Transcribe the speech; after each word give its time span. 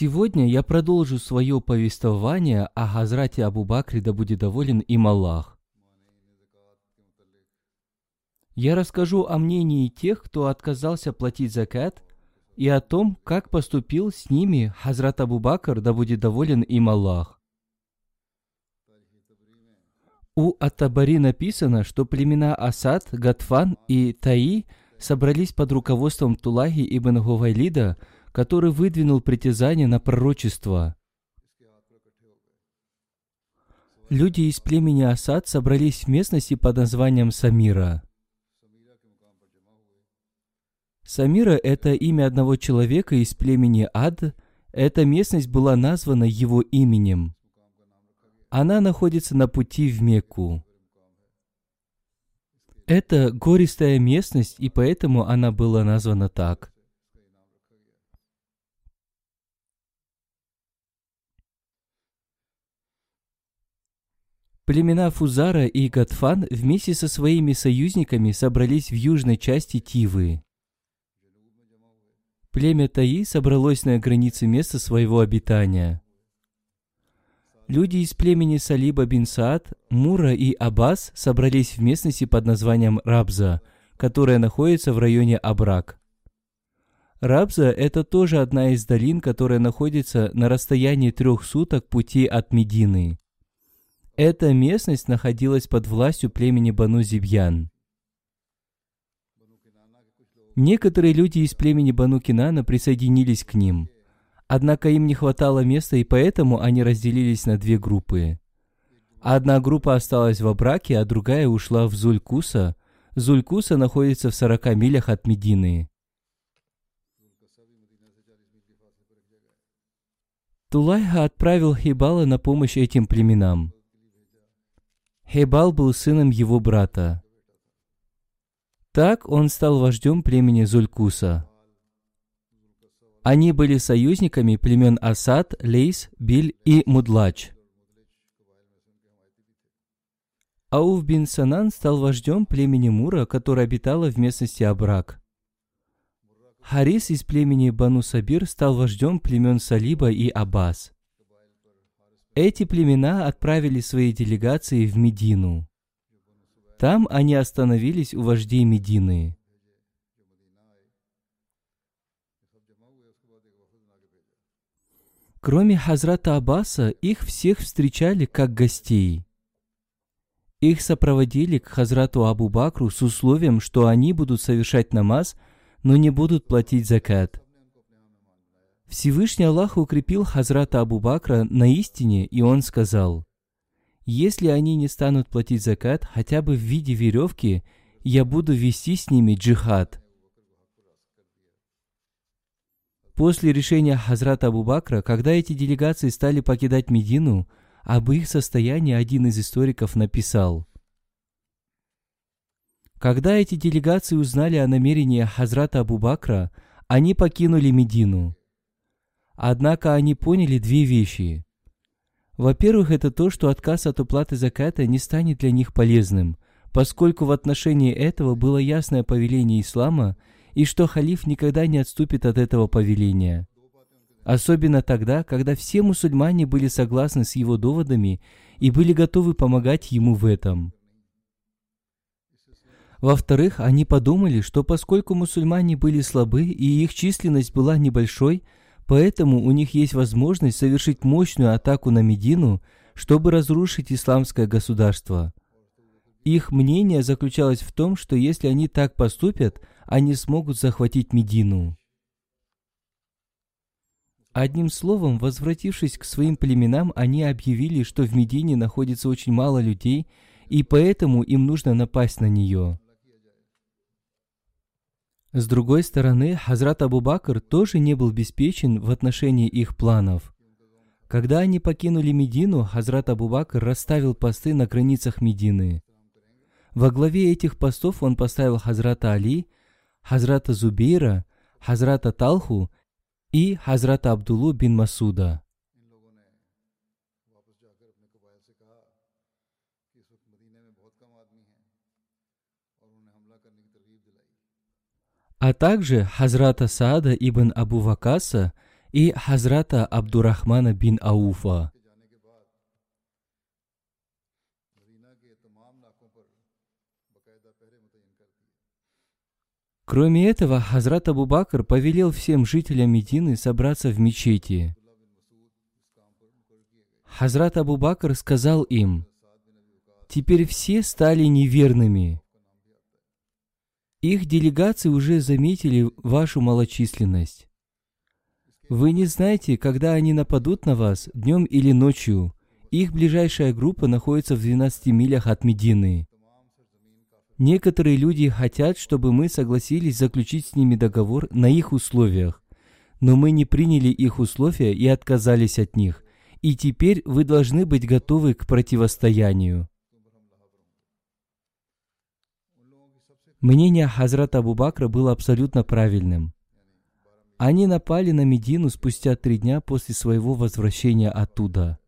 Сегодня 0.00 0.48
я 0.48 0.62
продолжу 0.62 1.18
свое 1.18 1.60
повествование 1.60 2.70
о 2.74 2.90
Газрате 2.90 3.44
Абу 3.44 3.66
Бакре, 3.66 4.00
да 4.00 4.14
будет 4.14 4.38
доволен 4.38 4.78
им 4.78 5.06
Аллах. 5.06 5.58
Я 8.54 8.76
расскажу 8.76 9.26
о 9.26 9.36
мнении 9.36 9.88
тех, 9.88 10.22
кто 10.22 10.46
отказался 10.46 11.12
платить 11.12 11.52
закат, 11.52 12.02
и 12.56 12.66
о 12.66 12.80
том, 12.80 13.18
как 13.24 13.50
поступил 13.50 14.10
с 14.10 14.30
ними 14.30 14.72
Хазрат 14.78 15.20
Абу 15.20 15.38
Бакр, 15.38 15.82
да 15.82 15.92
будет 15.92 16.20
доволен 16.20 16.62
им 16.62 16.88
Аллах. 16.88 17.38
У 20.34 20.54
Ат-Табари 20.60 21.18
написано, 21.18 21.84
что 21.84 22.06
племена 22.06 22.54
Асад, 22.54 23.06
Гатфан 23.12 23.76
и 23.86 24.14
Таи 24.14 24.64
собрались 24.98 25.52
под 25.52 25.72
руководством 25.72 26.36
Тулахи 26.36 26.86
ибн 26.88 27.20
Гувайлида, 27.20 27.98
который 28.32 28.70
выдвинул 28.70 29.20
притязание 29.20 29.86
на 29.86 30.00
пророчество. 30.00 30.96
Люди 34.08 34.42
из 34.42 34.58
племени 34.58 35.02
Асад 35.02 35.46
собрались 35.46 36.04
в 36.04 36.08
местности 36.08 36.54
под 36.54 36.76
названием 36.76 37.30
Самира. 37.30 38.02
Самира– 41.04 41.58
это 41.62 41.92
имя 41.92 42.26
одного 42.26 42.56
человека 42.56 43.16
из 43.16 43.34
племени 43.34 43.88
Ад. 43.92 44.34
Эта 44.72 45.04
местность 45.04 45.48
была 45.48 45.76
названа 45.76 46.24
его 46.24 46.60
именем. 46.60 47.34
Она 48.48 48.80
находится 48.80 49.36
на 49.36 49.48
пути 49.48 49.88
в 49.90 50.02
Мекку. 50.02 50.64
Это 52.86 53.30
гористая 53.30 54.00
местность, 54.00 54.56
и 54.58 54.68
поэтому 54.68 55.24
она 55.24 55.52
была 55.52 55.84
названа 55.84 56.28
так. 56.28 56.69
Племена 64.64 65.10
Фузара 65.10 65.66
и 65.66 65.88
Гатфан 65.88 66.46
вместе 66.50 66.94
со 66.94 67.08
своими 67.08 67.52
союзниками 67.52 68.30
собрались 68.32 68.90
в 68.90 68.94
южной 68.94 69.36
части 69.36 69.80
Тивы. 69.80 70.42
Племя 72.52 72.88
Таи 72.88 73.24
собралось 73.24 73.84
на 73.84 73.98
границе 73.98 74.46
места 74.46 74.78
своего 74.78 75.20
обитания. 75.20 76.02
Люди 77.68 77.98
из 77.98 78.14
племени 78.14 78.56
Салиба 78.56 79.06
бин 79.06 79.26
Саад, 79.26 79.72
Мура 79.90 80.34
и 80.34 80.52
Аббас 80.54 81.12
собрались 81.14 81.76
в 81.76 81.80
местности 81.80 82.24
под 82.24 82.44
названием 82.44 83.00
Рабза, 83.04 83.60
которая 83.96 84.38
находится 84.38 84.92
в 84.92 84.98
районе 84.98 85.36
Абрак. 85.36 86.00
Рабза– 87.20 87.70
это 87.76 88.02
тоже 88.02 88.38
одна 88.40 88.70
из 88.70 88.86
долин, 88.86 89.20
которая 89.20 89.60
находится 89.60 90.30
на 90.32 90.48
расстоянии 90.48 91.12
трех 91.12 91.44
суток 91.44 91.88
пути 91.88 92.26
от 92.26 92.52
Медины. 92.52 93.20
Эта 94.22 94.52
местность 94.52 95.08
находилась 95.08 95.66
под 95.66 95.86
властью 95.86 96.28
племени 96.28 96.72
Бану 96.72 97.00
Зибьян. 97.00 97.70
Некоторые 100.56 101.14
люди 101.14 101.38
из 101.38 101.54
племени 101.54 101.90
Бану 101.90 102.20
Кинана 102.20 102.62
присоединились 102.62 103.44
к 103.44 103.54
ним. 103.54 103.88
Однако 104.46 104.90
им 104.90 105.06
не 105.06 105.14
хватало 105.14 105.60
места, 105.60 105.96
и 105.96 106.04
поэтому 106.04 106.60
они 106.60 106.82
разделились 106.82 107.46
на 107.46 107.56
две 107.56 107.78
группы. 107.78 108.38
Одна 109.22 109.58
группа 109.58 109.94
осталась 109.94 110.42
в 110.42 110.54
браке, 110.54 110.98
а 110.98 111.06
другая 111.06 111.48
ушла 111.48 111.86
в 111.86 111.94
Зулькуса. 111.94 112.76
Зулькуса 113.16 113.78
находится 113.78 114.28
в 114.28 114.34
40 114.34 114.76
милях 114.76 115.08
от 115.08 115.26
Медины. 115.26 115.88
Тулайха 120.68 121.24
отправил 121.24 121.74
Хибала 121.74 122.26
на 122.26 122.38
помощь 122.38 122.76
этим 122.76 123.06
племенам. 123.06 123.72
Хейбал 125.32 125.72
был 125.72 125.94
сыном 125.94 126.30
его 126.30 126.58
брата. 126.58 127.22
Так 128.90 129.28
он 129.28 129.48
стал 129.48 129.78
вождем 129.78 130.24
племени 130.24 130.64
Зулькуса. 130.64 131.48
Они 133.22 133.52
были 133.52 133.78
союзниками 133.78 134.56
племен 134.56 134.98
Асад, 135.00 135.54
Лейс, 135.62 136.10
Биль 136.18 136.56
и 136.64 136.82
Мудлач. 136.84 137.52
Ауф 140.70 141.04
бин 141.04 141.26
Санан 141.26 141.70
стал 141.70 141.98
вождем 141.98 142.44
племени 142.44 142.88
Мура, 142.88 143.24
которое 143.24 143.62
обитало 143.62 144.10
в 144.10 144.18
местности 144.18 144.64
Абрак. 144.64 145.22
Харис 146.60 147.10
из 147.10 147.22
племени 147.22 147.70
Бану 147.70 148.02
Сабир 148.02 148.46
стал 148.46 148.74
вождем 148.74 149.20
племен 149.20 149.60
Салиба 149.60 150.10
и 150.10 150.28
Аббас. 150.28 150.92
Эти 152.34 152.64
племена 152.64 153.26
отправили 153.26 153.80
свои 153.80 154.12
делегации 154.12 154.86
в 154.86 154.96
Медину. 154.96 155.66
Там 156.78 157.08
они 157.10 157.34
остановились 157.34 158.14
у 158.14 158.22
вождей 158.22 158.64
Медины. 158.64 159.36
Кроме 165.40 165.76
Хазрата 165.76 166.36
Аббаса, 166.36 166.90
их 166.90 167.20
всех 167.20 167.58
встречали 167.58 168.26
как 168.26 168.54
гостей. 168.54 169.26
Их 170.60 170.82
сопроводили 170.82 171.58
к 171.58 171.68
Хазрату 171.68 172.26
Абу 172.26 172.48
Бакру 172.48 172.90
с 172.90 173.02
условием, 173.02 173.60
что 173.60 173.86
они 173.86 174.12
будут 174.12 174.40
совершать 174.42 174.92
намаз, 174.92 175.36
но 175.82 175.96
не 175.96 176.10
будут 176.10 176.46
платить 176.46 176.86
закат. 176.86 177.39
Всевышний 178.90 179.44
Аллах 179.44 179.76
укрепил 179.76 180.24
Хазрата 180.24 180.80
Абу 180.80 180.98
Бакра 180.98 181.44
на 181.44 181.72
истине, 181.72 182.26
и 182.26 182.42
он 182.42 182.60
сказал, 182.60 183.24
«Если 184.04 184.48
они 184.48 184.74
не 184.74 184.88
станут 184.88 185.28
платить 185.28 185.62
закат 185.62 186.04
хотя 186.04 186.42
бы 186.42 186.56
в 186.56 186.58
виде 186.58 186.92
веревки, 186.94 187.62
я 188.02 188.24
буду 188.24 188.52
вести 188.52 188.96
с 188.96 189.08
ними 189.08 189.36
джихад». 189.36 190.02
После 193.14 193.52
решения 193.52 193.96
Хазрата 193.96 194.48
Абу 194.48 194.64
Бакра, 194.64 195.02
когда 195.02 195.30
эти 195.30 195.52
делегации 195.52 196.08
стали 196.08 196.40
покидать 196.40 196.90
Медину, 196.90 197.48
об 197.84 198.10
их 198.10 198.28
состоянии 198.28 198.94
один 198.94 199.24
из 199.26 199.38
историков 199.38 199.94
написал. 199.94 200.66
Когда 202.98 203.36
эти 203.36 203.54
делегации 203.54 204.16
узнали 204.16 204.56
о 204.56 204.66
намерении 204.66 205.22
Хазрата 205.22 205.78
Абу 205.78 205.98
Бакра, 205.98 206.50
они 206.88 207.14
покинули 207.14 207.70
Медину– 207.70 208.34
Однако 209.42 209.94
они 209.94 210.14
поняли 210.14 210.58
две 210.58 210.84
вещи. 210.84 211.46
Во-первых, 212.36 212.90
это 212.90 213.10
то, 213.10 213.30
что 213.30 213.48
отказ 213.48 213.86
от 213.86 213.98
уплаты 213.98 214.36
заката 214.36 214.86
не 214.86 214.98
станет 214.98 215.38
для 215.38 215.50
них 215.50 215.72
полезным, 215.72 216.36
поскольку 216.74 217.24
в 217.24 217.30
отношении 217.30 217.90
этого 217.90 218.34
было 218.34 218.58
ясное 218.58 219.02
повеление 219.02 219.62
ислама 219.62 220.18
и 220.52 220.66
что 220.66 220.86
халиф 220.86 221.26
никогда 221.26 221.66
не 221.66 221.78
отступит 221.78 222.26
от 222.26 222.36
этого 222.36 222.66
повеления. 222.66 223.48
Особенно 224.24 224.82
тогда, 224.82 225.24
когда 225.24 225.54
все 225.54 225.80
мусульмане 225.80 226.44
были 226.44 226.68
согласны 226.68 227.24
с 227.24 227.34
его 227.34 227.56
доводами 227.56 228.20
и 228.58 228.70
были 228.70 228.92
готовы 228.92 229.32
помогать 229.32 229.90
ему 229.90 230.16
в 230.16 230.26
этом. 230.26 230.74
Во-вторых, 233.00 233.58
они 233.58 233.86
подумали, 233.86 234.42
что 234.42 234.64
поскольку 234.64 235.14
мусульмане 235.14 235.78
были 235.78 236.02
слабы 236.02 236.44
и 236.44 236.84
их 236.84 236.92
численность 236.92 237.54
была 237.54 237.78
небольшой, 237.78 238.42
поэтому 238.90 239.44
у 239.44 239.52
них 239.52 239.72
есть 239.72 239.94
возможность 239.94 240.58
совершить 240.58 241.04
мощную 241.04 241.54
атаку 241.54 241.92
на 241.92 242.00
Медину, 242.02 242.60
чтобы 242.94 243.30
разрушить 243.30 243.92
исламское 243.92 244.48
государство. 244.48 245.32
Их 246.24 246.50
мнение 246.50 247.04
заключалось 247.04 247.60
в 247.60 247.72
том, 247.72 247.94
что 247.94 248.16
если 248.16 248.48
они 248.48 248.66
так 248.66 248.96
поступят, 248.96 249.60
они 249.86 250.16
смогут 250.16 250.58
захватить 250.58 251.12
Медину. 251.12 251.78
Одним 254.32 254.68
словом, 254.68 255.18
возвратившись 255.18 255.96
к 255.96 256.02
своим 256.02 256.34
племенам, 256.34 256.92
они 256.96 257.22
объявили, 257.22 257.84
что 257.84 258.02
в 258.02 258.12
Медине 258.16 258.56
находится 258.56 259.08
очень 259.08 259.32
мало 259.32 259.62
людей, 259.62 260.08
и 260.48 260.64
поэтому 260.64 261.22
им 261.22 261.46
нужно 261.46 261.74
напасть 261.74 262.20
на 262.20 262.28
нее. 262.28 262.80
С 265.32 265.46
другой 265.46 265.84
стороны, 265.84 266.34
Хазрат 266.34 266.82
Абу 266.82 267.00
Бакр 267.00 267.40
тоже 267.40 267.78
не 267.78 267.94
был 267.94 268.10
обеспечен 268.10 268.80
в 268.80 268.90
отношении 268.90 269.48
их 269.48 269.76
планов. 269.76 270.34
Когда 271.06 271.38
они 271.38 271.60
покинули 271.60 272.10
Медину, 272.10 272.64
Хазрат 272.64 273.08
Абу 273.10 273.28
Бакр 273.28 273.62
расставил 273.62 274.14
посты 274.14 274.54
на 274.54 274.66
границах 274.66 275.20
Медины. 275.20 275.82
Во 276.74 276.90
главе 276.90 277.30
этих 277.32 277.58
постов 277.58 278.02
он 278.02 278.16
поставил 278.16 278.58
Хазрата 278.58 279.12
Али, 279.12 279.46
Хазрата 280.02 280.52
Зубейра, 280.52 281.24
Хазрата 281.60 282.10
Талху 282.10 282.70
и 283.30 283.54
Хазрата 283.54 284.10
Абдулу 284.10 284.52
бин 284.52 284.74
Масуда. 284.74 285.42
А 295.40 295.54
также 295.54 296.04
Хазрата 296.04 296.68
Саада 296.68 297.14
ибн 297.14 297.50
Абу 297.56 297.78
Вакаса 297.80 298.52
и 298.92 299.10
Хазрата 299.12 299.86
Абдурахмана 299.86 300.74
бин 300.74 300.98
Ауфа. 301.00 301.72
Кроме 309.86 310.28
этого, 310.28 310.60
Хазрат 310.60 311.08
Абу 311.08 311.24
Бакр 311.24 311.64
повелел 311.64 312.12
всем 312.12 312.44
жителям 312.44 312.90
Медины 312.90 313.34
собраться 313.34 313.88
в 313.88 313.98
мечети. 313.98 314.76
Хазрат 317.04 317.56
Абу 317.56 317.78
Бакр 317.78 318.14
сказал 318.14 318.62
им, 318.64 319.06
«Теперь 320.06 320.46
все 320.46 320.82
стали 320.82 321.24
неверными, 321.24 322.19
их 324.02 324.24
делегации 324.24 324.88
уже 324.88 325.20
заметили 325.20 325.90
вашу 325.96 326.40
малочисленность. 326.40 327.48
Вы 328.68 328.92
не 328.92 329.04
знаете, 329.04 329.58
когда 329.58 329.92
они 329.92 330.12
нападут 330.12 330.64
на 330.64 330.74
вас, 330.74 331.08
днем 331.12 331.44
или 331.44 331.72
ночью. 331.72 332.32
Их 332.70 332.92
ближайшая 332.92 333.52
группа 333.52 333.88
находится 333.88 334.36
в 334.36 334.40
12 334.40 334.86
милях 334.86 335.26
от 335.26 335.44
Медины. 335.44 336.06
Некоторые 337.36 337.96
люди 337.96 338.28
хотят, 338.28 338.78
чтобы 338.78 339.12
мы 339.12 339.28
согласились 339.28 339.96
заключить 339.96 340.46
с 340.46 340.54
ними 340.54 340.76
договор 340.76 341.26
на 341.30 341.50
их 341.50 341.72
условиях. 341.72 342.42
Но 343.00 343.16
мы 343.16 343.30
не 343.30 343.46
приняли 343.46 343.88
их 343.88 344.18
условия 344.18 344.74
и 344.74 344.86
отказались 344.86 345.58
от 345.58 345.74
них. 345.74 346.04
И 346.42 346.54
теперь 346.54 347.00
вы 347.06 347.24
должны 347.24 347.64
быть 347.66 347.86
готовы 347.86 348.34
к 348.34 348.46
противостоянию. 348.46 349.69
Мнение 353.40 353.86
Хазрата 353.86 354.38
Абу 354.38 354.54
Бакра 354.54 354.88
было 354.88 355.12
абсолютно 355.12 355.64
правильным. 355.64 356.34
Они 357.38 357.66
напали 357.66 358.10
на 358.10 358.22
Медину 358.26 358.68
спустя 358.68 359.16
три 359.16 359.38
дня 359.38 359.62
после 359.62 359.94
своего 359.94 360.34
возвращения 360.34 361.10
оттуда. 361.10 361.78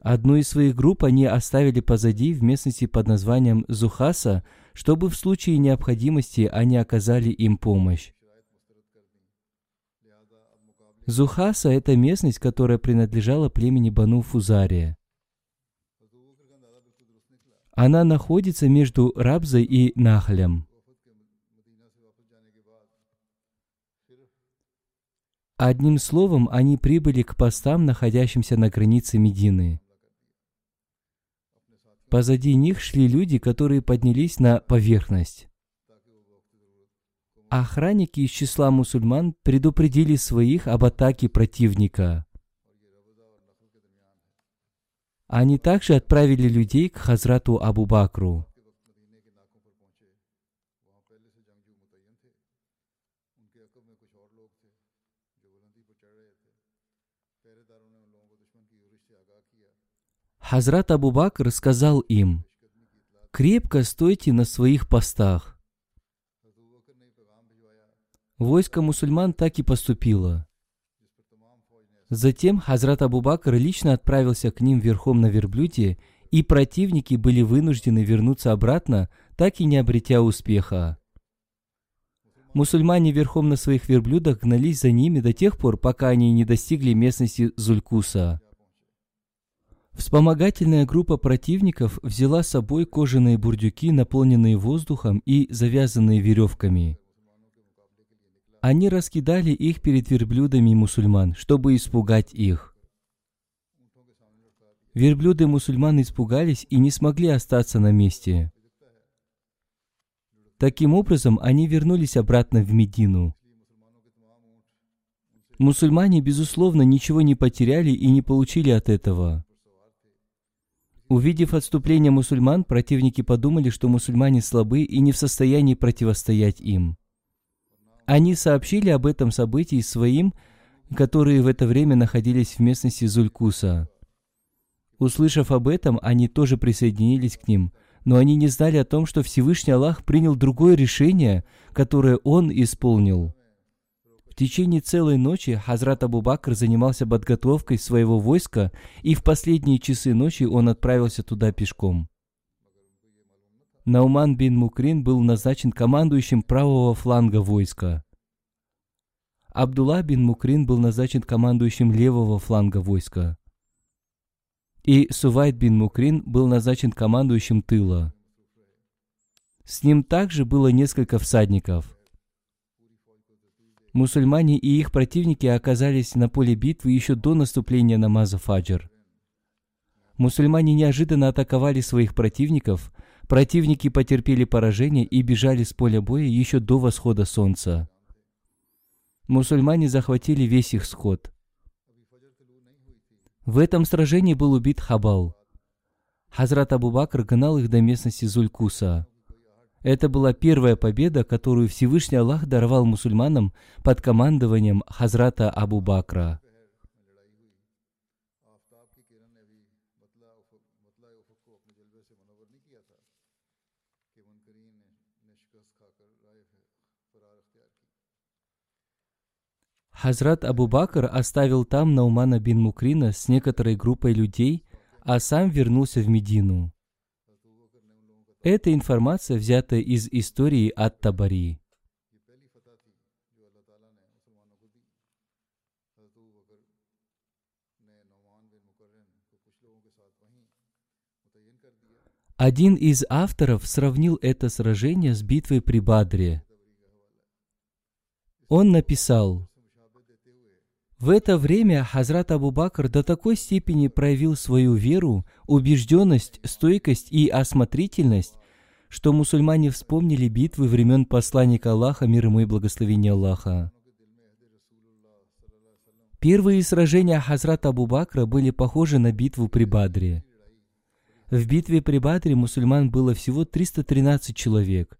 Одну 0.00 0.36
из 0.36 0.46
своих 0.46 0.76
групп 0.76 1.02
они 1.02 1.24
оставили 1.24 1.80
позади 1.80 2.32
в 2.32 2.40
местности 2.40 2.86
под 2.86 3.08
названием 3.08 3.64
Зухаса, 3.66 4.44
чтобы 4.74 5.10
в 5.10 5.16
случае 5.16 5.58
необходимости 5.58 6.48
они 6.52 6.76
оказали 6.76 7.30
им 7.30 7.58
помощь. 7.58 8.12
Зухаса– 11.06 11.68
это 11.70 11.96
местность, 11.96 12.38
которая 12.38 12.78
принадлежала 12.78 13.48
племени 13.48 13.90
Бану 13.90 14.22
Фузария. 14.22 14.96
Она 17.80 18.02
находится 18.02 18.68
между 18.68 19.12
Рабзой 19.14 19.62
и 19.62 19.92
Нахлем. 19.94 20.66
Одним 25.56 25.98
словом, 25.98 26.48
они 26.50 26.76
прибыли 26.76 27.22
к 27.22 27.36
постам, 27.36 27.84
находящимся 27.84 28.56
на 28.56 28.68
границе 28.68 29.18
Медины. 29.18 29.80
Позади 32.10 32.56
них 32.56 32.80
шли 32.80 33.06
люди, 33.06 33.38
которые 33.38 33.80
поднялись 33.80 34.40
на 34.40 34.58
поверхность. 34.58 35.48
Охранники 37.48 38.22
из 38.22 38.30
числа 38.30 38.72
мусульман 38.72 39.36
предупредили 39.44 40.16
своих 40.16 40.66
об 40.66 40.84
атаке 40.84 41.28
противника. 41.28 42.26
Они 45.28 45.58
также 45.58 45.94
отправили 45.94 46.48
людей 46.48 46.88
к 46.88 46.96
Хазрату 46.96 47.58
Абу 47.62 47.84
Бакру. 47.84 48.46
Хазрат 60.38 60.90
Абу 60.90 61.10
Бакр 61.10 61.50
сказал 61.50 62.00
им, 62.00 62.46
«Крепко 63.30 63.84
стойте 63.84 64.32
на 64.32 64.46
своих 64.46 64.88
постах». 64.88 65.60
Войско 68.38 68.80
мусульман 68.80 69.34
так 69.34 69.58
и 69.58 69.62
поступило. 69.62 70.47
Затем 72.10 72.58
Хазрат 72.58 73.02
Абу 73.02 73.20
Бакр 73.20 73.54
лично 73.54 73.92
отправился 73.92 74.50
к 74.50 74.60
ним 74.60 74.78
верхом 74.78 75.20
на 75.20 75.26
верблюде, 75.26 75.98
и 76.30 76.42
противники 76.42 77.16
были 77.16 77.42
вынуждены 77.42 78.02
вернуться 78.02 78.52
обратно, 78.52 79.10
так 79.36 79.60
и 79.60 79.64
не 79.64 79.76
обретя 79.76 80.22
успеха. 80.22 80.98
Мусульмане 82.54 83.12
верхом 83.12 83.50
на 83.50 83.56
своих 83.56 83.88
верблюдах 83.88 84.40
гнались 84.40 84.80
за 84.80 84.90
ними 84.90 85.20
до 85.20 85.32
тех 85.34 85.58
пор, 85.58 85.76
пока 85.76 86.08
они 86.08 86.32
не 86.32 86.44
достигли 86.44 86.94
местности 86.94 87.50
Зулькуса. 87.56 88.40
Вспомогательная 89.92 90.86
группа 90.86 91.18
противников 91.18 91.98
взяла 92.02 92.42
с 92.42 92.48
собой 92.48 92.86
кожаные 92.86 93.36
бурдюки, 93.36 93.90
наполненные 93.90 94.56
воздухом 94.56 95.22
и 95.26 95.46
завязанные 95.52 96.20
веревками. 96.20 96.98
Они 98.60 98.88
раскидали 98.88 99.50
их 99.50 99.80
перед 99.80 100.10
верблюдами 100.10 100.74
мусульман, 100.74 101.34
чтобы 101.34 101.76
испугать 101.76 102.34
их. 102.34 102.74
Верблюды 104.94 105.46
мусульман 105.46 106.00
испугались 106.00 106.66
и 106.68 106.78
не 106.78 106.90
смогли 106.90 107.28
остаться 107.28 107.78
на 107.78 107.92
месте. 107.92 108.50
Таким 110.58 110.94
образом, 110.94 111.38
они 111.40 111.68
вернулись 111.68 112.16
обратно 112.16 112.62
в 112.62 112.72
Медину. 112.72 113.36
Мусульмане, 115.58 116.20
безусловно, 116.20 116.82
ничего 116.82 117.20
не 117.20 117.36
потеряли 117.36 117.90
и 117.90 118.10
не 118.10 118.22
получили 118.22 118.70
от 118.70 118.88
этого. 118.88 119.44
Увидев 121.08 121.54
отступление 121.54 122.10
мусульман, 122.10 122.64
противники 122.64 123.22
подумали, 123.22 123.70
что 123.70 123.88
мусульмане 123.88 124.42
слабы 124.42 124.82
и 124.82 124.98
не 124.98 125.12
в 125.12 125.16
состоянии 125.16 125.74
противостоять 125.74 126.60
им. 126.60 126.96
Они 128.08 128.34
сообщили 128.34 128.88
об 128.88 129.04
этом 129.04 129.30
событии 129.30 129.82
своим, 129.82 130.32
которые 130.96 131.42
в 131.42 131.46
это 131.46 131.66
время 131.66 131.94
находились 131.94 132.54
в 132.54 132.58
местности 132.60 133.04
Зулькуса. 133.04 133.86
Услышав 134.98 135.52
об 135.52 135.68
этом, 135.68 135.98
они 136.00 136.26
тоже 136.26 136.56
присоединились 136.56 137.36
к 137.36 137.46
ним, 137.46 137.70
но 138.06 138.16
они 138.16 138.34
не 138.36 138.48
знали 138.48 138.78
о 138.78 138.86
том, 138.86 139.04
что 139.04 139.22
Всевышний 139.22 139.74
Аллах 139.74 140.06
принял 140.06 140.36
другое 140.36 140.74
решение, 140.74 141.44
которое 141.74 142.16
Он 142.24 142.50
исполнил. 142.50 143.34
В 144.30 144.34
течение 144.34 144.80
целой 144.80 145.18
ночи 145.18 145.56
Хазрат 145.56 146.02
Абу 146.02 146.22
Бакр 146.22 146.54
занимался 146.54 147.06
подготовкой 147.06 147.78
своего 147.78 148.18
войска, 148.18 148.72
и 149.02 149.14
в 149.14 149.22
последние 149.22 149.78
часы 149.78 150.14
ночи 150.14 150.44
он 150.44 150.70
отправился 150.70 151.22
туда 151.22 151.52
пешком. 151.52 152.08
Науман 153.90 154.36
бин 154.36 154.54
Мукрин 154.54 155.02
был 155.02 155.18
назначен 155.22 155.72
командующим 155.72 156.42
правого 156.42 156.94
фланга 156.94 157.40
войска. 157.40 158.04
Абдулла 159.48 160.02
бин 160.02 160.22
Мукрин 160.22 160.66
был 160.66 160.76
назначен 160.76 161.22
командующим 161.22 161.90
левого 161.90 162.38
фланга 162.38 162.82
войска. 162.82 163.38
И 164.84 165.08
Сувайт 165.10 165.56
бин 165.56 165.78
Мукрин 165.78 166.22
был 166.26 166.46
назначен 166.46 166.92
командующим 166.92 167.62
тыла. 167.62 168.12
С 169.64 169.82
ним 169.82 170.04
также 170.04 170.44
было 170.44 170.68
несколько 170.68 171.18
всадников. 171.18 171.98
Мусульмане 173.94 174.58
и 174.58 174.68
их 174.68 174.92
противники 174.92 175.46
оказались 175.46 176.14
на 176.14 176.28
поле 176.28 176.54
битвы 176.54 176.92
еще 176.92 177.14
до 177.14 177.32
наступления 177.32 177.96
намаза 177.96 178.36
фаджр. 178.36 178.90
Мусульмане 180.18 180.74
неожиданно 180.74 181.28
атаковали 181.28 181.80
своих 181.80 182.14
противников, 182.14 182.92
противники 183.28 183.88
потерпели 183.88 184.44
поражение 184.44 185.04
и 185.04 185.22
бежали 185.22 185.62
с 185.62 185.72
поля 185.72 186.00
боя 186.00 186.24
еще 186.24 186.58
до 186.58 186.78
восхода 186.78 187.24
солнца. 187.24 187.88
Мусульмане 189.28 189.88
захватили 189.88 190.42
весь 190.44 190.74
их 190.74 190.84
скот. 190.84 191.30
В 193.44 193.58
этом 193.58 193.84
сражении 193.84 194.34
был 194.34 194.52
убит 194.52 194.80
Хабал. 194.80 195.36
Хазрат 196.30 196.72
Абу 196.72 196.90
Бакр 196.90 197.24
гнал 197.24 197.58
их 197.58 197.68
до 197.68 197.80
местности 197.80 198.24
Зулькуса. 198.24 199.06
Это 199.82 200.08
была 200.08 200.32
первая 200.32 200.76
победа, 200.76 201.24
которую 201.24 201.68
Всевышний 201.68 202.18
Аллах 202.18 202.46
даровал 202.46 202.84
мусульманам 202.84 203.52
под 203.84 204.02
командованием 204.02 204.82
Хазрата 204.86 205.50
Абу 205.50 205.80
Бакра. 205.80 206.40
Хазрат 220.00 220.44
Абу 220.44 220.68
Бакр 220.68 221.08
оставил 221.10 221.64
там 221.64 221.96
Наумана 221.96 222.38
бин 222.38 222.60
Мукрина 222.60 223.10
с 223.10 223.26
некоторой 223.26 223.74
группой 223.74 224.12
людей, 224.12 224.64
а 225.00 225.18
сам 225.18 225.50
вернулся 225.50 225.98
в 225.98 226.08
Медину. 226.08 226.72
Эта 228.40 228.72
информация 228.72 229.38
взята 229.38 229.74
из 229.74 230.06
истории 230.12 230.68
от 230.68 231.00
Табари. 231.00 231.60
Один 242.36 242.76
из 242.76 243.04
авторов 243.08 243.66
сравнил 243.66 244.16
это 244.22 244.48
сражение 244.48 245.12
с 245.12 245.24
битвой 245.24 245.60
при 245.60 245.80
Бадре. 245.80 246.44
Он 248.46 248.70
написал, 248.70 249.48
в 250.98 251.10
это 251.10 251.38
время 251.38 251.84
Хазрат 251.84 252.32
Абу 252.32 252.50
Бакр 252.50 252.88
до 252.88 253.02
такой 253.02 253.36
степени 253.36 253.86
проявил 253.86 254.34
свою 254.34 254.74
веру, 254.74 255.24
убежденность, 255.46 256.40
стойкость 256.42 257.12
и 257.12 257.28
осмотрительность, 257.28 258.34
что 258.88 259.12
мусульмане 259.12 259.70
вспомнили 259.70 260.28
битвы 260.28 260.66
времен 260.66 261.04
посланника 261.04 261.72
Аллаха, 261.72 262.06
мир 262.06 262.26
ему 262.26 262.40
и 262.40 262.46
благословения 262.46 263.12
Аллаха. 263.12 263.70
Первые 266.18 266.64
сражения 266.64 267.20
Хазрата 267.20 267.68
Абу 267.68 267.86
Бакра 267.86 268.26
были 268.26 268.50
похожи 268.50 268.98
на 268.98 269.12
битву 269.12 269.48
при 269.48 269.64
Бадре. 269.64 270.24
В 271.30 271.46
битве 271.46 271.80
при 271.80 271.98
Бадре 271.98 272.34
мусульман 272.34 272.90
было 272.90 273.14
всего 273.14 273.44
313 273.44 274.34
человек. 274.34 274.98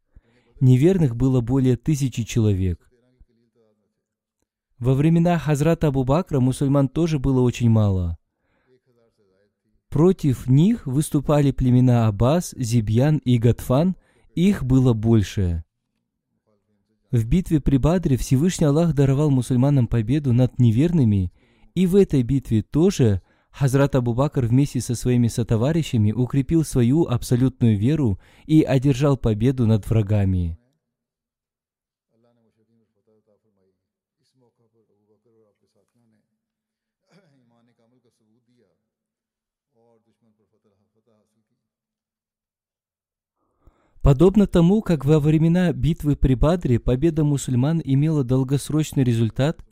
Неверных 0.60 1.16
было 1.16 1.40
более 1.40 1.76
тысячи 1.76 2.22
человек. 2.22 2.87
Во 4.78 4.94
времена 4.94 5.38
Хазрата 5.38 5.88
Абу 5.88 6.04
Бакра 6.04 6.38
мусульман 6.38 6.88
тоже 6.88 7.18
было 7.18 7.40
очень 7.40 7.68
мало. 7.68 8.16
Против 9.88 10.46
них 10.46 10.86
выступали 10.86 11.50
племена 11.50 12.06
Аббас, 12.06 12.54
Зибьян 12.56 13.16
и 13.18 13.38
Гатфан, 13.38 13.96
их 14.34 14.64
было 14.64 14.92
больше. 14.92 15.64
В 17.10 17.24
битве 17.24 17.60
при 17.60 17.78
Бадре 17.78 18.16
Всевышний 18.16 18.66
Аллах 18.66 18.94
даровал 18.94 19.30
мусульманам 19.30 19.88
победу 19.88 20.32
над 20.32 20.58
неверными, 20.58 21.32
и 21.74 21.86
в 21.86 21.96
этой 21.96 22.22
битве 22.22 22.62
тоже 22.62 23.22
Хазрат 23.50 23.94
Абу 23.96 24.14
Бакр 24.14 24.44
вместе 24.44 24.80
со 24.80 24.94
своими 24.94 25.26
сотоварищами 25.26 26.12
укрепил 26.12 26.64
свою 26.64 27.04
абсолютную 27.04 27.78
веру 27.78 28.20
и 28.46 28.62
одержал 28.62 29.16
победу 29.16 29.66
над 29.66 29.88
врагами. 29.88 30.57
Подобно 44.08 44.46
тому, 44.46 44.80
как 44.80 45.04
во 45.04 45.20
времена 45.20 45.70
битвы 45.70 46.16
при 46.16 46.32
Бадре 46.32 46.80
победа 46.80 47.24
мусульман 47.24 47.82
имела 47.84 48.24
долгосрочный 48.24 49.04
результат, 49.04 49.62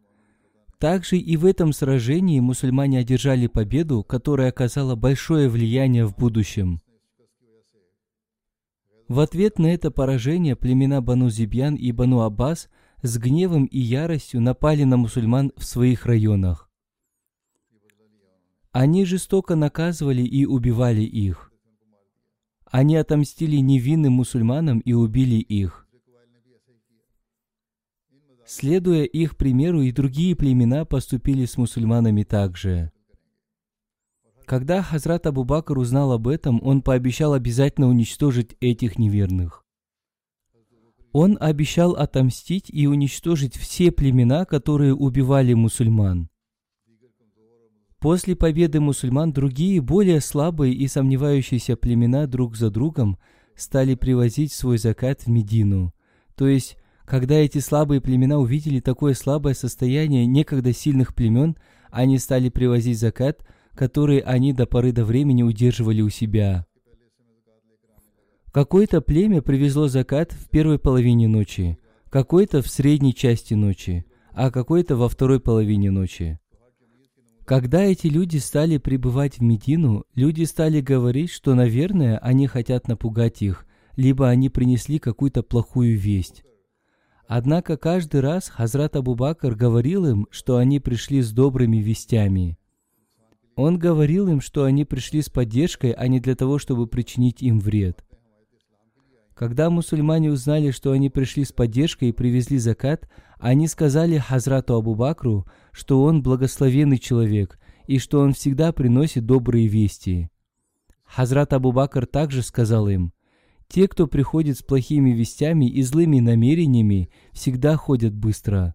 также 0.78 1.16
и 1.16 1.38
в 1.38 1.46
этом 1.46 1.72
сражении 1.72 2.38
мусульмане 2.40 2.98
одержали 2.98 3.46
победу, 3.46 4.04
которая 4.04 4.50
оказала 4.50 4.94
большое 4.94 5.48
влияние 5.48 6.04
в 6.04 6.14
будущем. 6.14 6.82
В 9.08 9.20
ответ 9.20 9.58
на 9.58 9.68
это 9.68 9.90
поражение 9.90 10.54
племена 10.54 11.00
Бану 11.00 11.30
Зибьян 11.30 11.74
и 11.74 11.90
Бану 11.92 12.20
Аббас 12.20 12.68
с 13.00 13.16
гневом 13.16 13.64
и 13.64 13.78
яростью 13.78 14.42
напали 14.42 14.84
на 14.84 14.98
мусульман 14.98 15.50
в 15.56 15.64
своих 15.64 16.04
районах. 16.04 16.68
Они 18.70 19.06
жестоко 19.06 19.54
наказывали 19.54 20.20
и 20.20 20.44
убивали 20.44 21.04
их. 21.04 21.50
Они 22.70 22.96
отомстили 22.96 23.56
невинным 23.56 24.14
мусульманам 24.14 24.80
и 24.80 24.92
убили 24.92 25.36
их. 25.36 25.86
Следуя 28.44 29.04
их 29.04 29.36
примеру, 29.36 29.82
и 29.82 29.92
другие 29.92 30.36
племена 30.36 30.84
поступили 30.84 31.46
с 31.46 31.56
мусульманами 31.56 32.22
также. 32.22 32.92
Когда 34.44 34.82
Хазрат 34.82 35.26
Абу 35.26 35.42
Бакр 35.42 35.76
узнал 35.76 36.12
об 36.12 36.28
этом, 36.28 36.60
он 36.62 36.82
пообещал 36.82 37.32
обязательно 37.32 37.88
уничтожить 37.88 38.56
этих 38.60 38.98
неверных. 38.98 39.64
Он 41.12 41.36
обещал 41.40 41.92
отомстить 41.92 42.70
и 42.70 42.86
уничтожить 42.86 43.56
все 43.56 43.90
племена, 43.90 44.44
которые 44.44 44.94
убивали 44.94 45.54
мусульман. 45.54 46.28
После 48.06 48.36
победы 48.36 48.78
мусульман 48.78 49.32
другие, 49.32 49.80
более 49.80 50.20
слабые 50.20 50.72
и 50.72 50.86
сомневающиеся 50.86 51.74
племена 51.74 52.28
друг 52.28 52.54
за 52.54 52.70
другом 52.70 53.18
стали 53.56 53.96
привозить 53.96 54.52
свой 54.52 54.78
закат 54.78 55.22
в 55.22 55.26
Медину. 55.26 55.92
То 56.36 56.46
есть, 56.46 56.76
когда 57.04 57.34
эти 57.34 57.58
слабые 57.58 58.00
племена 58.00 58.38
увидели 58.38 58.78
такое 58.78 59.14
слабое 59.14 59.54
состояние 59.54 60.24
некогда 60.24 60.72
сильных 60.72 61.16
племен, 61.16 61.56
они 61.90 62.20
стали 62.20 62.48
привозить 62.48 63.00
закат, 63.00 63.44
который 63.74 64.18
они 64.18 64.52
до 64.52 64.66
поры 64.66 64.92
до 64.92 65.04
времени 65.04 65.42
удерживали 65.42 66.00
у 66.00 66.08
себя. 66.08 66.64
Какое-то 68.52 69.00
племя 69.00 69.42
привезло 69.42 69.88
закат 69.88 70.30
в 70.30 70.48
первой 70.48 70.78
половине 70.78 71.26
ночи, 71.26 71.76
какое-то 72.08 72.62
в 72.62 72.68
средней 72.68 73.16
части 73.16 73.54
ночи, 73.54 74.06
а 74.30 74.52
какое-то 74.52 74.94
во 74.94 75.08
второй 75.08 75.40
половине 75.40 75.90
ночи. 75.90 76.38
Когда 77.46 77.80
эти 77.80 78.08
люди 78.08 78.38
стали 78.38 78.76
прибывать 78.76 79.38
в 79.38 79.40
Медину, 79.40 80.04
люди 80.16 80.42
стали 80.42 80.80
говорить, 80.80 81.30
что, 81.30 81.54
наверное, 81.54 82.18
они 82.18 82.48
хотят 82.48 82.88
напугать 82.88 83.40
их, 83.40 83.66
либо 83.94 84.28
они 84.28 84.48
принесли 84.48 84.98
какую-то 84.98 85.44
плохую 85.44 85.96
весть. 85.96 86.42
Однако 87.28 87.76
каждый 87.76 88.20
раз 88.20 88.48
Хазрат 88.48 88.96
Абу 88.96 89.14
Бакр 89.14 89.54
говорил 89.54 90.06
им, 90.06 90.26
что 90.32 90.56
они 90.56 90.80
пришли 90.80 91.22
с 91.22 91.30
добрыми 91.30 91.76
вестями. 91.76 92.58
Он 93.54 93.78
говорил 93.78 94.26
им, 94.26 94.40
что 94.40 94.64
они 94.64 94.84
пришли 94.84 95.22
с 95.22 95.30
поддержкой, 95.30 95.92
а 95.92 96.08
не 96.08 96.18
для 96.18 96.34
того, 96.34 96.58
чтобы 96.58 96.88
причинить 96.88 97.42
им 97.42 97.60
вред. 97.60 98.04
Когда 99.36 99.68
мусульмане 99.68 100.32
узнали, 100.32 100.70
что 100.70 100.92
они 100.92 101.10
пришли 101.10 101.44
с 101.44 101.52
поддержкой 101.52 102.08
и 102.08 102.12
привезли 102.12 102.58
закат, 102.58 103.08
они 103.38 103.68
сказали 103.68 104.16
Хазрату 104.16 104.74
Абу 104.74 104.94
Бакру, 104.94 105.46
что 105.76 106.02
он 106.02 106.22
благословенный 106.22 106.96
человек 106.96 107.58
и 107.86 107.98
что 107.98 108.20
он 108.20 108.32
всегда 108.32 108.72
приносит 108.72 109.26
добрые 109.26 109.66
вести. 109.66 110.30
Хазрат 111.04 111.52
Абу 111.52 111.70
Бакр 111.70 112.06
также 112.06 112.40
сказал 112.40 112.88
им, 112.88 113.12
«Те, 113.68 113.86
кто 113.86 114.06
приходит 114.06 114.58
с 114.58 114.62
плохими 114.62 115.10
вестями 115.10 115.68
и 115.68 115.82
злыми 115.82 116.20
намерениями, 116.20 117.10
всегда 117.32 117.76
ходят 117.76 118.14
быстро. 118.14 118.74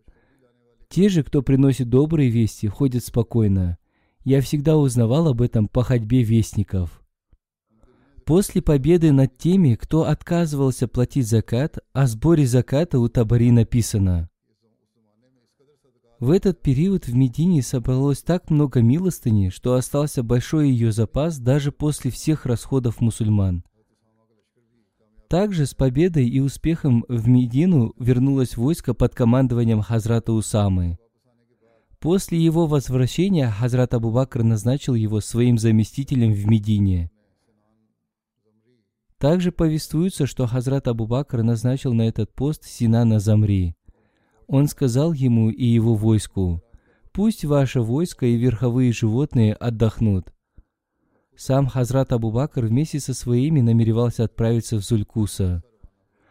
Те 0.89 1.10
же, 1.10 1.24
кто 1.24 1.41
приносит 1.41 1.89
добрые 1.89 2.29
вести, 2.29 2.67
ходят 2.67 3.03
спокойно. 3.03 3.79
Я 4.24 4.39
всегда 4.41 4.77
узнавал 4.77 5.27
об 5.27 5.41
этом 5.41 5.67
по 5.67 5.81
ходьбе 5.81 6.22
вестников». 6.22 7.01
После 8.25 8.62
победы 8.62 9.12
над 9.12 9.36
теми, 9.39 9.74
кто 9.74 10.03
отказывался 10.03 10.88
платить 10.88 11.27
закат, 11.27 11.79
о 11.93 12.05
сборе 12.05 12.46
заката 12.46 13.00
у 13.00 13.10
Табари 13.10 13.50
написано. 13.50 14.31
В 16.22 16.30
этот 16.30 16.62
период 16.62 17.08
в 17.08 17.16
Медине 17.16 17.63
собралось 17.63 18.22
так 18.22 18.51
много 18.51 18.84
милостыни, 18.84 19.50
что 19.50 19.74
остался 19.74 20.22
большой 20.22 20.70
ее 20.70 20.92
запас 20.92 21.40
даже 21.40 21.72
после 21.72 22.12
всех 22.12 22.46
расходов 22.46 23.01
мусульман. 23.01 23.63
Также 25.28 25.66
с 25.66 25.74
победой 25.74 26.30
и 26.30 26.40
успехом 26.40 27.06
в 27.08 27.28
Медину 27.28 27.96
вернулось 27.98 28.56
войско 28.56 28.94
под 28.94 29.16
командованием 29.16 29.82
Хазрата 29.82 30.32
Усамы. 30.32 31.00
После 32.00 32.38
его 32.38 32.68
возвращения 32.68 33.50
Хазрат 33.50 33.96
Абу 33.96 34.12
Бакр 34.12 34.44
назначил 34.44 34.94
его 34.94 35.22
своим 35.22 35.58
заместителем 35.58 36.34
в 36.34 36.46
Медине. 36.46 37.10
Также 39.18 39.51
повествуется, 39.51 40.28
что 40.28 40.46
Хазрат 40.46 40.88
Абу 40.88 41.08
Бакр 41.08 41.42
назначил 41.42 41.94
на 41.94 42.04
этот 42.04 42.32
пост 42.32 42.63
Синана 42.63 43.20
Замри. 43.20 43.75
Он 44.51 44.67
сказал 44.67 45.13
ему 45.13 45.50
и 45.50 45.63
его 45.63 45.96
войску, 45.96 46.62
«Пусть 47.13 47.46
ваше 47.46 47.79
войско 47.79 48.25
и 48.25 48.36
верховые 48.36 48.91
животные 48.91 49.53
отдохнут». 49.53 50.34
Сам 51.38 51.67
Хазрат 51.67 52.12
Абу 52.12 52.31
Бакр 52.34 52.65
вместе 52.65 53.00
со 53.00 53.13
своими 53.13 53.62
намеревался 53.62 54.25
отправиться 54.25 54.75
в 54.75 54.81
Зулькуса. 54.81 55.63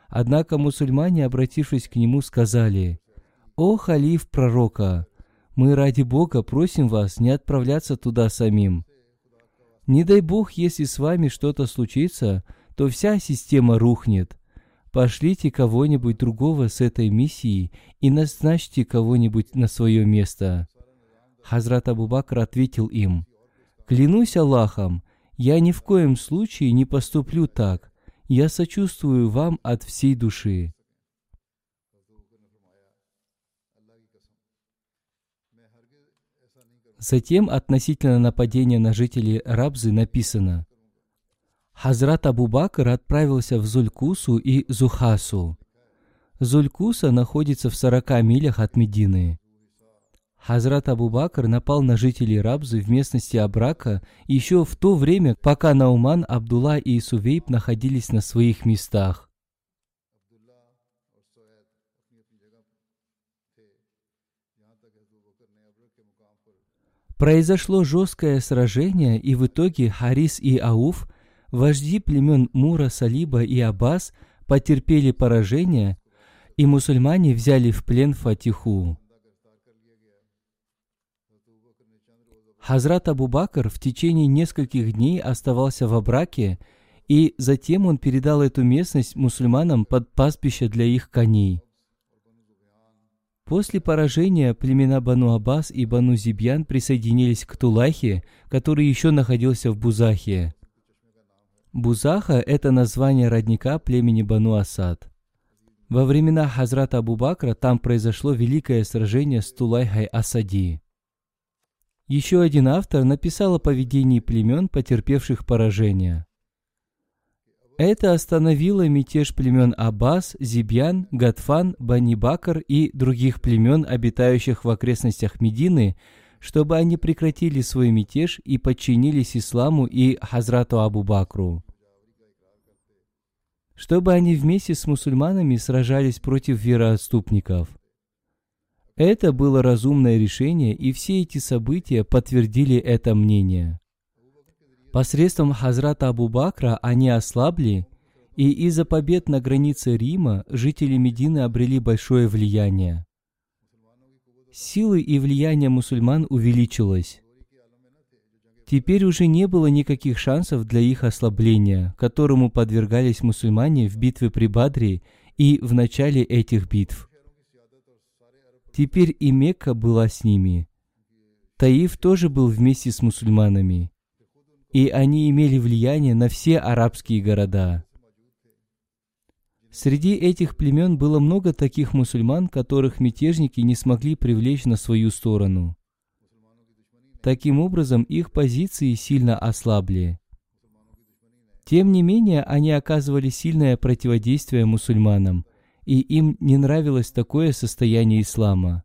Однако 0.06 0.58
мусульмане, 0.58 1.24
обратившись 1.24 1.88
к 1.88 1.96
нему, 1.96 2.20
сказали, 2.20 3.00
«О 3.56 3.78
халиф 3.78 4.28
пророка, 4.28 5.06
мы 5.56 5.74
ради 5.74 6.02
Бога 6.02 6.42
просим 6.42 6.88
вас 6.88 7.20
не 7.20 7.30
отправляться 7.30 7.96
туда 7.96 8.28
самим. 8.28 8.84
Не 9.86 10.04
дай 10.04 10.20
Бог, 10.20 10.52
если 10.52 10.84
с 10.84 10.98
вами 10.98 11.28
что-то 11.28 11.64
случится, 11.64 12.44
то 12.76 12.86
вся 12.88 13.18
система 13.18 13.78
рухнет. 13.78 14.36
Пошлите 14.92 15.52
кого-нибудь 15.52 16.18
другого 16.18 16.68
с 16.68 16.80
этой 16.80 17.10
миссией 17.10 17.70
и 18.00 18.10
назначьте 18.10 18.84
кого-нибудь 18.84 19.54
на 19.54 19.68
свое 19.68 20.04
место. 20.04 20.66
Хазрат 21.44 21.88
Абу 21.88 22.08
Бакр 22.08 22.40
ответил 22.40 22.86
им, 22.86 23.24
«Клянусь 23.86 24.36
Аллахом, 24.36 25.04
я 25.36 25.60
ни 25.60 25.70
в 25.70 25.82
коем 25.82 26.16
случае 26.16 26.72
не 26.72 26.84
поступлю 26.84 27.46
так. 27.46 27.92
Я 28.26 28.48
сочувствую 28.48 29.30
вам 29.30 29.60
от 29.62 29.84
всей 29.84 30.16
души». 30.16 30.74
Затем 36.98 37.48
относительно 37.48 38.18
нападения 38.18 38.78
на 38.78 38.92
жителей 38.92 39.40
Рабзы 39.44 39.92
написано– 39.92 40.66
Хазрат 41.82 42.26
Абу 42.26 42.46
Бакр 42.46 42.88
отправился 42.88 43.58
в 43.58 43.64
Зулькусу 43.64 44.36
и 44.36 44.70
Зухасу. 44.70 45.56
Зулькуса 46.38 47.10
находится 47.10 47.70
в 47.70 47.74
40 47.74 48.22
милях 48.22 48.58
от 48.58 48.76
Медины. 48.76 49.40
Хазрат 50.36 50.90
Абу 50.90 51.08
Бакр 51.08 51.46
напал 51.46 51.80
на 51.80 51.96
жителей 51.96 52.38
Рабзы 52.38 52.82
в 52.82 52.90
местности 52.90 53.38
Абрака 53.38 54.02
еще 54.26 54.66
в 54.66 54.76
то 54.76 54.94
время, 54.94 55.36
пока 55.36 55.72
Науман, 55.72 56.26
Абдулла 56.28 56.76
и 56.76 57.00
Сувейб 57.00 57.48
находились 57.48 58.12
на 58.12 58.20
своих 58.20 58.66
местах. 58.66 59.30
Произошло 67.16 67.84
жесткое 67.84 68.40
сражение, 68.40 69.18
и 69.18 69.34
в 69.34 69.46
итоге 69.46 69.88
Харис 69.88 70.38
и 70.40 70.58
Ауф– 70.58 71.08
вожди 71.50 71.98
племен 71.98 72.48
Мура, 72.52 72.88
Салиба 72.88 73.42
и 73.42 73.60
Аббас 73.60 74.12
потерпели 74.46 75.10
поражение, 75.10 75.98
и 76.56 76.66
мусульмане 76.66 77.34
взяли 77.34 77.70
в 77.70 77.84
плен 77.84 78.12
Фатиху. 78.14 78.98
Хазрат 82.58 83.08
Абу 83.08 83.26
Бакр 83.26 83.68
в 83.68 83.78
течение 83.78 84.26
нескольких 84.26 84.92
дней 84.92 85.18
оставался 85.20 85.88
в 85.88 85.94
Абраке, 85.94 86.58
и 87.08 87.34
затем 87.38 87.86
он 87.86 87.98
передал 87.98 88.42
эту 88.42 88.62
местность 88.62 89.16
мусульманам 89.16 89.84
под 89.84 90.12
пастбище 90.12 90.68
для 90.68 90.84
их 90.84 91.10
коней. 91.10 91.62
После 93.44 93.80
поражения 93.80 94.54
племена 94.54 95.00
Бану 95.00 95.32
Аббас 95.32 95.72
и 95.72 95.84
Бану 95.84 96.14
Зибьян 96.14 96.64
присоединились 96.64 97.44
к 97.44 97.56
Тулахе, 97.56 98.22
который 98.48 98.86
еще 98.86 99.10
находился 99.10 99.72
в 99.72 99.76
Бузахе. 99.76 100.54
Бузаха– 101.72 102.42
это 102.46 102.72
название 102.72 103.28
родника 103.28 103.78
племени 103.78 104.22
Бану 104.22 104.54
Асад. 104.54 105.08
Во 105.88 106.04
времена 106.04 106.48
Хазрата 106.48 106.98
Абу 106.98 107.14
Бакра 107.16 107.54
там 107.54 107.78
произошло 107.78 108.32
великое 108.32 108.82
сражение 108.82 109.40
с 109.40 109.52
Тулайхой 109.52 110.06
Асади. 110.06 110.80
Еще 112.08 112.40
один 112.40 112.66
автор 112.66 113.04
написал 113.04 113.54
о 113.54 113.60
поведении 113.60 114.18
племен, 114.18 114.68
потерпевших 114.68 115.46
поражение. 115.46 116.26
Это 117.78 118.12
остановило 118.12 118.88
мятеж 118.88 119.32
племен 119.32 119.72
Аббас, 119.76 120.36
Зибьян, 120.40 121.06
Гатфан, 121.12 121.76
Бани 121.78 122.16
Бакр 122.16 122.58
и 122.58 122.90
других 122.92 123.40
племен, 123.40 123.86
обитающих 123.88 124.64
в 124.64 124.70
окрестностях 124.70 125.40
Медины, 125.40 125.96
чтобы 126.40 126.76
они 126.76 126.96
прекратили 126.96 127.60
свой 127.60 127.90
мятеж 127.90 128.40
и 128.44 128.58
подчинились 128.58 129.36
исламу 129.36 129.86
и 129.86 130.16
Хазрату 130.20 130.80
Абу 130.80 131.02
Бакру. 131.02 131.62
Чтобы 133.74 134.14
они 134.14 134.34
вместе 134.34 134.74
с 134.74 134.86
мусульманами 134.86 135.56
сражались 135.56 136.18
против 136.18 136.62
вероотступников. 136.62 137.68
Это 138.96 139.32
было 139.32 139.62
разумное 139.62 140.18
решение, 140.18 140.74
и 140.74 140.92
все 140.92 141.22
эти 141.22 141.38
события 141.38 142.04
подтвердили 142.04 142.76
это 142.76 143.14
мнение. 143.14 143.78
Посредством 144.92 145.52
Хазрата 145.52 146.08
Абу 146.08 146.28
Бакра 146.28 146.78
они 146.82 147.10
ослабли, 147.10 147.86
и 148.34 148.50
из-за 148.66 148.84
побед 148.84 149.28
на 149.28 149.40
границе 149.40 149.96
Рима 149.96 150.44
жители 150.48 150.96
Медины 150.96 151.40
обрели 151.40 151.78
большое 151.78 152.28
влияние 152.28 153.06
силы 154.52 155.00
и 155.00 155.18
влияние 155.18 155.68
мусульман 155.68 156.26
увеличилось. 156.28 157.22
Теперь 158.66 159.04
уже 159.04 159.26
не 159.26 159.48
было 159.48 159.66
никаких 159.66 160.18
шансов 160.18 160.64
для 160.64 160.80
их 160.80 161.02
ослабления, 161.02 161.94
которому 161.98 162.50
подвергались 162.50 163.22
мусульмане 163.22 163.88
в 163.88 163.96
битве 163.96 164.30
при 164.30 164.46
Бадре 164.46 165.02
и 165.36 165.58
в 165.60 165.74
начале 165.74 166.22
этих 166.22 166.68
битв. 166.68 167.10
Теперь 168.72 169.14
и 169.18 169.32
Мекка 169.32 169.74
была 169.74 170.08
с 170.08 170.22
ними. 170.22 170.68
Таиф 171.56 171.96
тоже 171.96 172.28
был 172.28 172.46
вместе 172.46 172.92
с 172.92 173.02
мусульманами. 173.02 173.90
И 174.72 174.88
они 174.88 175.28
имели 175.28 175.58
влияние 175.58 176.14
на 176.14 176.28
все 176.28 176.58
арабские 176.58 177.20
города. 177.20 177.84
Среди 179.70 180.14
этих 180.14 180.56
племен 180.56 180.98
было 180.98 181.20
много 181.20 181.52
таких 181.52 181.94
мусульман, 181.94 182.48
которых 182.48 182.98
мятежники 182.98 183.60
не 183.60 183.76
смогли 183.76 184.16
привлечь 184.16 184.64
на 184.64 184.76
свою 184.76 185.10
сторону. 185.10 185.76
Таким 187.22 187.60
образом, 187.60 188.02
их 188.02 188.32
позиции 188.32 188.94
сильно 188.94 189.38
ослабли. 189.38 190.18
Тем 191.64 191.92
не 191.92 192.02
менее, 192.02 192.42
они 192.42 192.72
оказывали 192.72 193.28
сильное 193.28 193.76
противодействие 193.76 194.64
мусульманам, 194.64 195.46
и 195.84 196.00
им 196.00 196.36
не 196.40 196.56
нравилось 196.56 197.12
такое 197.12 197.52
состояние 197.52 198.22
ислама. 198.22 198.82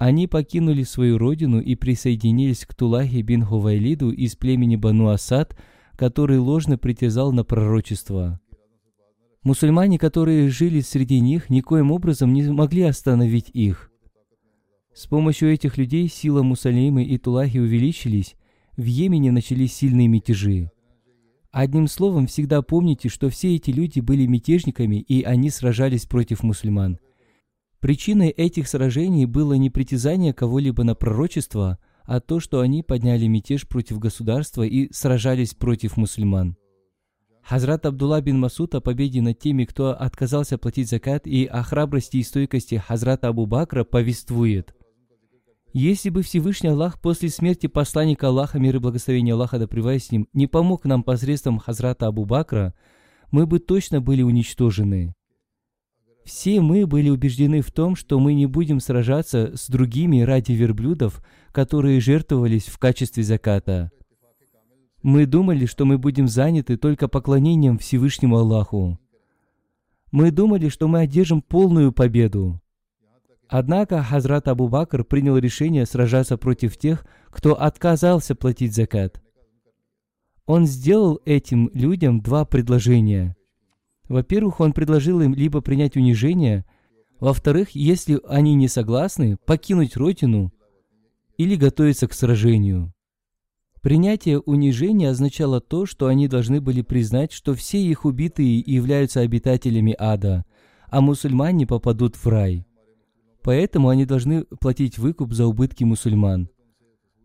Они 0.00 0.26
покинули 0.26 0.82
свою 0.82 1.18
родину 1.18 1.60
и 1.60 1.76
присоединились 1.76 2.66
к 2.66 2.74
Тулахе 2.74 3.22
бин 3.22 3.44
Хувайлиду 3.44 4.10
из 4.10 4.34
племени 4.34 4.74
Бану 4.74 5.10
Асад, 5.10 5.56
который 5.94 6.38
ложно 6.38 6.78
притязал 6.78 7.32
на 7.32 7.44
пророчество. 7.44 8.40
Мусульмане, 9.44 9.98
которые 9.98 10.50
жили 10.50 10.80
среди 10.80 11.18
них, 11.18 11.50
никоим 11.50 11.90
образом 11.90 12.32
не 12.32 12.42
могли 12.44 12.82
остановить 12.82 13.50
их. 13.52 13.90
С 14.94 15.06
помощью 15.06 15.52
этих 15.52 15.78
людей 15.78 16.08
сила 16.08 16.42
Мусалимы 16.42 17.02
и 17.04 17.18
Тулахи 17.18 17.58
увеличились, 17.58 18.36
в 18.76 18.84
Йемене 18.84 19.32
начались 19.32 19.74
сильные 19.74 20.06
мятежи. 20.06 20.70
Одним 21.50 21.88
словом, 21.88 22.28
всегда 22.28 22.62
помните, 22.62 23.08
что 23.08 23.30
все 23.30 23.56
эти 23.56 23.70
люди 23.70 24.00
были 24.00 24.26
мятежниками, 24.26 24.96
и 24.96 25.22
они 25.22 25.50
сражались 25.50 26.06
против 26.06 26.42
мусульман. 26.42 26.98
Причиной 27.80 28.28
этих 28.28 28.68
сражений 28.68 29.26
было 29.26 29.54
не 29.54 29.70
притязание 29.70 30.32
кого-либо 30.32 30.84
на 30.84 30.94
пророчество, 30.94 31.78
а 32.04 32.20
то, 32.20 32.38
что 32.38 32.60
они 32.60 32.82
подняли 32.82 33.26
мятеж 33.26 33.66
против 33.66 33.98
государства 33.98 34.62
и 34.62 34.92
сражались 34.92 35.54
против 35.54 35.96
мусульман. 35.96 36.56
Хазрат 37.42 37.86
Абдулла 37.86 38.20
бин 38.20 38.38
Масуд 38.38 38.74
о 38.74 38.80
победе 38.80 39.20
над 39.20 39.38
теми, 39.38 39.64
кто 39.64 39.90
отказался 39.90 40.58
платить 40.58 40.88
закат, 40.88 41.26
и 41.26 41.44
о 41.44 41.62
храбрости 41.62 42.18
и 42.18 42.22
стойкости 42.22 42.76
Хазрата 42.76 43.28
Абу 43.28 43.46
Бакра 43.46 43.84
повествует. 43.84 44.74
Если 45.72 46.10
бы 46.10 46.22
Всевышний 46.22 46.68
Аллах 46.68 47.00
после 47.00 47.30
смерти 47.30 47.66
посланника 47.66 48.28
Аллаха, 48.28 48.58
мир 48.58 48.76
и 48.76 48.78
благословение 48.78 49.34
Аллаха 49.34 49.58
да 49.58 49.66
с 49.98 50.10
ним, 50.10 50.28
не 50.32 50.46
помог 50.46 50.84
нам 50.84 51.02
посредством 51.02 51.58
Хазрата 51.58 52.06
Абу 52.06 52.24
Бакра, 52.26 52.74
мы 53.30 53.46
бы 53.46 53.58
точно 53.58 54.00
были 54.00 54.22
уничтожены. 54.22 55.14
Все 56.24 56.60
мы 56.60 56.86
были 56.86 57.08
убеждены 57.08 57.62
в 57.62 57.72
том, 57.72 57.96
что 57.96 58.20
мы 58.20 58.34
не 58.34 58.46
будем 58.46 58.78
сражаться 58.80 59.56
с 59.56 59.68
другими 59.68 60.20
ради 60.20 60.52
верблюдов, 60.52 61.22
которые 61.50 62.00
жертвовались 62.00 62.66
в 62.66 62.78
качестве 62.78 63.24
заката. 63.24 63.90
Мы 65.02 65.26
думали, 65.26 65.66
что 65.66 65.84
мы 65.84 65.98
будем 65.98 66.28
заняты 66.28 66.76
только 66.76 67.08
поклонением 67.08 67.78
Всевышнему 67.78 68.38
Аллаху. 68.38 68.98
Мы 70.12 70.30
думали, 70.30 70.68
что 70.68 70.86
мы 70.86 71.00
одержим 71.00 71.42
полную 71.42 71.92
победу. 71.92 72.60
Однако 73.48 74.02
Хазрат 74.02 74.46
Абу 74.48 74.68
Бакр 74.68 75.04
принял 75.04 75.36
решение 75.36 75.86
сражаться 75.86 76.38
против 76.38 76.76
тех, 76.78 77.04
кто 77.30 77.60
отказался 77.60 78.34
платить 78.34 78.74
закат. 78.74 79.20
Он 80.46 80.66
сделал 80.66 81.20
этим 81.24 81.68
людям 81.74 82.20
два 82.20 82.44
предложения. 82.44 83.36
Во-первых, 84.08 84.60
он 84.60 84.72
предложил 84.72 85.20
им 85.20 85.34
либо 85.34 85.60
принять 85.60 85.96
унижение, 85.96 86.64
во-вторых, 87.20 87.70
если 87.70 88.20
они 88.28 88.54
не 88.54 88.68
согласны, 88.68 89.36
покинуть 89.46 89.96
родину 89.96 90.52
или 91.36 91.56
готовиться 91.56 92.08
к 92.08 92.12
сражению. 92.12 92.91
Принятие 93.82 94.38
унижения 94.38 95.10
означало 95.10 95.60
то, 95.60 95.86
что 95.86 96.06
они 96.06 96.28
должны 96.28 96.60
были 96.60 96.82
признать, 96.82 97.32
что 97.32 97.52
все 97.54 97.82
их 97.82 98.04
убитые 98.04 98.60
являются 98.60 99.20
обитателями 99.20 99.96
ада, 99.98 100.44
а 100.88 101.00
мусульмане 101.00 101.66
попадут 101.66 102.14
в 102.14 102.24
рай. 102.28 102.64
Поэтому 103.42 103.88
они 103.88 104.06
должны 104.06 104.44
платить 104.44 104.98
выкуп 104.98 105.32
за 105.32 105.46
убытки 105.46 105.82
мусульман. 105.82 106.48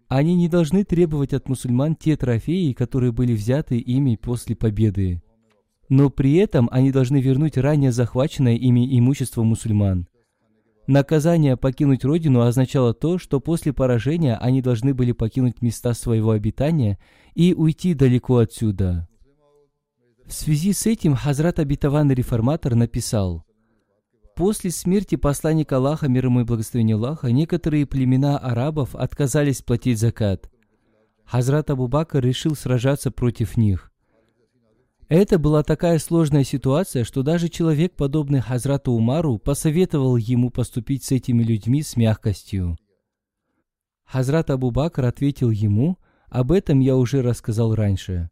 Они 0.08 0.34
не 0.34 0.50
должны 0.50 0.84
требовать 0.84 1.34
от 1.34 1.48
мусульман 1.48 1.96
те 1.96 2.18
трофеи, 2.18 2.74
которые 2.74 3.12
были 3.12 3.34
взяты 3.34 3.78
ими 3.78 4.16
после 4.16 4.56
победы. 4.56 5.22
Но 5.90 6.10
при 6.10 6.38
этом 6.38 6.70
они 6.72 6.92
должны 6.92 7.22
вернуть 7.22 7.58
ранее 7.58 7.92
захваченное 7.92 8.56
ими 8.56 8.98
имущество 8.98 9.44
мусульман. 9.44 10.08
Наказание 10.88 11.58
покинуть 11.58 12.06
родину 12.06 12.42
означало 12.42 12.94
то, 12.94 13.18
что 13.18 13.42
после 13.42 13.74
поражения 13.74 14.38
они 14.38 14.62
должны 14.62 14.94
были 14.94 15.12
покинуть 15.12 15.62
места 15.62 15.94
своего 15.94 16.32
обитания 16.32 16.98
и 17.36 17.54
уйти 17.54 17.94
далеко 17.94 18.38
отсюда. 18.38 19.08
В 20.26 20.32
связи 20.32 20.72
с 20.72 20.86
этим 20.86 21.14
Хазрат 21.16 21.60
Абитаван 21.60 22.12
Реформатор 22.12 22.76
написал, 22.76 23.44
После 24.38 24.70
смерти 24.70 25.16
посланника 25.16 25.78
Аллаха, 25.78 26.08
мир 26.08 26.26
ему 26.26 26.42
и 26.42 26.44
благословения 26.44 26.96
Аллаха, 26.96 27.32
некоторые 27.32 27.88
племена 27.88 28.38
арабов 28.38 28.94
отказались 28.94 29.64
платить 29.64 30.00
закат. 30.00 30.50
Хазрат 31.26 31.72
Абу 31.72 31.88
Бакр 31.88 32.20
решил 32.20 32.56
сражаться 32.56 33.10
против 33.10 33.58
них. 33.58 33.92
Это 35.10 35.40
была 35.40 35.64
такая 35.64 36.00
сложная 36.00 36.44
ситуация, 36.44 37.06
что 37.06 37.24
даже 37.24 37.48
человек, 37.48 37.94
подобный 37.94 38.42
Хазрату 38.42 38.92
Умару, 38.92 39.38
посоветовал 39.38 40.18
ему 40.18 40.50
поступить 40.50 41.06
с 41.06 41.12
этими 41.12 41.44
людьми 41.44 41.82
с 41.82 41.96
мягкостью. 41.96 42.78
Хазрат 44.04 44.50
Абу 44.50 44.72
Бакр 44.72 45.06
ответил 45.06 45.50
ему, 45.50 45.98
об 46.28 46.52
этом 46.52 46.82
я 46.82 46.98
уже 46.98 47.22
рассказал 47.22 47.74
раньше. 47.74 48.30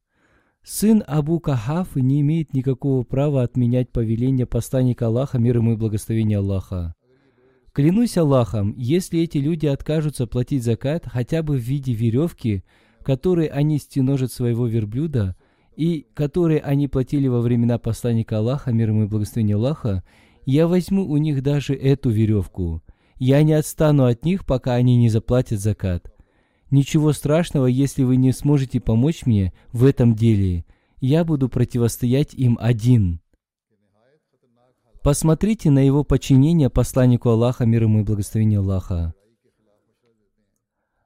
Сын 0.63 1.01
Абу 1.07 1.39
Кахаф 1.39 1.95
не 1.95 2.19
имеет 2.21 2.53
никакого 2.53 3.03
права 3.03 3.43
отменять 3.43 3.91
повеление 3.91 4.45
посланника 4.45 5.07
Аллаха, 5.07 5.37
мир 5.37 5.57
ему 5.57 5.73
и 5.73 5.77
благословение 5.77 6.39
Аллаха. 6.39 6.93
Клянусь 7.71 8.17
Аллахом, 8.17 8.73
если 8.77 9.19
эти 9.19 9.37
люди 9.37 9.65
откажутся 9.65 10.27
платить 10.27 10.63
закат 10.63 11.05
хотя 11.05 11.41
бы 11.41 11.55
в 11.57 11.61
виде 11.61 11.93
веревки, 11.93 12.63
которой 13.03 13.47
они 13.47 13.77
стеножат 13.77 14.31
своего 14.31 14.65
верблюда, 14.65 15.35
и 15.75 16.07
которые 16.13 16.59
они 16.61 16.87
платили 16.87 17.27
во 17.27 17.41
времена 17.41 17.77
посланника 17.77 18.37
Аллаха, 18.37 18.71
мир 18.71 18.89
ему 18.89 19.03
и 19.03 19.07
благословения 19.07 19.55
Аллаха, 19.55 20.03
я 20.45 20.67
возьму 20.67 21.05
у 21.07 21.17
них 21.17 21.41
даже 21.41 21.73
эту 21.73 22.09
веревку. 22.09 22.81
Я 23.17 23.43
не 23.43 23.53
отстану 23.53 24.05
от 24.05 24.25
них, 24.25 24.45
пока 24.45 24.73
они 24.73 24.97
не 24.97 25.09
заплатят 25.09 25.59
закат. 25.59 26.11
Ничего 26.71 27.13
страшного, 27.13 27.67
если 27.67 28.03
вы 28.03 28.17
не 28.17 28.31
сможете 28.31 28.79
помочь 28.79 29.25
мне 29.25 29.53
в 29.71 29.85
этом 29.85 30.15
деле. 30.15 30.65
Я 30.99 31.23
буду 31.23 31.49
противостоять 31.49 32.33
им 32.33 32.57
один. 32.59 33.21
Посмотрите 35.03 35.69
на 35.69 35.79
его 35.79 36.03
подчинение 36.03 36.69
посланнику 36.69 37.29
Аллаха, 37.29 37.65
мир 37.65 37.83
ему 37.83 37.99
и 37.99 38.03
благословение 38.03 38.59
Аллаха. 38.59 39.13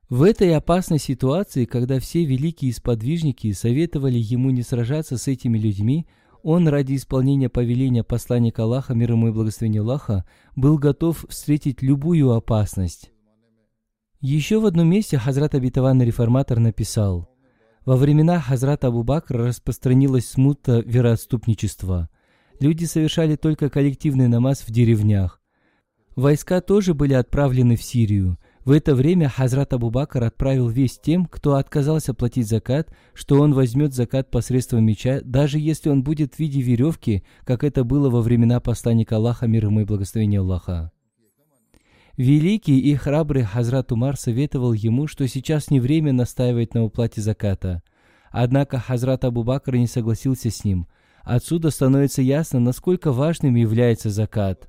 В 0.10 0.24
этой 0.24 0.56
опасной 0.56 0.98
ситуации, 0.98 1.66
когда 1.66 2.00
все 2.00 2.26
великие 2.26 2.74
сподвижники 2.74 3.52
советовали 3.52 4.18
ему 4.18 4.50
не 4.50 4.64
сражаться 4.64 5.20
с 5.20 5.28
этими 5.28 5.60
людьми, 5.60 6.08
он 6.42 6.68
ради 6.68 6.96
исполнения 6.96 7.48
повеления 7.48 8.04
посланника 8.04 8.64
Аллаха, 8.64 8.96
мир 8.96 9.12
ему 9.12 9.28
и 9.28 9.32
благословения 9.32 9.82
Аллаха, 9.82 10.26
был 10.56 10.80
готов 10.80 11.26
встретить 11.30 11.84
любую 11.84 12.32
опасность. 12.32 13.12
Еще 14.20 14.60
в 14.60 14.66
одном 14.66 14.90
месте 14.90 15.20
Хазрат 15.20 15.54
Абитаван 15.54 16.02
Реформатор 16.02 16.58
написал, 16.58 17.30
«Во 17.86 17.96
времена 17.96 18.40
Хазрата 18.40 18.88
Абу 18.88 19.04
Бакра 19.04 19.46
распространилась 19.46 20.28
смута 20.28 20.80
вероотступничества. 20.80 22.10
Люди 22.60 22.86
совершали 22.86 23.36
только 23.36 23.70
коллективный 23.70 24.28
намаз 24.28 24.62
в 24.62 24.72
деревнях. 24.72 25.40
Войска 26.16 26.62
тоже 26.62 26.96
были 26.96 27.14
отправлены 27.14 27.76
в 27.76 27.84
Сирию– 27.84 28.39
в 28.70 28.72
это 28.72 28.94
время 28.94 29.30
Хазрат 29.30 29.74
Абу 29.74 29.90
Бакр 29.90 30.24
отправил 30.24 30.70
весть 30.70 31.02
тем, 31.02 31.26
кто 31.26 31.56
отказался 31.56 32.14
платить 32.14 32.48
закат, 32.48 32.94
что 33.16 33.42
он 33.42 33.56
возьмет 33.56 33.96
закат 33.96 34.30
посредством 34.30 34.86
меча, 34.86 35.22
даже 35.24 35.58
если 35.58 35.90
он 35.90 36.04
будет 36.04 36.36
в 36.36 36.40
виде 36.40 36.62
веревки, 36.62 37.24
как 37.46 37.64
это 37.64 37.84
было 37.84 38.12
во 38.12 38.22
времена 38.22 38.60
посланника 38.60 39.16
Аллаха, 39.16 39.48
мир 39.48 39.66
ему 39.66 39.80
и 39.80 39.86
благословения 39.86 40.40
Аллаха. 40.40 40.92
Великий 42.16 42.80
и 42.80 42.94
храбрый 42.94 43.42
Хазрат 43.42 43.92
Умар 43.92 44.18
советовал 44.18 44.74
ему, 44.74 45.08
что 45.08 45.28
сейчас 45.28 45.72
не 45.72 45.80
время 45.80 46.14
настаивать 46.14 46.76
на 46.76 46.84
уплате 46.84 47.22
заката. 47.22 47.82
Однако 48.30 48.78
Хазрат 48.78 49.26
Абу 49.26 49.44
Бакр 49.44 49.78
не 49.78 49.88
согласился 49.88 50.52
с 50.52 50.64
ним. 50.64 50.86
Отсюда 51.24 51.72
становится 51.72 52.22
ясно, 52.22 52.60
насколько 52.60 53.14
важным 53.14 53.56
является 53.56 54.12
закат 54.12 54.69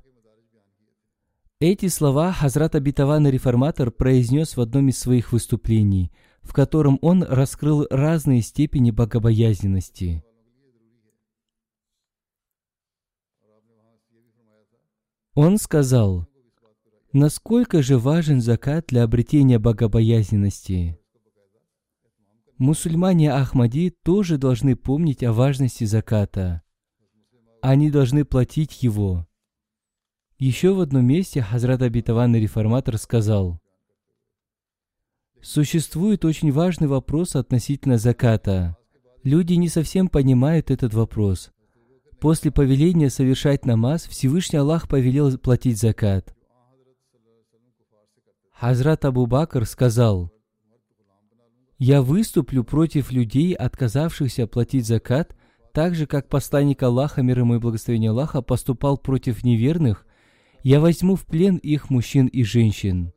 эти 1.61 1.89
слова 1.89 2.33
Хазрат 2.33 2.73
Абитаван 2.73 3.27
Реформатор 3.27 3.91
произнес 3.91 4.57
в 4.57 4.61
одном 4.61 4.89
из 4.89 4.97
своих 4.97 5.31
выступлений, 5.31 6.11
в 6.41 6.53
котором 6.53 6.97
он 7.03 7.21
раскрыл 7.21 7.85
разные 7.91 8.41
степени 8.41 8.89
богобоязненности. 8.89 10.23
Он 15.35 15.59
сказал, 15.59 16.27
насколько 17.13 17.83
же 17.83 17.99
важен 17.99 18.41
закат 18.41 18.87
для 18.87 19.03
обретения 19.03 19.59
богобоязненности. 19.59 20.99
Мусульмане 22.57 23.31
Ахмади 23.31 23.91
тоже 23.91 24.39
должны 24.39 24.75
помнить 24.75 25.23
о 25.23 25.31
важности 25.31 25.83
заката. 25.83 26.63
Они 27.61 27.91
должны 27.91 28.25
платить 28.25 28.81
его– 28.81 29.27
еще 30.41 30.73
в 30.73 30.81
одном 30.81 31.05
месте 31.05 31.41
Хазрат 31.41 31.83
Абитаванный 31.83 32.39
Реформатор 32.39 32.97
сказал, 32.97 33.59
Существует 35.39 36.25
очень 36.25 36.51
важный 36.51 36.87
вопрос 36.87 37.35
относительно 37.35 37.99
заката. 37.99 38.75
Люди 39.23 39.53
не 39.53 39.69
совсем 39.69 40.07
понимают 40.07 40.71
этот 40.71 40.95
вопрос. 40.95 41.51
После 42.19 42.51
повеления 42.51 43.11
совершать 43.11 43.65
намаз 43.65 44.05
Всевышний 44.05 44.57
Аллах 44.57 44.87
повелел 44.87 45.37
платить 45.37 45.79
закат. 45.79 46.35
Хазрат 48.51 49.05
Абу 49.05 49.27
Бакр 49.27 49.65
сказал, 49.65 50.31
«Я 51.77 52.01
выступлю 52.01 52.63
против 52.63 53.11
людей, 53.11 53.53
отказавшихся 53.53 54.47
платить 54.47 54.87
закат, 54.87 55.35
так 55.71 55.93
же, 55.93 56.07
как 56.07 56.29
посланник 56.29 56.81
Аллаха, 56.81 57.21
мир 57.21 57.39
ему 57.39 57.55
и 57.55 57.59
благословение 57.59 58.09
Аллаха, 58.09 58.41
поступал 58.41 58.97
против 58.97 59.43
неверных, 59.43 60.05
я 60.63 60.79
возьму 60.79 61.15
в 61.15 61.25
плен 61.25 61.57
их 61.57 61.89
мужчин 61.89 62.27
и 62.27 62.43
женщин. 62.43 63.11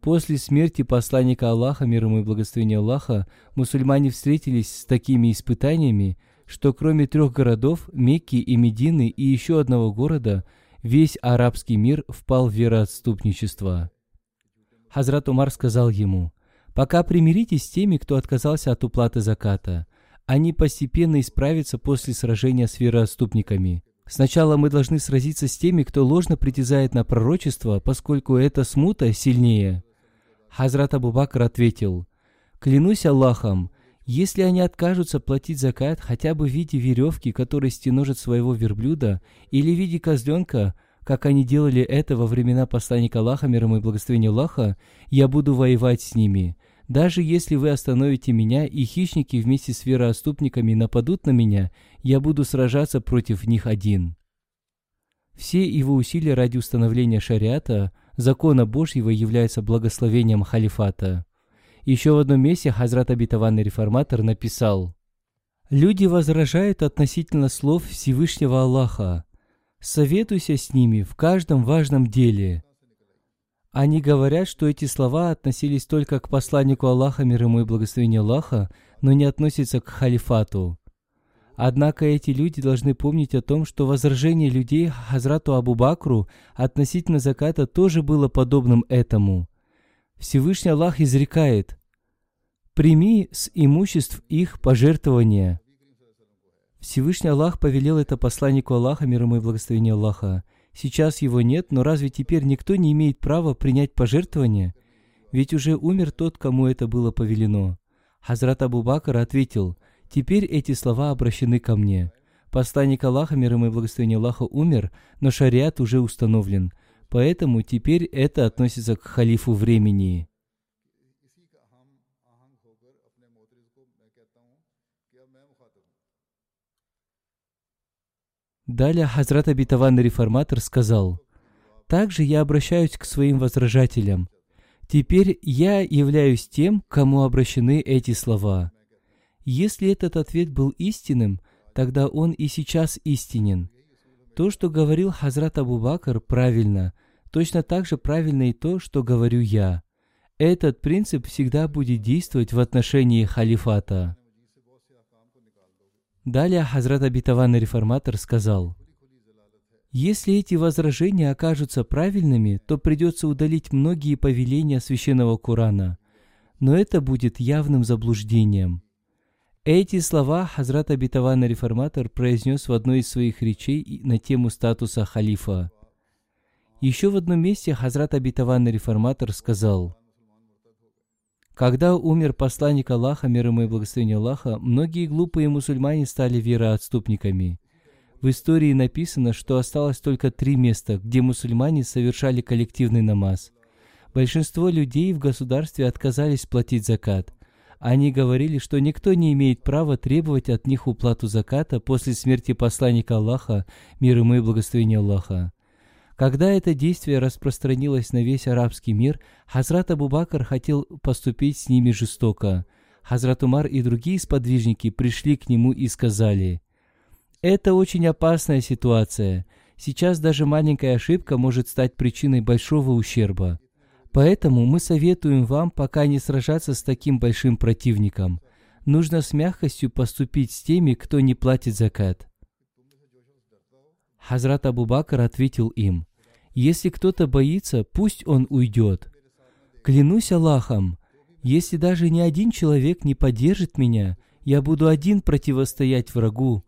После 0.00 0.38
смерти 0.38 0.82
посланника 0.82 1.50
Аллаха, 1.50 1.84
мир 1.84 2.04
ему 2.04 2.20
и 2.20 2.22
благословения 2.22 2.78
Аллаха, 2.78 3.26
мусульмане 3.54 4.10
встретились 4.10 4.74
с 4.74 4.84
такими 4.86 5.30
испытаниями, 5.30 6.16
что 6.46 6.72
кроме 6.72 7.06
трех 7.06 7.32
городов, 7.32 7.90
Мекки 7.92 8.36
и 8.36 8.56
Медины 8.56 9.08
и 9.08 9.22
еще 9.22 9.60
одного 9.60 9.92
города, 9.92 10.44
весь 10.82 11.18
арабский 11.20 11.76
мир 11.76 12.04
впал 12.08 12.48
в 12.48 12.54
вероотступничество. 12.54 13.90
Хазрат 14.88 15.28
Умар 15.28 15.50
сказал 15.50 15.90
ему, 15.90 16.32
«Пока 16.74 17.02
примиритесь 17.02 17.64
с 17.64 17.70
теми, 17.70 17.98
кто 17.98 18.16
отказался 18.16 18.72
от 18.72 18.82
уплаты 18.84 19.20
заката. 19.20 19.86
Они 20.24 20.52
постепенно 20.52 21.20
исправятся 21.20 21.76
после 21.76 22.14
сражения 22.14 22.66
с 22.66 22.80
вероотступниками. 22.80 23.82
Сначала 24.10 24.56
мы 24.56 24.70
должны 24.70 24.98
сразиться 24.98 25.46
с 25.46 25.56
теми, 25.56 25.84
кто 25.84 26.04
ложно 26.04 26.36
притязает 26.36 26.94
на 26.94 27.04
пророчество, 27.04 27.78
поскольку 27.78 28.34
эта 28.34 28.64
смута 28.64 29.12
сильнее. 29.12 29.84
Хазрат 30.48 30.94
Абу 30.94 31.12
Бакр 31.12 31.42
ответил, 31.42 32.08
«Клянусь 32.58 33.06
Аллахом, 33.06 33.70
если 34.06 34.42
они 34.42 34.62
откажутся 34.62 35.20
платить 35.20 35.60
закат 35.60 36.00
хотя 36.00 36.34
бы 36.34 36.48
в 36.48 36.50
виде 36.50 36.76
веревки, 36.76 37.30
которой 37.30 37.70
стеножат 37.70 38.18
своего 38.18 38.52
верблюда, 38.52 39.22
или 39.52 39.72
в 39.72 39.78
виде 39.78 40.00
козленка, 40.00 40.74
как 41.04 41.24
они 41.24 41.44
делали 41.44 41.82
это 41.82 42.16
во 42.16 42.26
времена 42.26 42.66
посланника 42.66 43.20
Аллаха, 43.20 43.46
мир 43.46 43.62
ему 43.62 43.76
и 43.76 43.80
благословения 43.80 44.30
Аллаха, 44.30 44.76
я 45.10 45.28
буду 45.28 45.54
воевать 45.54 46.02
с 46.02 46.16
ними. 46.16 46.56
Даже 46.88 47.22
если 47.22 47.54
вы 47.54 47.70
остановите 47.70 48.32
меня, 48.32 48.66
и 48.66 48.82
хищники 48.82 49.36
вместе 49.36 49.72
с 49.72 49.86
вероотступниками 49.86 50.74
нападут 50.74 51.26
на 51.26 51.30
меня, 51.30 51.70
я 52.02 52.20
буду 52.20 52.44
сражаться 52.44 53.00
против 53.00 53.46
них 53.46 53.66
один». 53.66 54.16
Все 55.34 55.66
его 55.66 55.94
усилия 55.94 56.34
ради 56.34 56.58
установления 56.58 57.20
шариата, 57.20 57.92
закона 58.16 58.66
Божьего, 58.66 59.08
являются 59.08 59.62
благословением 59.62 60.42
халифата. 60.42 61.24
Еще 61.84 62.12
в 62.12 62.18
одном 62.18 62.40
месте 62.40 62.70
Хазрат 62.70 63.10
Абитаванный 63.10 63.62
Реформатор 63.62 64.22
написал 64.22 64.94
«Люди 65.70 66.04
возражают 66.04 66.82
относительно 66.82 67.48
слов 67.48 67.86
Всевышнего 67.86 68.62
Аллаха. 68.62 69.24
Советуйся 69.80 70.56
с 70.56 70.74
ними 70.74 71.02
в 71.02 71.14
каждом 71.14 71.64
важном 71.64 72.06
деле». 72.06 72.62
Они 73.72 74.00
говорят, 74.00 74.48
что 74.48 74.68
эти 74.68 74.86
слова 74.86 75.30
относились 75.30 75.86
только 75.86 76.18
к 76.18 76.28
посланнику 76.28 76.88
Аллаха, 76.88 77.24
мир 77.24 77.44
ему 77.44 77.60
и 77.60 77.64
благословение 77.64 78.20
Аллаха, 78.20 78.68
но 79.00 79.12
не 79.12 79.24
относятся 79.24 79.80
к 79.80 79.88
халифату. 79.88 80.79
Однако 81.62 82.06
эти 82.06 82.30
люди 82.30 82.62
должны 82.62 82.94
помнить 82.94 83.34
о 83.34 83.42
том, 83.42 83.66
что 83.66 83.86
возражение 83.86 84.48
людей 84.48 84.86
Хазрату 84.86 85.52
Абу 85.52 85.74
Бакру 85.74 86.26
относительно 86.54 87.18
заката 87.18 87.66
тоже 87.66 88.02
было 88.02 88.28
подобным 88.28 88.86
этому. 88.88 89.46
Всевышний 90.16 90.70
Аллах 90.70 91.00
изрекает 91.00 91.78
«Прими 92.72 93.28
с 93.30 93.50
имуществ 93.52 94.22
их 94.30 94.58
пожертвования». 94.62 95.60
Всевышний 96.78 97.28
Аллах 97.28 97.60
повелел 97.60 97.98
это 97.98 98.16
посланнику 98.16 98.72
Аллаха, 98.72 99.06
мир 99.06 99.24
ему 99.24 99.36
и 99.36 99.40
благословение 99.40 99.92
Аллаха. 99.92 100.44
Сейчас 100.72 101.20
его 101.20 101.42
нет, 101.42 101.72
но 101.72 101.82
разве 101.82 102.08
теперь 102.08 102.44
никто 102.44 102.74
не 102.76 102.92
имеет 102.92 103.20
права 103.20 103.52
принять 103.52 103.94
пожертвование? 103.94 104.72
Ведь 105.30 105.52
уже 105.52 105.76
умер 105.76 106.10
тот, 106.12 106.38
кому 106.38 106.68
это 106.68 106.88
было 106.88 107.10
повелено. 107.10 107.76
Хазрат 108.22 108.62
Абу 108.62 108.82
Бакр 108.82 109.18
ответил, 109.18 109.76
Теперь 110.10 110.44
эти 110.44 110.72
слова 110.72 111.10
обращены 111.10 111.60
ко 111.60 111.76
мне. 111.76 112.12
Посланник 112.50 113.04
Аллаха, 113.04 113.36
мир 113.36 113.52
ему 113.52 113.66
и 113.66 113.70
благословение 113.70 114.18
Аллаха, 114.18 114.42
умер, 114.42 114.90
но 115.20 115.30
шариат 115.30 115.80
уже 115.80 116.00
установлен. 116.00 116.72
Поэтому 117.08 117.62
теперь 117.62 118.04
это 118.04 118.44
относится 118.44 118.96
к 118.96 119.02
халифу 119.02 119.52
времени. 119.52 120.28
Далее 128.66 129.06
Хазрат 129.06 129.48
Абитаванный 129.48 130.02
реформатор 130.02 130.60
сказал, 130.60 131.20
«Также 131.86 132.24
я 132.24 132.40
обращаюсь 132.40 132.96
к 132.96 133.04
своим 133.04 133.38
возражателям. 133.38 134.28
Теперь 134.88 135.38
я 135.42 135.80
являюсь 135.80 136.48
тем, 136.48 136.82
кому 136.88 137.22
обращены 137.22 137.80
эти 137.80 138.12
слова. 138.12 138.72
Если 139.44 139.90
этот 139.90 140.16
ответ 140.16 140.50
был 140.50 140.70
истинным, 140.70 141.40
тогда 141.74 142.08
он 142.08 142.32
и 142.32 142.46
сейчас 142.46 142.98
истинен. 143.04 143.70
То, 144.36 144.50
что 144.50 144.70
говорил 144.70 145.10
Хазрат 145.10 145.58
Абу 145.58 145.78
Бакр, 145.78 146.20
правильно. 146.20 146.92
Точно 147.30 147.62
так 147.62 147.86
же 147.86 147.96
правильно 147.96 148.50
и 148.50 148.52
то, 148.52 148.78
что 148.78 149.02
говорю 149.02 149.40
я. 149.40 149.82
Этот 150.38 150.80
принцип 150.80 151.26
всегда 151.26 151.68
будет 151.68 152.00
действовать 152.00 152.52
в 152.52 152.60
отношении 152.60 153.24
халифата. 153.24 154.16
Далее 156.24 156.62
Хазрат 156.64 157.02
Абитаванный 157.02 157.60
Реформатор 157.60 158.16
сказал, 158.16 158.76
«Если 159.90 160.34
эти 160.34 160.54
возражения 160.54 161.30
окажутся 161.30 161.82
правильными, 161.82 162.60
то 162.66 162.78
придется 162.78 163.26
удалить 163.26 163.72
многие 163.72 164.14
повеления 164.14 164.80
Священного 164.80 165.36
Корана, 165.36 165.98
но 166.60 166.76
это 166.76 167.00
будет 167.00 167.40
явным 167.40 167.84
заблуждением». 167.84 168.82
Эти 169.72 170.00
слова 170.00 170.46
Хазрат 170.46 170.90
Абитаванный 170.90 171.46
Реформатор 171.46 172.08
произнес 172.08 172.66
в 172.66 172.72
одной 172.72 172.98
из 172.98 173.08
своих 173.08 173.40
речей 173.40 174.00
на 174.02 174.18
тему 174.18 174.50
статуса 174.50 175.04
халифа. 175.04 175.70
Еще 176.80 177.08
в 177.08 177.14
одном 177.14 177.38
месте 177.38 177.72
Хазрат 177.72 178.14
Абитаванный 178.14 178.72
Реформатор 178.72 179.32
сказал– 179.32 179.96
когда 181.54 181.94
умер 181.94 182.32
посланник 182.32 182.90
Аллаха, 182.90 183.28
мир 183.28 183.46
ему 183.46 183.62
и 183.62 183.66
благословение 183.68 184.16
Аллаха, 184.16 184.58
многие 184.58 185.06
глупые 185.06 185.48
мусульмане 185.48 186.04
стали 186.04 186.40
вероотступниками. 186.40 187.60
В 188.20 188.28
истории 188.28 188.72
написано, 188.72 189.32
что 189.32 189.56
осталось 189.56 190.00
только 190.00 190.32
три 190.32 190.56
места, 190.56 190.98
где 190.98 191.22
мусульмане 191.22 191.84
совершали 191.84 192.40
коллективный 192.40 193.02
намаз. 193.02 193.52
Большинство 194.14 194.68
людей 194.68 195.12
в 195.12 195.20
государстве 195.20 195.86
отказались 195.86 196.46
платить 196.46 196.86
закат. 196.86 197.32
Они 197.80 198.12
говорили, 198.12 198.58
что 198.58 198.78
никто 198.78 199.14
не 199.14 199.32
имеет 199.32 199.62
права 199.62 199.96
требовать 199.96 200.50
от 200.50 200.66
них 200.66 200.86
уплату 200.86 201.28
заката 201.28 201.80
после 201.80 202.12
смерти 202.12 202.52
посланника 202.52 203.16
Аллаха, 203.16 203.64
мир 204.00 204.18
ему 204.18 204.34
и 204.34 204.40
благословение 204.40 204.98
Аллаха. 204.98 205.50
Когда 206.14 206.50
это 206.50 206.74
действие 206.74 207.20
распространилось 207.20 208.12
на 208.12 208.22
весь 208.22 208.46
арабский 208.46 208.92
мир, 208.92 209.18
Хазрат 209.46 209.90
Абу 209.90 210.10
Бакр 210.10 210.44
хотел 210.44 210.84
поступить 211.00 211.56
с 211.56 211.70
ними 211.70 211.90
жестоко. 211.90 212.66
Хазрат 213.02 213.42
Умар 213.42 213.66
и 213.66 213.80
другие 213.80 214.20
сподвижники 214.20 214.90
пришли 214.90 215.38
к 215.38 215.48
нему 215.48 215.72
и 215.72 215.88
сказали, 215.88 216.60
«Это 217.40 217.72
очень 217.72 218.06
опасная 218.06 218.60
ситуация. 218.60 219.46
Сейчас 219.78 220.20
даже 220.20 220.44
маленькая 220.44 220.96
ошибка 220.96 221.38
может 221.38 221.66
стать 221.68 221.96
причиной 221.96 222.42
большого 222.42 222.90
ущерба. 222.90 223.58
Поэтому 224.12 224.66
мы 224.66 224.80
советуем 224.80 225.44
вам 225.44 225.70
пока 225.70 226.06
не 226.06 226.18
сражаться 226.18 226.74
с 226.74 226.82
таким 226.82 227.18
большим 227.18 227.56
противником. 227.56 228.40
Нужно 228.84 229.22
с 229.22 229.32
мягкостью 229.32 229.90
поступить 229.90 230.52
с 230.52 230.62
теми, 230.62 230.94
кто 230.94 231.20
не 231.20 231.34
платит 231.34 231.76
закат». 231.76 232.28
Хазрат 234.18 234.66
Абу 234.66 234.84
Бакр 234.84 235.20
ответил 235.20 235.68
им, 235.68 236.06
если 236.54 236.88
кто-то 236.88 237.26
боится, 237.26 237.84
пусть 237.84 238.26
он 238.26 238.46
уйдет. 238.50 239.10
Клянусь 239.82 240.32
Аллахом, 240.32 240.98
если 241.42 241.76
даже 241.76 242.10
ни 242.10 242.20
один 242.20 242.50
человек 242.50 243.04
не 243.04 243.14
поддержит 243.14 243.78
меня, 243.78 244.18
я 244.44 244.60
буду 244.60 244.88
один 244.88 245.22
противостоять 245.22 246.14
врагу. 246.14 246.64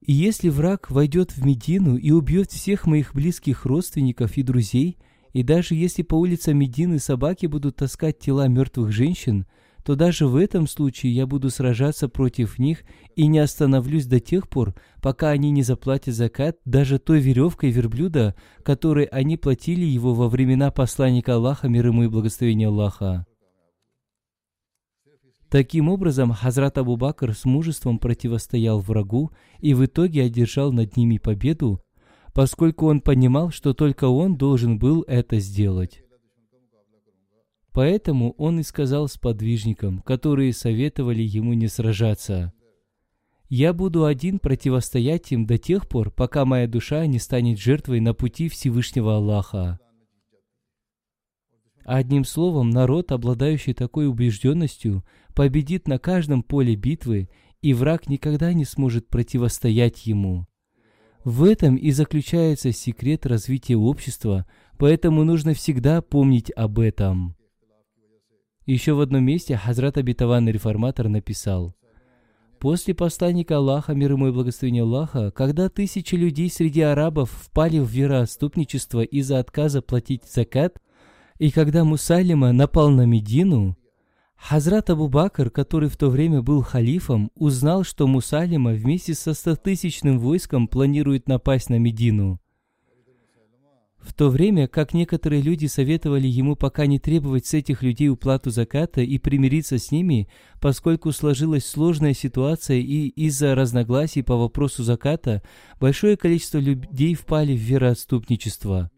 И 0.00 0.12
если 0.12 0.48
враг 0.48 0.90
войдет 0.90 1.32
в 1.32 1.44
Медину 1.44 1.96
и 1.96 2.10
убьет 2.10 2.50
всех 2.50 2.86
моих 2.86 3.14
близких 3.14 3.64
родственников 3.64 4.36
и 4.36 4.42
друзей, 4.42 4.98
и 5.34 5.42
даже 5.42 5.74
если 5.74 6.02
по 6.02 6.14
улицам 6.14 6.56
Медины 6.56 6.98
собаки 6.98 7.46
будут 7.46 7.76
таскать 7.76 8.20
тела 8.20 8.46
мертвых 8.46 8.92
женщин, 8.92 9.46
то 9.84 9.96
даже 9.96 10.26
в 10.26 10.36
этом 10.36 10.66
случае 10.66 11.12
я 11.12 11.26
буду 11.26 11.50
сражаться 11.50 12.08
против 12.08 12.58
них 12.58 12.84
и 13.16 13.26
не 13.26 13.40
остановлюсь 13.40 14.06
до 14.06 14.20
тех 14.20 14.48
пор, 14.48 14.74
пока 15.02 15.28
они 15.30 15.50
не 15.50 15.62
заплатят 15.62 16.14
закат 16.14 16.56
даже 16.64 16.98
той 16.98 17.18
веревкой 17.18 17.70
верблюда, 17.70 18.34
которой 18.62 19.04
они 19.06 19.36
платили 19.36 19.84
его 19.84 20.14
во 20.14 20.28
времена 20.28 20.70
посланника 20.70 21.34
Аллаха, 21.34 21.68
мир 21.68 21.88
ему 21.88 22.04
и 22.04 22.08
благословения 22.08 22.68
Аллаха. 22.68 23.26
Таким 25.50 25.88
образом, 25.88 26.32
Хазрат 26.32 26.78
Абу 26.78 26.96
Бакр 26.96 27.34
с 27.34 27.44
мужеством 27.44 27.98
противостоял 27.98 28.80
врагу 28.80 29.32
и 29.58 29.74
в 29.74 29.84
итоге 29.84 30.22
одержал 30.22 30.72
над 30.72 30.96
ними 30.96 31.18
победу, 31.18 31.83
поскольку 32.34 32.86
он 32.86 33.00
понимал, 33.00 33.50
что 33.50 33.72
только 33.72 34.06
он 34.06 34.36
должен 34.36 34.78
был 34.78 35.02
это 35.06 35.38
сделать. 35.38 36.02
Поэтому 37.72 38.32
он 38.32 38.60
и 38.60 38.62
сказал 38.62 39.08
сподвижникам, 39.08 40.00
которые 40.00 40.52
советовали 40.52 41.22
ему 41.22 41.54
не 41.54 41.68
сражаться, 41.68 42.52
«Я 43.48 43.72
буду 43.72 44.04
один 44.04 44.38
противостоять 44.38 45.30
им 45.30 45.46
до 45.46 45.58
тех 45.58 45.88
пор, 45.88 46.10
пока 46.10 46.44
моя 46.44 46.66
душа 46.66 47.06
не 47.06 47.18
станет 47.18 47.58
жертвой 47.58 48.00
на 48.00 48.14
пути 48.14 48.48
Всевышнего 48.48 49.16
Аллаха». 49.16 49.78
Одним 51.84 52.24
словом, 52.24 52.70
народ, 52.70 53.12
обладающий 53.12 53.74
такой 53.74 54.08
убежденностью, 54.08 55.04
победит 55.34 55.86
на 55.86 55.98
каждом 55.98 56.42
поле 56.42 56.74
битвы, 56.74 57.28
и 57.60 57.74
враг 57.74 58.08
никогда 58.08 58.52
не 58.54 58.64
сможет 58.64 59.08
противостоять 59.08 60.06
ему. 60.06 60.46
В 61.24 61.44
этом 61.44 61.76
и 61.76 61.90
заключается 61.90 62.70
секрет 62.72 63.24
развития 63.24 63.76
общества, 63.76 64.46
поэтому 64.76 65.24
нужно 65.24 65.54
всегда 65.54 66.02
помнить 66.02 66.50
об 66.50 66.78
этом. 66.78 67.34
Еще 68.66 68.92
в 68.92 69.00
одном 69.00 69.24
месте 69.24 69.56
Хазрат 69.56 69.96
Абитаванный 69.96 70.52
Реформатор 70.52 71.08
написал, 71.08 71.74
После 72.60 72.94
посланника 72.94 73.58
Аллаха, 73.58 73.92
мир 73.92 74.12
ему 74.12 74.28
и 74.28 74.32
благословение 74.32 74.84
Аллаха, 74.84 75.30
когда 75.30 75.68
тысячи 75.68 76.14
людей 76.14 76.50
среди 76.50 76.80
арабов 76.80 77.30
впали 77.30 77.78
в 77.78 77.88
вероотступничество 77.88 79.02
из-за 79.02 79.38
отказа 79.38 79.82
платить 79.82 80.24
закат, 80.24 80.80
И 81.38 81.50
когда 81.50 81.84
Мусайлима 81.84 82.52
напал 82.52 82.90
на 82.90 83.04
Медину, 83.04 83.76
Хазрат 84.46 84.90
Абу 84.90 85.08
Бакр, 85.08 85.48
который 85.48 85.88
в 85.88 85.96
то 85.96 86.10
время 86.10 86.42
был 86.42 86.60
халифом, 86.60 87.30
узнал, 87.34 87.82
что 87.82 88.06
Мусалима 88.06 88.72
вместе 88.72 89.14
со 89.14 89.32
стотысячным 89.32 90.18
войском 90.18 90.68
планирует 90.68 91.28
напасть 91.28 91.70
на 91.70 91.78
Медину. 91.78 92.38
В 93.96 94.12
то 94.12 94.28
время, 94.28 94.68
как 94.68 94.92
некоторые 94.92 95.40
люди 95.40 95.64
советовали 95.64 96.26
ему 96.26 96.56
пока 96.56 96.84
не 96.84 96.98
требовать 96.98 97.46
с 97.46 97.54
этих 97.54 97.82
людей 97.82 98.10
уплату 98.10 98.50
заката 98.50 99.00
и 99.00 99.16
примириться 99.16 99.78
с 99.78 99.90
ними, 99.90 100.28
поскольку 100.60 101.10
сложилась 101.12 101.64
сложная 101.64 102.12
ситуация 102.12 102.80
и 102.80 103.08
из-за 103.08 103.54
разногласий 103.54 104.20
по 104.20 104.36
вопросу 104.36 104.82
заката 104.82 105.42
большое 105.80 106.18
количество 106.18 106.58
людей 106.58 107.14
впали 107.14 107.56
в 107.56 107.60
вероотступничество. 107.60 108.90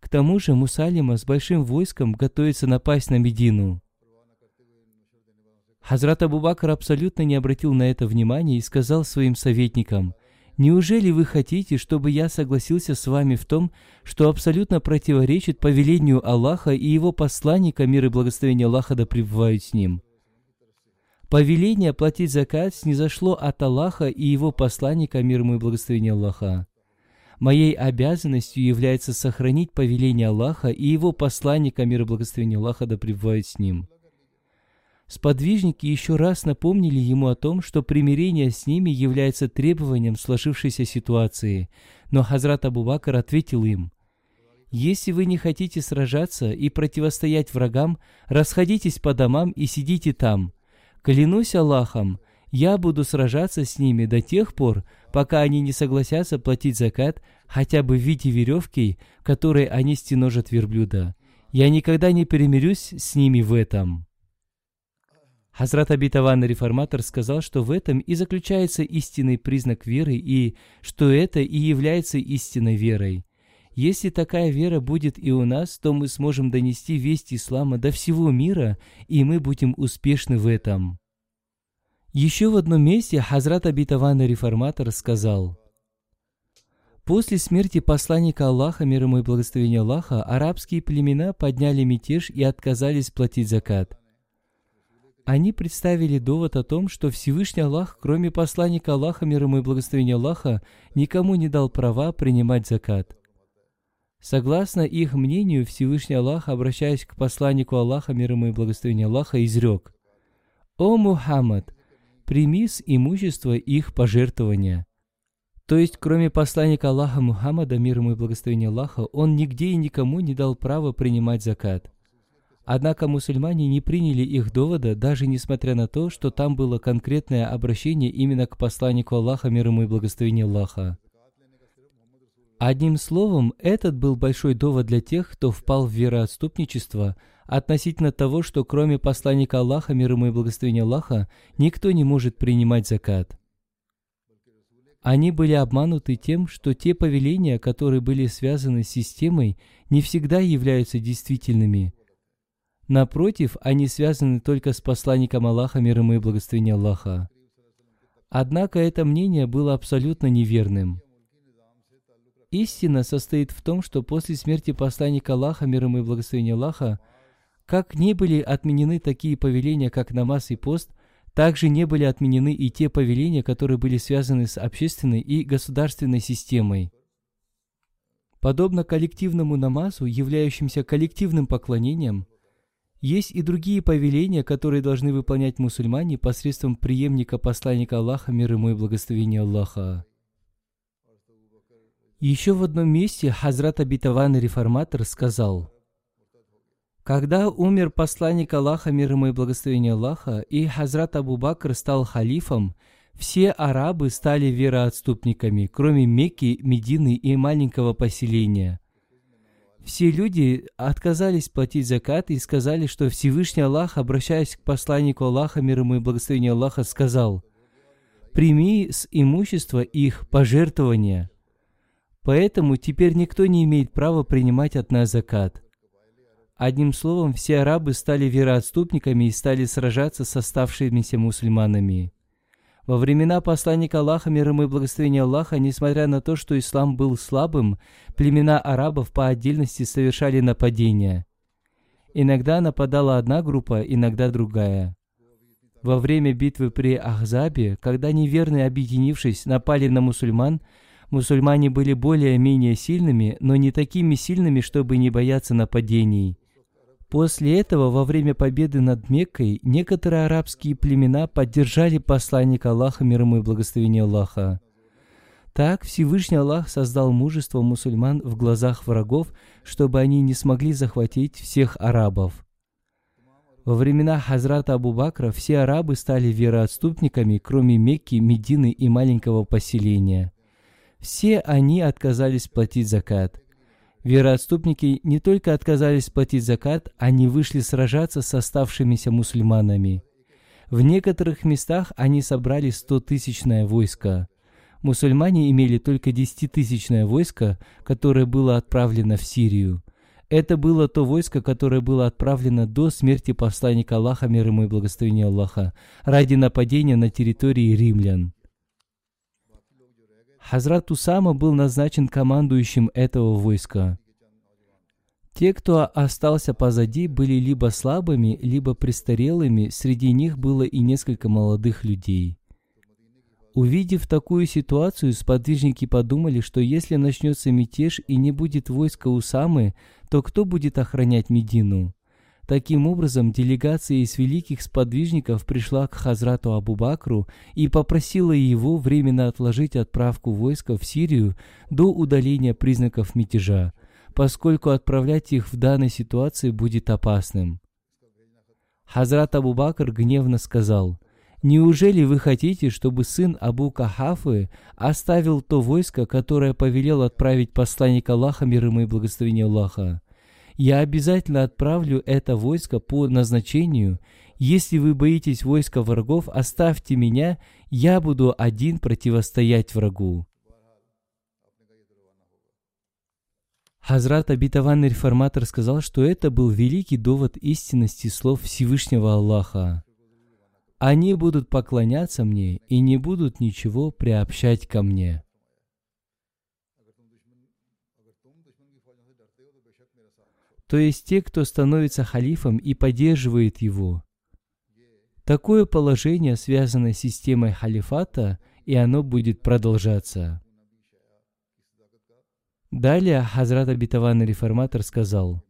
К 0.00 0.08
тому 0.08 0.40
же 0.40 0.56
Мусалима 0.56 1.16
с 1.16 1.24
большим 1.24 1.62
войском 1.62 2.12
готовится 2.14 2.66
напасть 2.66 3.08
на 3.08 3.20
Медину. 3.20 3.80
Хазрат 5.82 6.22
Абу 6.22 6.40
Бакр 6.40 6.70
абсолютно 6.70 7.22
не 7.22 7.34
обратил 7.34 7.74
на 7.74 7.90
это 7.90 8.06
внимания 8.06 8.56
и 8.56 8.60
сказал 8.60 9.04
своим 9.04 9.34
советникам, 9.34 10.14
«Неужели 10.58 11.10
вы 11.10 11.24
хотите, 11.24 11.76
чтобы 11.76 12.10
я 12.10 12.28
согласился 12.28 12.94
с 12.94 13.06
вами 13.06 13.36
в 13.36 13.46
том, 13.46 13.72
что 14.04 14.28
абсолютно 14.28 14.80
противоречит 14.80 15.58
повелению 15.58 16.26
Аллаха 16.28 16.70
и 16.70 16.86
его 16.86 17.10
посланника, 17.10 17.86
мир 17.86 18.04
и 18.04 18.08
благословение 18.08 18.66
Аллаха 18.66 18.94
да 18.94 19.06
пребывают 19.06 19.62
с 19.62 19.72
ним?» 19.72 20.02
Повеление 21.28 21.94
платить 21.94 22.30
закат 22.30 22.74
снизошло 22.74 23.32
от 23.32 23.62
Аллаха 23.62 24.06
и 24.06 24.26
его 24.26 24.52
посланника, 24.52 25.22
мир 25.22 25.40
ему 25.40 25.54
и 25.54 25.58
благословение 25.58 26.12
Аллаха. 26.12 26.66
Моей 27.40 27.72
обязанностью 27.72 28.62
является 28.62 29.14
сохранить 29.14 29.72
повеление 29.72 30.28
Аллаха 30.28 30.68
и 30.68 30.86
его 30.86 31.12
посланника, 31.12 31.86
мир 31.86 32.02
и 32.02 32.04
благословение 32.04 32.58
Аллаха 32.58 32.84
да 32.84 32.98
пребывают 32.98 33.46
с 33.46 33.58
ним. 33.58 33.88
Сподвижники 35.12 35.84
еще 35.84 36.16
раз 36.16 36.46
напомнили 36.46 36.98
ему 36.98 37.26
о 37.26 37.34
том, 37.34 37.60
что 37.60 37.82
примирение 37.82 38.50
с 38.50 38.66
ними 38.66 38.88
является 38.88 39.46
требованием 39.46 40.16
сложившейся 40.16 40.86
ситуации, 40.86 41.68
но 42.10 42.22
Хазрат 42.22 42.64
Абу 42.64 42.82
Бакр 42.82 43.16
ответил 43.16 43.62
им, 43.66 43.92
«Если 44.70 45.12
вы 45.12 45.26
не 45.26 45.36
хотите 45.36 45.82
сражаться 45.82 46.50
и 46.50 46.70
противостоять 46.70 47.52
врагам, 47.52 47.98
расходитесь 48.28 49.00
по 49.00 49.12
домам 49.12 49.50
и 49.50 49.66
сидите 49.66 50.14
там. 50.14 50.54
Клянусь 51.02 51.54
Аллахом, 51.54 52.18
я 52.50 52.78
буду 52.78 53.04
сражаться 53.04 53.66
с 53.66 53.78
ними 53.78 54.06
до 54.06 54.22
тех 54.22 54.54
пор, 54.54 54.82
пока 55.12 55.42
они 55.42 55.60
не 55.60 55.72
согласятся 55.72 56.38
платить 56.38 56.78
закат 56.78 57.20
хотя 57.46 57.82
бы 57.82 57.98
в 57.98 58.00
виде 58.00 58.30
веревки, 58.30 58.96
которой 59.22 59.66
они 59.66 59.94
стеножат 59.94 60.50
верблюда. 60.52 61.14
Я 61.50 61.68
никогда 61.68 62.12
не 62.12 62.24
перемирюсь 62.24 62.94
с 62.96 63.14
ними 63.14 63.42
в 63.42 63.52
этом». 63.52 64.06
Хазрат 65.52 65.90
Абитаван 65.90 66.42
реформатор 66.44 67.02
сказал, 67.02 67.42
что 67.42 67.62
в 67.62 67.70
этом 67.70 67.98
и 67.98 68.14
заключается 68.14 68.82
истинный 68.82 69.36
признак 69.36 69.86
веры 69.86 70.14
и 70.14 70.56
что 70.80 71.10
это 71.10 71.40
и 71.40 71.58
является 71.58 72.16
истинной 72.16 72.76
верой. 72.76 73.26
Если 73.74 74.08
такая 74.08 74.50
вера 74.50 74.80
будет 74.80 75.22
и 75.22 75.30
у 75.30 75.44
нас, 75.44 75.78
то 75.78 75.92
мы 75.92 76.08
сможем 76.08 76.50
донести 76.50 76.96
весть 76.96 77.32
ислама 77.32 77.78
до 77.78 77.90
всего 77.90 78.30
мира, 78.30 78.78
и 79.08 79.24
мы 79.24 79.40
будем 79.40 79.74
успешны 79.76 80.38
в 80.38 80.46
этом. 80.46 80.98
Еще 82.14 82.50
в 82.50 82.56
одном 82.56 82.82
месте 82.82 83.20
Хазрат 83.20 83.66
Абитаван 83.66 84.20
реформатор 84.22 84.90
сказал, 84.90 85.58
После 87.04 87.36
смерти 87.36 87.80
посланника 87.80 88.46
Аллаха, 88.46 88.84
мир 88.84 89.02
ему 89.02 89.18
и 89.18 89.22
благословения 89.22 89.80
Аллаха, 89.80 90.22
арабские 90.22 90.80
племена 90.80 91.32
подняли 91.32 91.82
мятеж 91.82 92.30
и 92.30 92.42
отказались 92.42 93.10
платить 93.10 93.48
закат– 93.48 93.98
они 95.24 95.52
представили 95.52 96.18
довод 96.18 96.56
о 96.56 96.64
том, 96.64 96.88
что 96.88 97.10
Всевышний 97.10 97.62
Аллах, 97.62 97.98
кроме 98.00 98.30
посланника 98.30 98.94
Аллаха, 98.94 99.24
мир 99.24 99.44
ему 99.44 99.58
и 99.58 99.62
благословения 99.62 100.16
Аллаха, 100.16 100.62
никому 100.94 101.34
не 101.36 101.48
дал 101.48 101.70
права 101.70 102.12
принимать 102.12 102.66
закат. 102.66 103.16
Согласно 104.20 104.82
их 104.82 105.14
мнению, 105.14 105.66
Всевышний 105.66 106.16
Аллах, 106.16 106.48
обращаясь 106.48 107.04
к 107.04 107.16
посланнику 107.16 107.76
Аллаха, 107.76 108.14
мир 108.14 108.32
ему 108.32 108.46
и 108.46 108.52
благословения 108.52 109.06
Аллаха, 109.06 109.44
изрек 109.44 109.92
«О 110.76 110.96
Мухаммад, 110.96 111.74
прими 112.24 112.66
с 112.66 112.82
имущества 112.84 113.56
их 113.56 113.94
пожертвования». 113.94 114.86
То 115.66 115.76
есть, 115.76 115.96
кроме 115.98 116.30
посланника 116.30 116.88
Аллаха 116.88 117.20
Мухаммада, 117.20 117.78
мир 117.78 117.98
ему 117.98 118.12
и 118.12 118.16
благословения 118.16 118.68
Аллаха, 118.68 119.04
он 119.06 119.36
нигде 119.36 119.68
и 119.68 119.76
никому 119.76 120.20
не 120.20 120.34
дал 120.34 120.56
права 120.56 120.92
принимать 120.92 121.42
закат. 121.42 121.91
Однако 122.74 123.06
мусульмане 123.06 123.68
не 123.68 123.82
приняли 123.82 124.22
их 124.22 124.50
довода, 124.50 124.96
даже 124.96 125.26
несмотря 125.26 125.74
на 125.74 125.88
то, 125.88 126.08
что 126.08 126.30
там 126.30 126.56
было 126.56 126.78
конкретное 126.78 127.46
обращение 127.46 128.08
именно 128.08 128.46
к 128.46 128.56
посланнику 128.56 129.14
Аллаха, 129.16 129.50
мир 129.50 129.66
ему 129.66 129.82
и 129.82 129.86
благословение 129.86 130.46
Аллаха. 130.46 130.96
Одним 132.58 132.96
словом, 132.96 133.52
этот 133.58 133.94
был 133.94 134.16
большой 134.16 134.54
довод 134.54 134.86
для 134.86 135.02
тех, 135.02 135.32
кто 135.32 135.50
впал 135.50 135.86
в 135.86 135.92
вероотступничество 135.92 137.14
относительно 137.44 138.10
того, 138.10 138.40
что 138.40 138.64
кроме 138.64 138.98
посланника 138.98 139.58
Аллаха, 139.58 139.92
мир 139.92 140.12
ему 140.12 140.28
и 140.28 140.30
благословения 140.30 140.84
Аллаха, 140.84 141.28
никто 141.58 141.90
не 141.90 142.04
может 142.04 142.38
принимать 142.38 142.88
закат. 142.88 143.38
Они 145.02 145.30
были 145.30 145.52
обмануты 145.52 146.16
тем, 146.16 146.46
что 146.46 146.72
те 146.72 146.94
повеления, 146.94 147.58
которые 147.58 148.00
были 148.00 148.24
связаны 148.28 148.82
с 148.82 148.88
системой, 148.88 149.58
не 149.90 150.00
всегда 150.00 150.40
являются 150.40 150.98
действительными– 150.98 151.92
Напротив, 152.92 153.56
они 153.62 153.88
связаны 153.88 154.38
только 154.38 154.74
с 154.74 154.82
посланником 154.82 155.46
Аллаха, 155.46 155.80
мир 155.80 156.00
ему 156.00 156.12
и 156.12 156.18
благословение 156.18 156.74
Аллаха. 156.74 157.30
Однако 158.28 158.80
это 158.80 159.06
мнение 159.06 159.46
было 159.46 159.72
абсолютно 159.72 160.26
неверным. 160.26 161.00
Истина 162.50 163.02
состоит 163.02 163.50
в 163.50 163.62
том, 163.62 163.80
что 163.80 164.02
после 164.02 164.36
смерти 164.36 164.72
посланника 164.72 165.32
Аллаха, 165.32 165.64
мир 165.64 165.84
ему 165.84 166.00
и 166.00 166.02
благословение 166.02 166.52
Аллаха, 166.52 167.00
как 167.64 167.94
не 167.94 168.12
были 168.12 168.42
отменены 168.42 168.98
такие 168.98 169.38
повеления, 169.38 169.88
как 169.88 170.12
намаз 170.12 170.50
и 170.50 170.56
пост, 170.56 170.90
также 171.32 171.70
не 171.70 171.86
были 171.86 172.04
отменены 172.04 172.52
и 172.52 172.68
те 172.68 172.90
повеления, 172.90 173.42
которые 173.42 173.78
были 173.78 173.96
связаны 173.96 174.46
с 174.46 174.58
общественной 174.58 175.20
и 175.22 175.44
государственной 175.44 176.20
системой. 176.20 176.92
Подобно 178.40 178.84
коллективному 178.84 179.56
намазу, 179.56 180.04
являющимся 180.04 180.84
коллективным 180.84 181.46
поклонением, 181.46 182.26
есть 183.02 183.32
и 183.32 183.42
другие 183.42 183.82
повеления, 183.82 184.44
которые 184.44 184.80
должны 184.80 185.12
выполнять 185.12 185.58
мусульмане 185.58 186.16
посредством 186.16 186.76
преемника 186.76 187.36
посланника 187.36 187.98
Аллаха, 187.98 188.32
мир 188.32 188.52
ему 188.52 188.70
и 188.70 188.74
благословения 188.74 189.42
Аллаха. 189.42 190.06
Еще 192.20 192.52
в 192.52 192.62
одном 192.62 192.88
месте 192.88 193.32
Хазрат 193.32 193.80
Абитаван 193.80 194.36
реформатор 194.36 195.04
сказал, 195.04 195.72
когда 197.02 197.48
умер 197.48 197.90
посланник 197.90 198.54
Аллаха, 198.54 198.92
мир 198.92 199.10
ему 199.10 199.26
и 199.26 199.32
благословение 199.32 199.94
Аллаха, 199.94 200.38
и 200.38 200.66
Хазрат 200.68 201.16
Абу 201.16 201.36
Бакр 201.36 201.74
стал 201.74 202.04
халифом, 202.04 202.76
все 203.14 203.50
арабы 203.50 204.10
стали 204.10 204.46
вероотступниками, 204.46 205.66
кроме 205.66 206.06
Мекки, 206.06 206.60
Медины 206.62 207.16
и 207.16 207.34
маленького 207.34 207.92
поселения. 207.92 208.78
Все 209.84 210.10
люди 210.10 210.66
отказались 210.76 211.48
платить 211.48 211.88
закат 211.88 212.30
и 212.30 212.38
сказали, 212.38 212.86
что 212.86 213.08
Всевышний 213.08 213.62
Аллах, 213.62 213.98
обращаясь 213.98 214.56
к 214.56 214.62
посланнику 214.62 215.24
Аллаха, 215.24 215.60
мир 215.60 215.80
ему 215.80 215.96
и 215.96 215.98
благословение 215.98 216.52
Аллаха, 216.52 216.84
сказал, 216.84 217.42
«Прими 218.32 218.88
с 218.90 219.08
имущества 219.10 219.80
их 219.80 220.28
пожертвования». 220.30 221.30
Поэтому 222.22 222.76
теперь 222.76 223.14
никто 223.14 223.46
не 223.46 223.64
имеет 223.64 223.92
права 223.92 224.22
принимать 224.22 224.76
от 224.76 224.92
нас 224.92 225.10
закат. 225.10 225.62
Одним 226.56 226.92
словом, 226.92 227.32
все 227.32 227.58
арабы 227.58 227.92
стали 227.92 228.26
вероотступниками 228.26 229.24
и 229.24 229.32
стали 229.32 229.64
сражаться 229.64 230.24
с 230.24 230.36
оставшимися 230.36 231.18
мусульманами. 231.18 232.12
Во 232.86 232.96
времена 232.96 233.40
посланника 233.40 234.00
Аллаха, 234.00 234.28
мир 234.28 234.48
ему 234.48 234.64
и 234.64 234.66
благословения 234.66 235.22
Аллаха, 235.22 235.60
несмотря 235.60 236.08
на 236.08 236.20
то, 236.20 236.34
что 236.34 236.58
ислам 236.58 236.96
был 236.96 237.16
слабым, 237.16 237.78
племена 238.16 238.58
арабов 238.58 239.12
по 239.12 239.28
отдельности 239.28 239.84
совершали 239.84 240.40
нападения. 240.40 241.24
Иногда 242.12 242.60
нападала 242.60 243.18
одна 243.18 243.40
группа, 243.40 243.82
иногда 243.82 244.30
другая. 244.30 244.96
Во 245.82 245.98
время 245.98 246.32
битвы 246.32 246.70
при 246.72 246.94
Ахзабе, 246.94 247.76
когда 247.80 248.10
неверные, 248.10 248.66
объединившись, 248.66 249.46
напали 249.46 249.86
на 249.86 250.00
мусульман, 250.00 250.60
мусульмане 251.10 251.70
были 251.70 251.92
более-менее 251.92 252.74
сильными, 252.74 253.36
но 253.38 253.54
не 253.54 253.70
такими 253.70 254.16
сильными, 254.16 254.60
чтобы 254.60 254.96
не 254.96 255.10
бояться 255.10 255.54
нападений. 255.54 256.36
После 257.12 257.60
этого, 257.60 257.90
во 257.90 258.06
время 258.06 258.32
победы 258.32 258.80
над 258.80 259.10
Меккой, 259.10 259.60
некоторые 259.62 260.24
арабские 260.24 260.74
племена 260.74 261.26
поддержали 261.26 261.98
посланника 261.98 262.70
Аллаха, 262.70 263.04
мир 263.04 263.20
ему 263.20 263.36
и 263.36 263.42
благословение 263.42 264.04
Аллаха. 264.04 264.62
Так 265.52 265.84
Всевышний 265.84 266.38
Аллах 266.38 266.70
создал 266.70 267.12
мужество 267.12 267.60
мусульман 267.60 268.22
в 268.24 268.36
глазах 268.36 268.86
врагов, 268.86 269.30
чтобы 269.62 270.00
они 270.00 270.22
не 270.22 270.32
смогли 270.32 270.72
захватить 270.72 271.36
всех 271.36 271.76
арабов. 271.78 272.46
Во 273.66 273.74
времена 273.74 274.18
Хазрата 274.18 274.72
Абу 274.72 274.94
Бакра 274.94 275.32
все 275.32 275.58
арабы 275.58 275.96
стали 275.96 276.28
вероотступниками, 276.28 277.36
кроме 277.36 277.76
Мекки, 277.76 278.14
Медины 278.14 278.70
и 278.70 278.88
маленького 278.88 279.44
поселения. 279.44 280.32
Все 280.98 281.40
они 281.40 281.82
отказались 281.82 282.48
платить 282.48 282.88
закат. 282.88 283.41
Вероотступники 284.04 285.00
не 285.02 285.20
только 285.20 285.54
отказались 285.54 286.10
платить 286.10 286.44
закат, 286.44 286.92
они 286.98 287.28
вышли 287.28 287.60
сражаться 287.60 288.22
с 288.22 288.34
оставшимися 288.34 289.10
мусульманами. 289.10 290.02
В 290.70 290.80
некоторых 290.80 291.44
местах 291.44 291.92
они 291.96 292.22
собрали 292.22 292.70
стотысячное 292.70 293.66
войско 293.66 294.28
мусульмане 294.82 295.50
имели 295.50 295.78
только 295.78 296.12
десятитысячное 296.12 297.06
войско, 297.06 297.58
которое 297.84 298.26
было 298.26 298.56
отправлено 298.56 299.16
в 299.16 299.24
Сирию. 299.24 299.82
Это 300.28 300.56
было 300.56 300.88
то 300.88 301.04
войско, 301.04 301.42
которое 301.42 301.80
было 301.80 302.06
отправлено 302.06 302.66
до 302.66 302.90
смерти 302.90 303.32
посланника 303.32 303.96
Аллаха, 303.96 304.28
мир 304.28 304.46
ему 304.46 304.64
и 304.64 304.66
благословения 304.66 305.26
Аллаха, 305.26 305.74
ради 306.04 306.34
нападения 306.34 306.96
на 306.96 307.10
территории 307.10 307.76
римлян. 307.76 308.32
Хазрат 310.44 310.90
Усама 310.90 311.34
был 311.34 311.54
назначен 311.54 312.08
командующим 312.08 312.90
этого 312.94 313.36
войска. 313.36 313.98
Те, 315.32 315.54
кто 315.54 315.90
остался 315.94 316.52
позади, 316.52 317.06
были 317.06 317.34
либо 317.34 317.70
слабыми, 317.70 318.38
либо 318.42 318.74
престарелыми, 318.74 319.68
среди 319.70 320.12
них 320.12 320.38
было 320.38 320.62
и 320.62 320.80
несколько 320.80 321.28
молодых 321.28 321.84
людей. 321.84 322.38
Увидев 323.54 324.06
такую 324.06 324.46
ситуацию, 324.46 325.12
сподвижники 325.12 325.86
подумали, 325.86 326.40
что 326.40 326.60
если 326.60 326.96
начнется 326.96 327.50
мятеж 327.50 328.00
и 328.06 328.16
не 328.16 328.30
будет 328.32 328.68
войска 328.68 329.08
Усамы, 329.08 329.74
то 330.10 330.22
кто 330.22 330.44
будет 330.44 330.78
охранять 330.78 331.30
Медину? 331.30 331.94
Таким 332.46 332.86
образом, 332.86 333.30
делегация 333.32 333.98
из 333.98 334.18
великих 334.18 334.62
сподвижников 334.62 335.46
пришла 335.46 335.86
к 335.86 335.94
Хазрату 335.94 336.54
Абу-Бакру 336.54 337.28
и 337.54 337.68
попросила 337.68 338.32
его 338.32 338.78
временно 338.78 339.28
отложить 339.28 339.76
отправку 339.76 340.32
войска 340.32 340.76
в 340.76 340.84
Сирию 340.84 341.36
до 341.70 341.92
удаления 341.92 342.52
признаков 342.52 343.14
мятежа, 343.14 343.72
поскольку 344.14 344.70
отправлять 344.70 345.32
их 345.32 345.52
в 345.52 345.56
данной 345.56 345.88
ситуации 345.88 346.50
будет 346.50 346.90
опасным. 346.90 347.60
Хазрат 348.84 349.34
Абу-Бакр 349.34 349.92
гневно 349.92 350.38
сказал– 350.38 350.98
Неужели 351.42 352.04
вы 352.04 352.20
хотите, 352.20 352.70
чтобы 352.70 353.02
сын 353.02 353.36
Абу 353.40 353.72
Кахафы 353.72 354.48
оставил 354.76 355.40
то 355.40 355.60
войско, 355.60 356.06
которое 356.06 356.54
повелел 356.54 357.02
отправить 357.02 357.52
посланник 357.52 358.08
Аллаха, 358.10 358.46
мир 358.46 358.66
ему 358.66 358.82
и 358.82 358.86
благословение 358.86 359.46
Аллаха? 359.46 360.00
Я 360.56 360.78
обязательно 360.78 361.42
отправлю 361.42 362.02
это 362.06 362.36
войско 362.36 362.78
по 362.78 363.08
назначению. 363.08 363.98
Если 364.38 364.78
вы 364.78 364.94
боитесь 364.94 365.44
войска 365.44 365.82
врагов, 365.82 366.28
оставьте 366.28 366.96
меня, 366.96 367.38
я 367.70 368.00
буду 368.00 368.34
один 368.36 368.78
противостоять 368.78 369.74
врагу. 369.74 370.26
Хазрат 373.80 374.30
Абитаванный 374.30 374.88
реформатор 374.88 375.44
сказал, 375.44 375.80
что 375.80 376.04
это 376.04 376.30
был 376.30 376.50
великий 376.50 376.96
довод 376.96 377.36
истинности 377.36 378.06
слов 378.06 378.42
Всевышнего 378.42 379.14
Аллаха. 379.14 379.82
Они 380.78 381.14
будут 381.14 381.48
поклоняться 381.48 382.24
мне 382.24 382.56
и 382.68 382.80
не 382.80 382.96
будут 382.96 383.40
ничего 383.40 383.90
приобщать 383.90 384.66
ко 384.66 384.82
мне. 384.82 385.24
То 390.72 390.78
есть 390.78 391.04
те, 391.04 391.20
кто 391.20 391.44
становится 391.44 392.02
халифом 392.02 392.56
и 392.56 392.72
поддерживает 392.72 393.60
его. 393.60 394.02
Такое 395.22 395.66
положение 395.66 396.34
связано 396.34 396.94
с 396.94 396.98
системой 396.98 397.52
халифата, 397.52 398.38
и 398.64 398.74
оно 398.74 399.02
будет 399.02 399.42
продолжаться. 399.42 400.42
Далее 402.70 403.20
Хазрат 403.20 403.68
Абитаван 403.68 404.22
реформатор 404.22 404.82
сказал, 404.82 405.44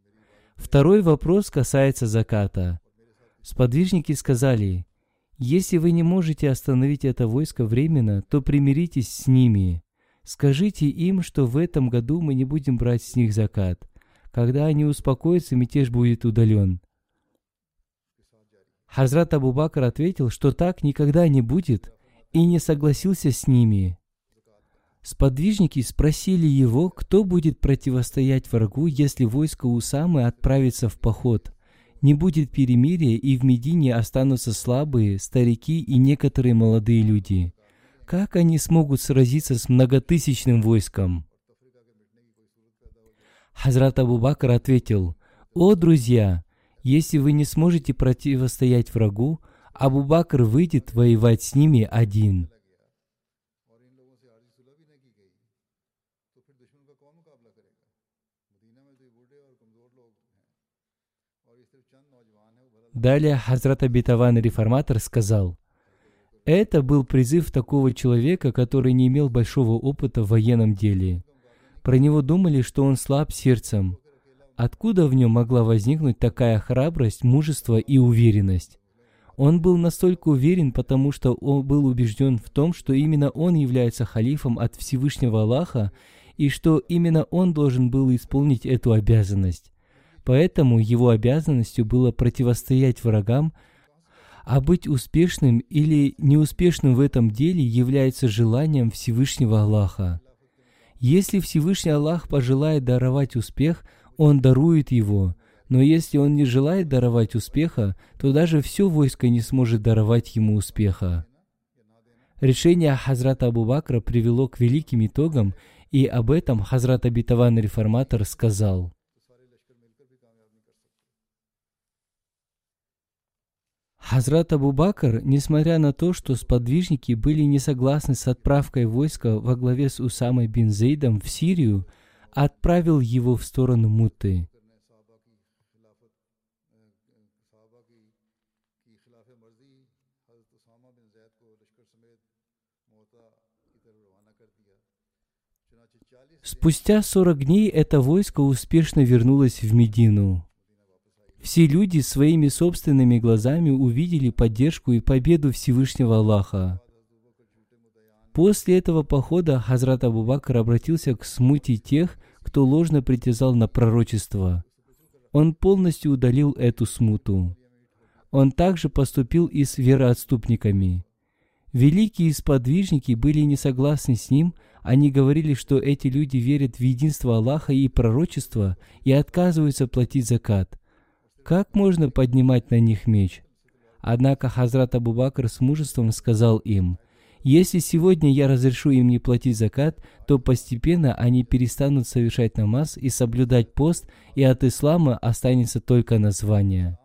Второй 0.57 1.01
вопрос 1.01 1.49
касается 1.49 2.05
заката. 2.05 2.81
Сподвижники 3.41 4.11
сказали, 4.11 4.85
если 5.37 5.77
вы 5.77 5.91
не 5.91 6.03
можете 6.03 6.49
остановить 6.49 7.05
это 7.05 7.29
войско 7.29 7.63
временно, 7.63 8.23
то 8.23 8.41
примиритесь 8.41 9.07
с 9.07 9.27
ними. 9.27 9.85
Скажите 10.23 10.89
им, 10.89 11.21
что 11.21 11.45
в 11.45 11.55
этом 11.55 11.87
году 11.87 12.19
мы 12.19 12.33
не 12.33 12.43
будем 12.43 12.77
брать 12.77 13.03
с 13.03 13.15
них 13.15 13.33
закат. 13.33 13.87
Когда 14.33 14.65
они 14.65 14.83
успокоятся, 14.83 15.55
мятеж 15.55 15.91
будет 15.91 16.25
удален. 16.25 16.81
Хазрат 18.87 19.33
Абу 19.33 19.53
Бакр 19.53 19.83
ответил, 19.83 20.29
что 20.29 20.51
так 20.51 20.83
никогда 20.83 21.27
не 21.27 21.41
будет, 21.41 21.93
и 22.31 22.45
не 22.45 22.59
согласился 22.59 23.31
с 23.31 23.47
ними. 23.47 23.97
Сподвижники 25.01 25.81
спросили 25.81 26.47
его, 26.47 26.89
кто 26.89 27.23
будет 27.23 27.61
противостоять 27.61 28.51
врагу, 28.51 28.87
если 28.87 29.23
войско 29.23 29.67
Усамы 29.67 30.25
отправится 30.25 30.89
в 30.89 30.99
поход 30.99 31.53
не 32.03 32.13
будет 32.13 32.51
перемирия, 32.51 33.17
и 33.17 33.37
в 33.37 33.45
Медине 33.45 33.95
останутся 33.95 34.53
слабые, 34.53 35.17
старики 35.19 35.79
и 35.79 35.97
некоторые 35.97 36.53
молодые 36.53 37.01
люди. 37.01 37.53
Как 38.05 38.35
они 38.35 38.57
смогут 38.57 38.99
сразиться 39.01 39.57
с 39.57 39.69
многотысячным 39.69 40.61
войском? 40.61 41.25
Хазрат 43.53 43.99
Абу 43.99 44.17
Бакр 44.17 44.51
ответил, 44.51 45.15
«О, 45.53 45.75
друзья, 45.75 46.43
если 46.83 47.17
вы 47.17 47.31
не 47.31 47.45
сможете 47.45 47.93
противостоять 47.93 48.93
врагу, 48.93 49.39
Абу 49.73 50.03
Бакр 50.03 50.43
выйдет 50.43 50.93
воевать 50.93 51.43
с 51.43 51.55
ними 51.55 51.87
один». 51.89 52.49
Далее 62.93 63.37
Хазрат 63.37 63.81
Абитаван 63.81 64.37
Реформатор 64.37 64.99
сказал, 64.99 65.57
это 66.45 66.81
был 66.81 67.05
призыв 67.05 67.51
такого 67.51 67.93
человека, 67.93 68.51
который 68.51 68.93
не 68.93 69.07
имел 69.07 69.29
большого 69.29 69.71
опыта 69.71 70.23
в 70.23 70.29
военном 70.29 70.75
деле. 70.75 71.23
Про 71.83 71.97
него 71.97 72.21
думали, 72.21 72.61
что 72.61 72.83
он 72.85 72.95
слаб 72.95 73.33
сердцем. 73.33 73.97
Откуда 74.55 75.05
в 75.05 75.13
нем 75.13 75.31
могла 75.31 75.63
возникнуть 75.63 76.17
такая 76.17 76.57
храбрость, 76.59 77.25
мужество 77.25 77.77
и 77.77 77.97
уверенность? 77.97 78.79
Он 79.35 79.61
был 79.61 79.77
настолько 79.77 80.29
уверен, 80.29 80.71
потому 80.71 81.11
что 81.11 81.33
он 81.33 81.65
был 81.65 81.85
убежден 81.85 82.37
в 82.37 82.49
том, 82.49 82.73
что 82.73 82.93
именно 82.93 83.29
он 83.31 83.55
является 83.55 84.05
халифом 84.05 84.59
от 84.59 84.75
Всевышнего 84.75 85.41
Аллаха, 85.41 85.91
и 86.37 86.49
что 86.49 86.77
именно 86.77 87.23
он 87.25 87.53
должен 87.53 87.91
был 87.91 88.15
исполнить 88.15 88.65
эту 88.65 88.93
обязанность. 88.93 89.71
Поэтому 90.23 90.79
его 90.79 91.09
обязанностью 91.09 91.83
было 91.83 92.11
противостоять 92.11 93.03
врагам, 93.03 93.53
а 94.45 94.61
быть 94.61 94.87
успешным 94.87 95.59
или 95.59 96.15
неуспешным 96.17 96.95
в 96.95 97.01
этом 97.01 97.29
деле 97.29 97.61
является 97.61 98.27
желанием 98.29 98.89
Всевышнего 98.89 99.61
Аллаха. 99.61 100.21
Если 101.05 101.41
Всевышний 101.41 101.91
Аллах 101.91 102.29
пожелает 102.29 102.85
даровать 102.85 103.35
успех, 103.35 103.83
Он 104.15 104.39
дарует 104.39 104.89
его, 104.89 105.35
но 105.67 105.81
если 105.81 106.17
Он 106.17 106.33
не 106.33 106.45
желает 106.45 106.87
даровать 106.87 107.35
успеха, 107.35 107.97
то 108.17 108.31
даже 108.31 108.61
все 108.61 108.87
войско 108.87 109.27
не 109.27 109.41
сможет 109.41 109.81
даровать 109.81 110.37
ему 110.37 110.55
успеха. 110.55 111.25
Решение 112.39 112.95
Хазрата 112.95 113.47
Абу 113.47 113.65
Бакра 113.65 113.99
привело 113.99 114.47
к 114.47 114.61
великим 114.61 115.05
итогам, 115.05 115.53
и 115.91 116.05
об 116.05 116.31
этом 116.31 116.61
Хазрат 116.61 117.05
Абитаван 117.05 117.59
Реформатор 117.59 118.23
сказал– 118.23 118.92
Хазрат 124.13 124.53
Абу 124.53 124.71
Бакр, 124.71 125.21
несмотря 125.23 125.79
на 125.79 125.91
то, 125.91 126.13
что 126.13 126.35
сподвижники 126.35 127.13
были 127.13 127.41
не 127.41 127.57
согласны 127.57 128.13
с 128.13 128.27
отправкой 128.27 128.85
войска 128.85 129.39
во 129.39 129.55
главе 129.55 129.89
с 129.89 129.99
Усамой 129.99 130.45
бин 130.45 130.69
Зейдом 130.69 131.19
в 131.19 131.27
Сирию, 131.27 131.87
отправил 132.29 132.99
его 132.99 133.35
в 133.35 133.43
сторону 133.43 133.89
Муты. 133.89 134.47
Спустя 146.43 147.01
40 147.01 147.45
дней 147.45 147.67
это 147.67 147.99
войско 147.99 148.41
успешно 148.41 148.99
вернулось 148.99 149.63
в 149.63 149.73
Медину. 149.73 150.47
Все 151.43 151.67
люди 151.67 151.99
своими 151.99 152.47
собственными 152.47 153.19
глазами 153.19 153.69
увидели 153.69 154.29
поддержку 154.29 154.93
и 154.93 155.01
победу 155.01 155.51
Всевышнего 155.51 156.19
Аллаха. 156.19 156.81
После 158.31 158.77
этого 158.77 159.03
похода 159.03 159.59
Хазрат 159.59 160.05
Абу 160.05 160.23
Бакр 160.23 160.55
обратился 160.55 161.13
к 161.17 161.25
смуте 161.25 161.75
тех, 161.75 162.17
кто 162.43 162.65
ложно 162.65 163.03
притязал 163.03 163.53
на 163.55 163.67
пророчество. 163.67 164.63
Он 165.33 165.53
полностью 165.53 166.13
удалил 166.13 166.53
эту 166.53 166.85
смуту. 166.85 167.57
Он 168.31 168.53
также 168.53 168.87
поступил 168.87 169.47
и 169.47 169.65
с 169.65 169.77
вероотступниками. 169.77 171.05
Великие 171.73 172.33
сподвижники 172.33 173.15
были 173.15 173.41
не 173.41 173.57
согласны 173.57 174.15
с 174.15 174.31
ним, 174.31 174.53
они 174.81 175.11
говорили, 175.11 175.55
что 175.55 175.77
эти 175.77 176.07
люди 176.07 176.37
верят 176.37 176.77
в 176.77 176.79
единство 176.79 177.35
Аллаха 177.35 177.73
и 177.73 177.89
пророчество 177.89 178.77
и 179.03 179.11
отказываются 179.11 179.87
платить 179.87 180.25
закат. 180.25 180.79
Как 181.43 181.75
можно 181.75 182.09
поднимать 182.09 182.71
на 182.71 182.79
них 182.79 183.05
меч? 183.05 183.43
Однако 183.99 184.47
Хазрат 184.47 184.95
Абу 184.95 185.13
Бакр 185.13 185.49
с 185.49 185.59
мужеством 185.59 186.11
сказал 186.11 186.57
им, 186.59 186.99
«Если 187.43 187.79
сегодня 187.79 188.31
я 188.31 188.47
разрешу 188.47 188.91
им 188.91 189.07
не 189.07 189.19
платить 189.19 189.57
закат, 189.57 190.01
то 190.25 190.39
постепенно 190.39 191.13
они 191.13 191.43
перестанут 191.43 192.07
совершать 192.07 192.57
намаз 192.57 192.97
и 192.97 193.09
соблюдать 193.09 193.73
пост, 193.73 194.09
и 194.35 194.43
от 194.43 194.63
ислама 194.63 195.17
останется 195.17 195.81
только 195.81 196.17
название». 196.17 196.97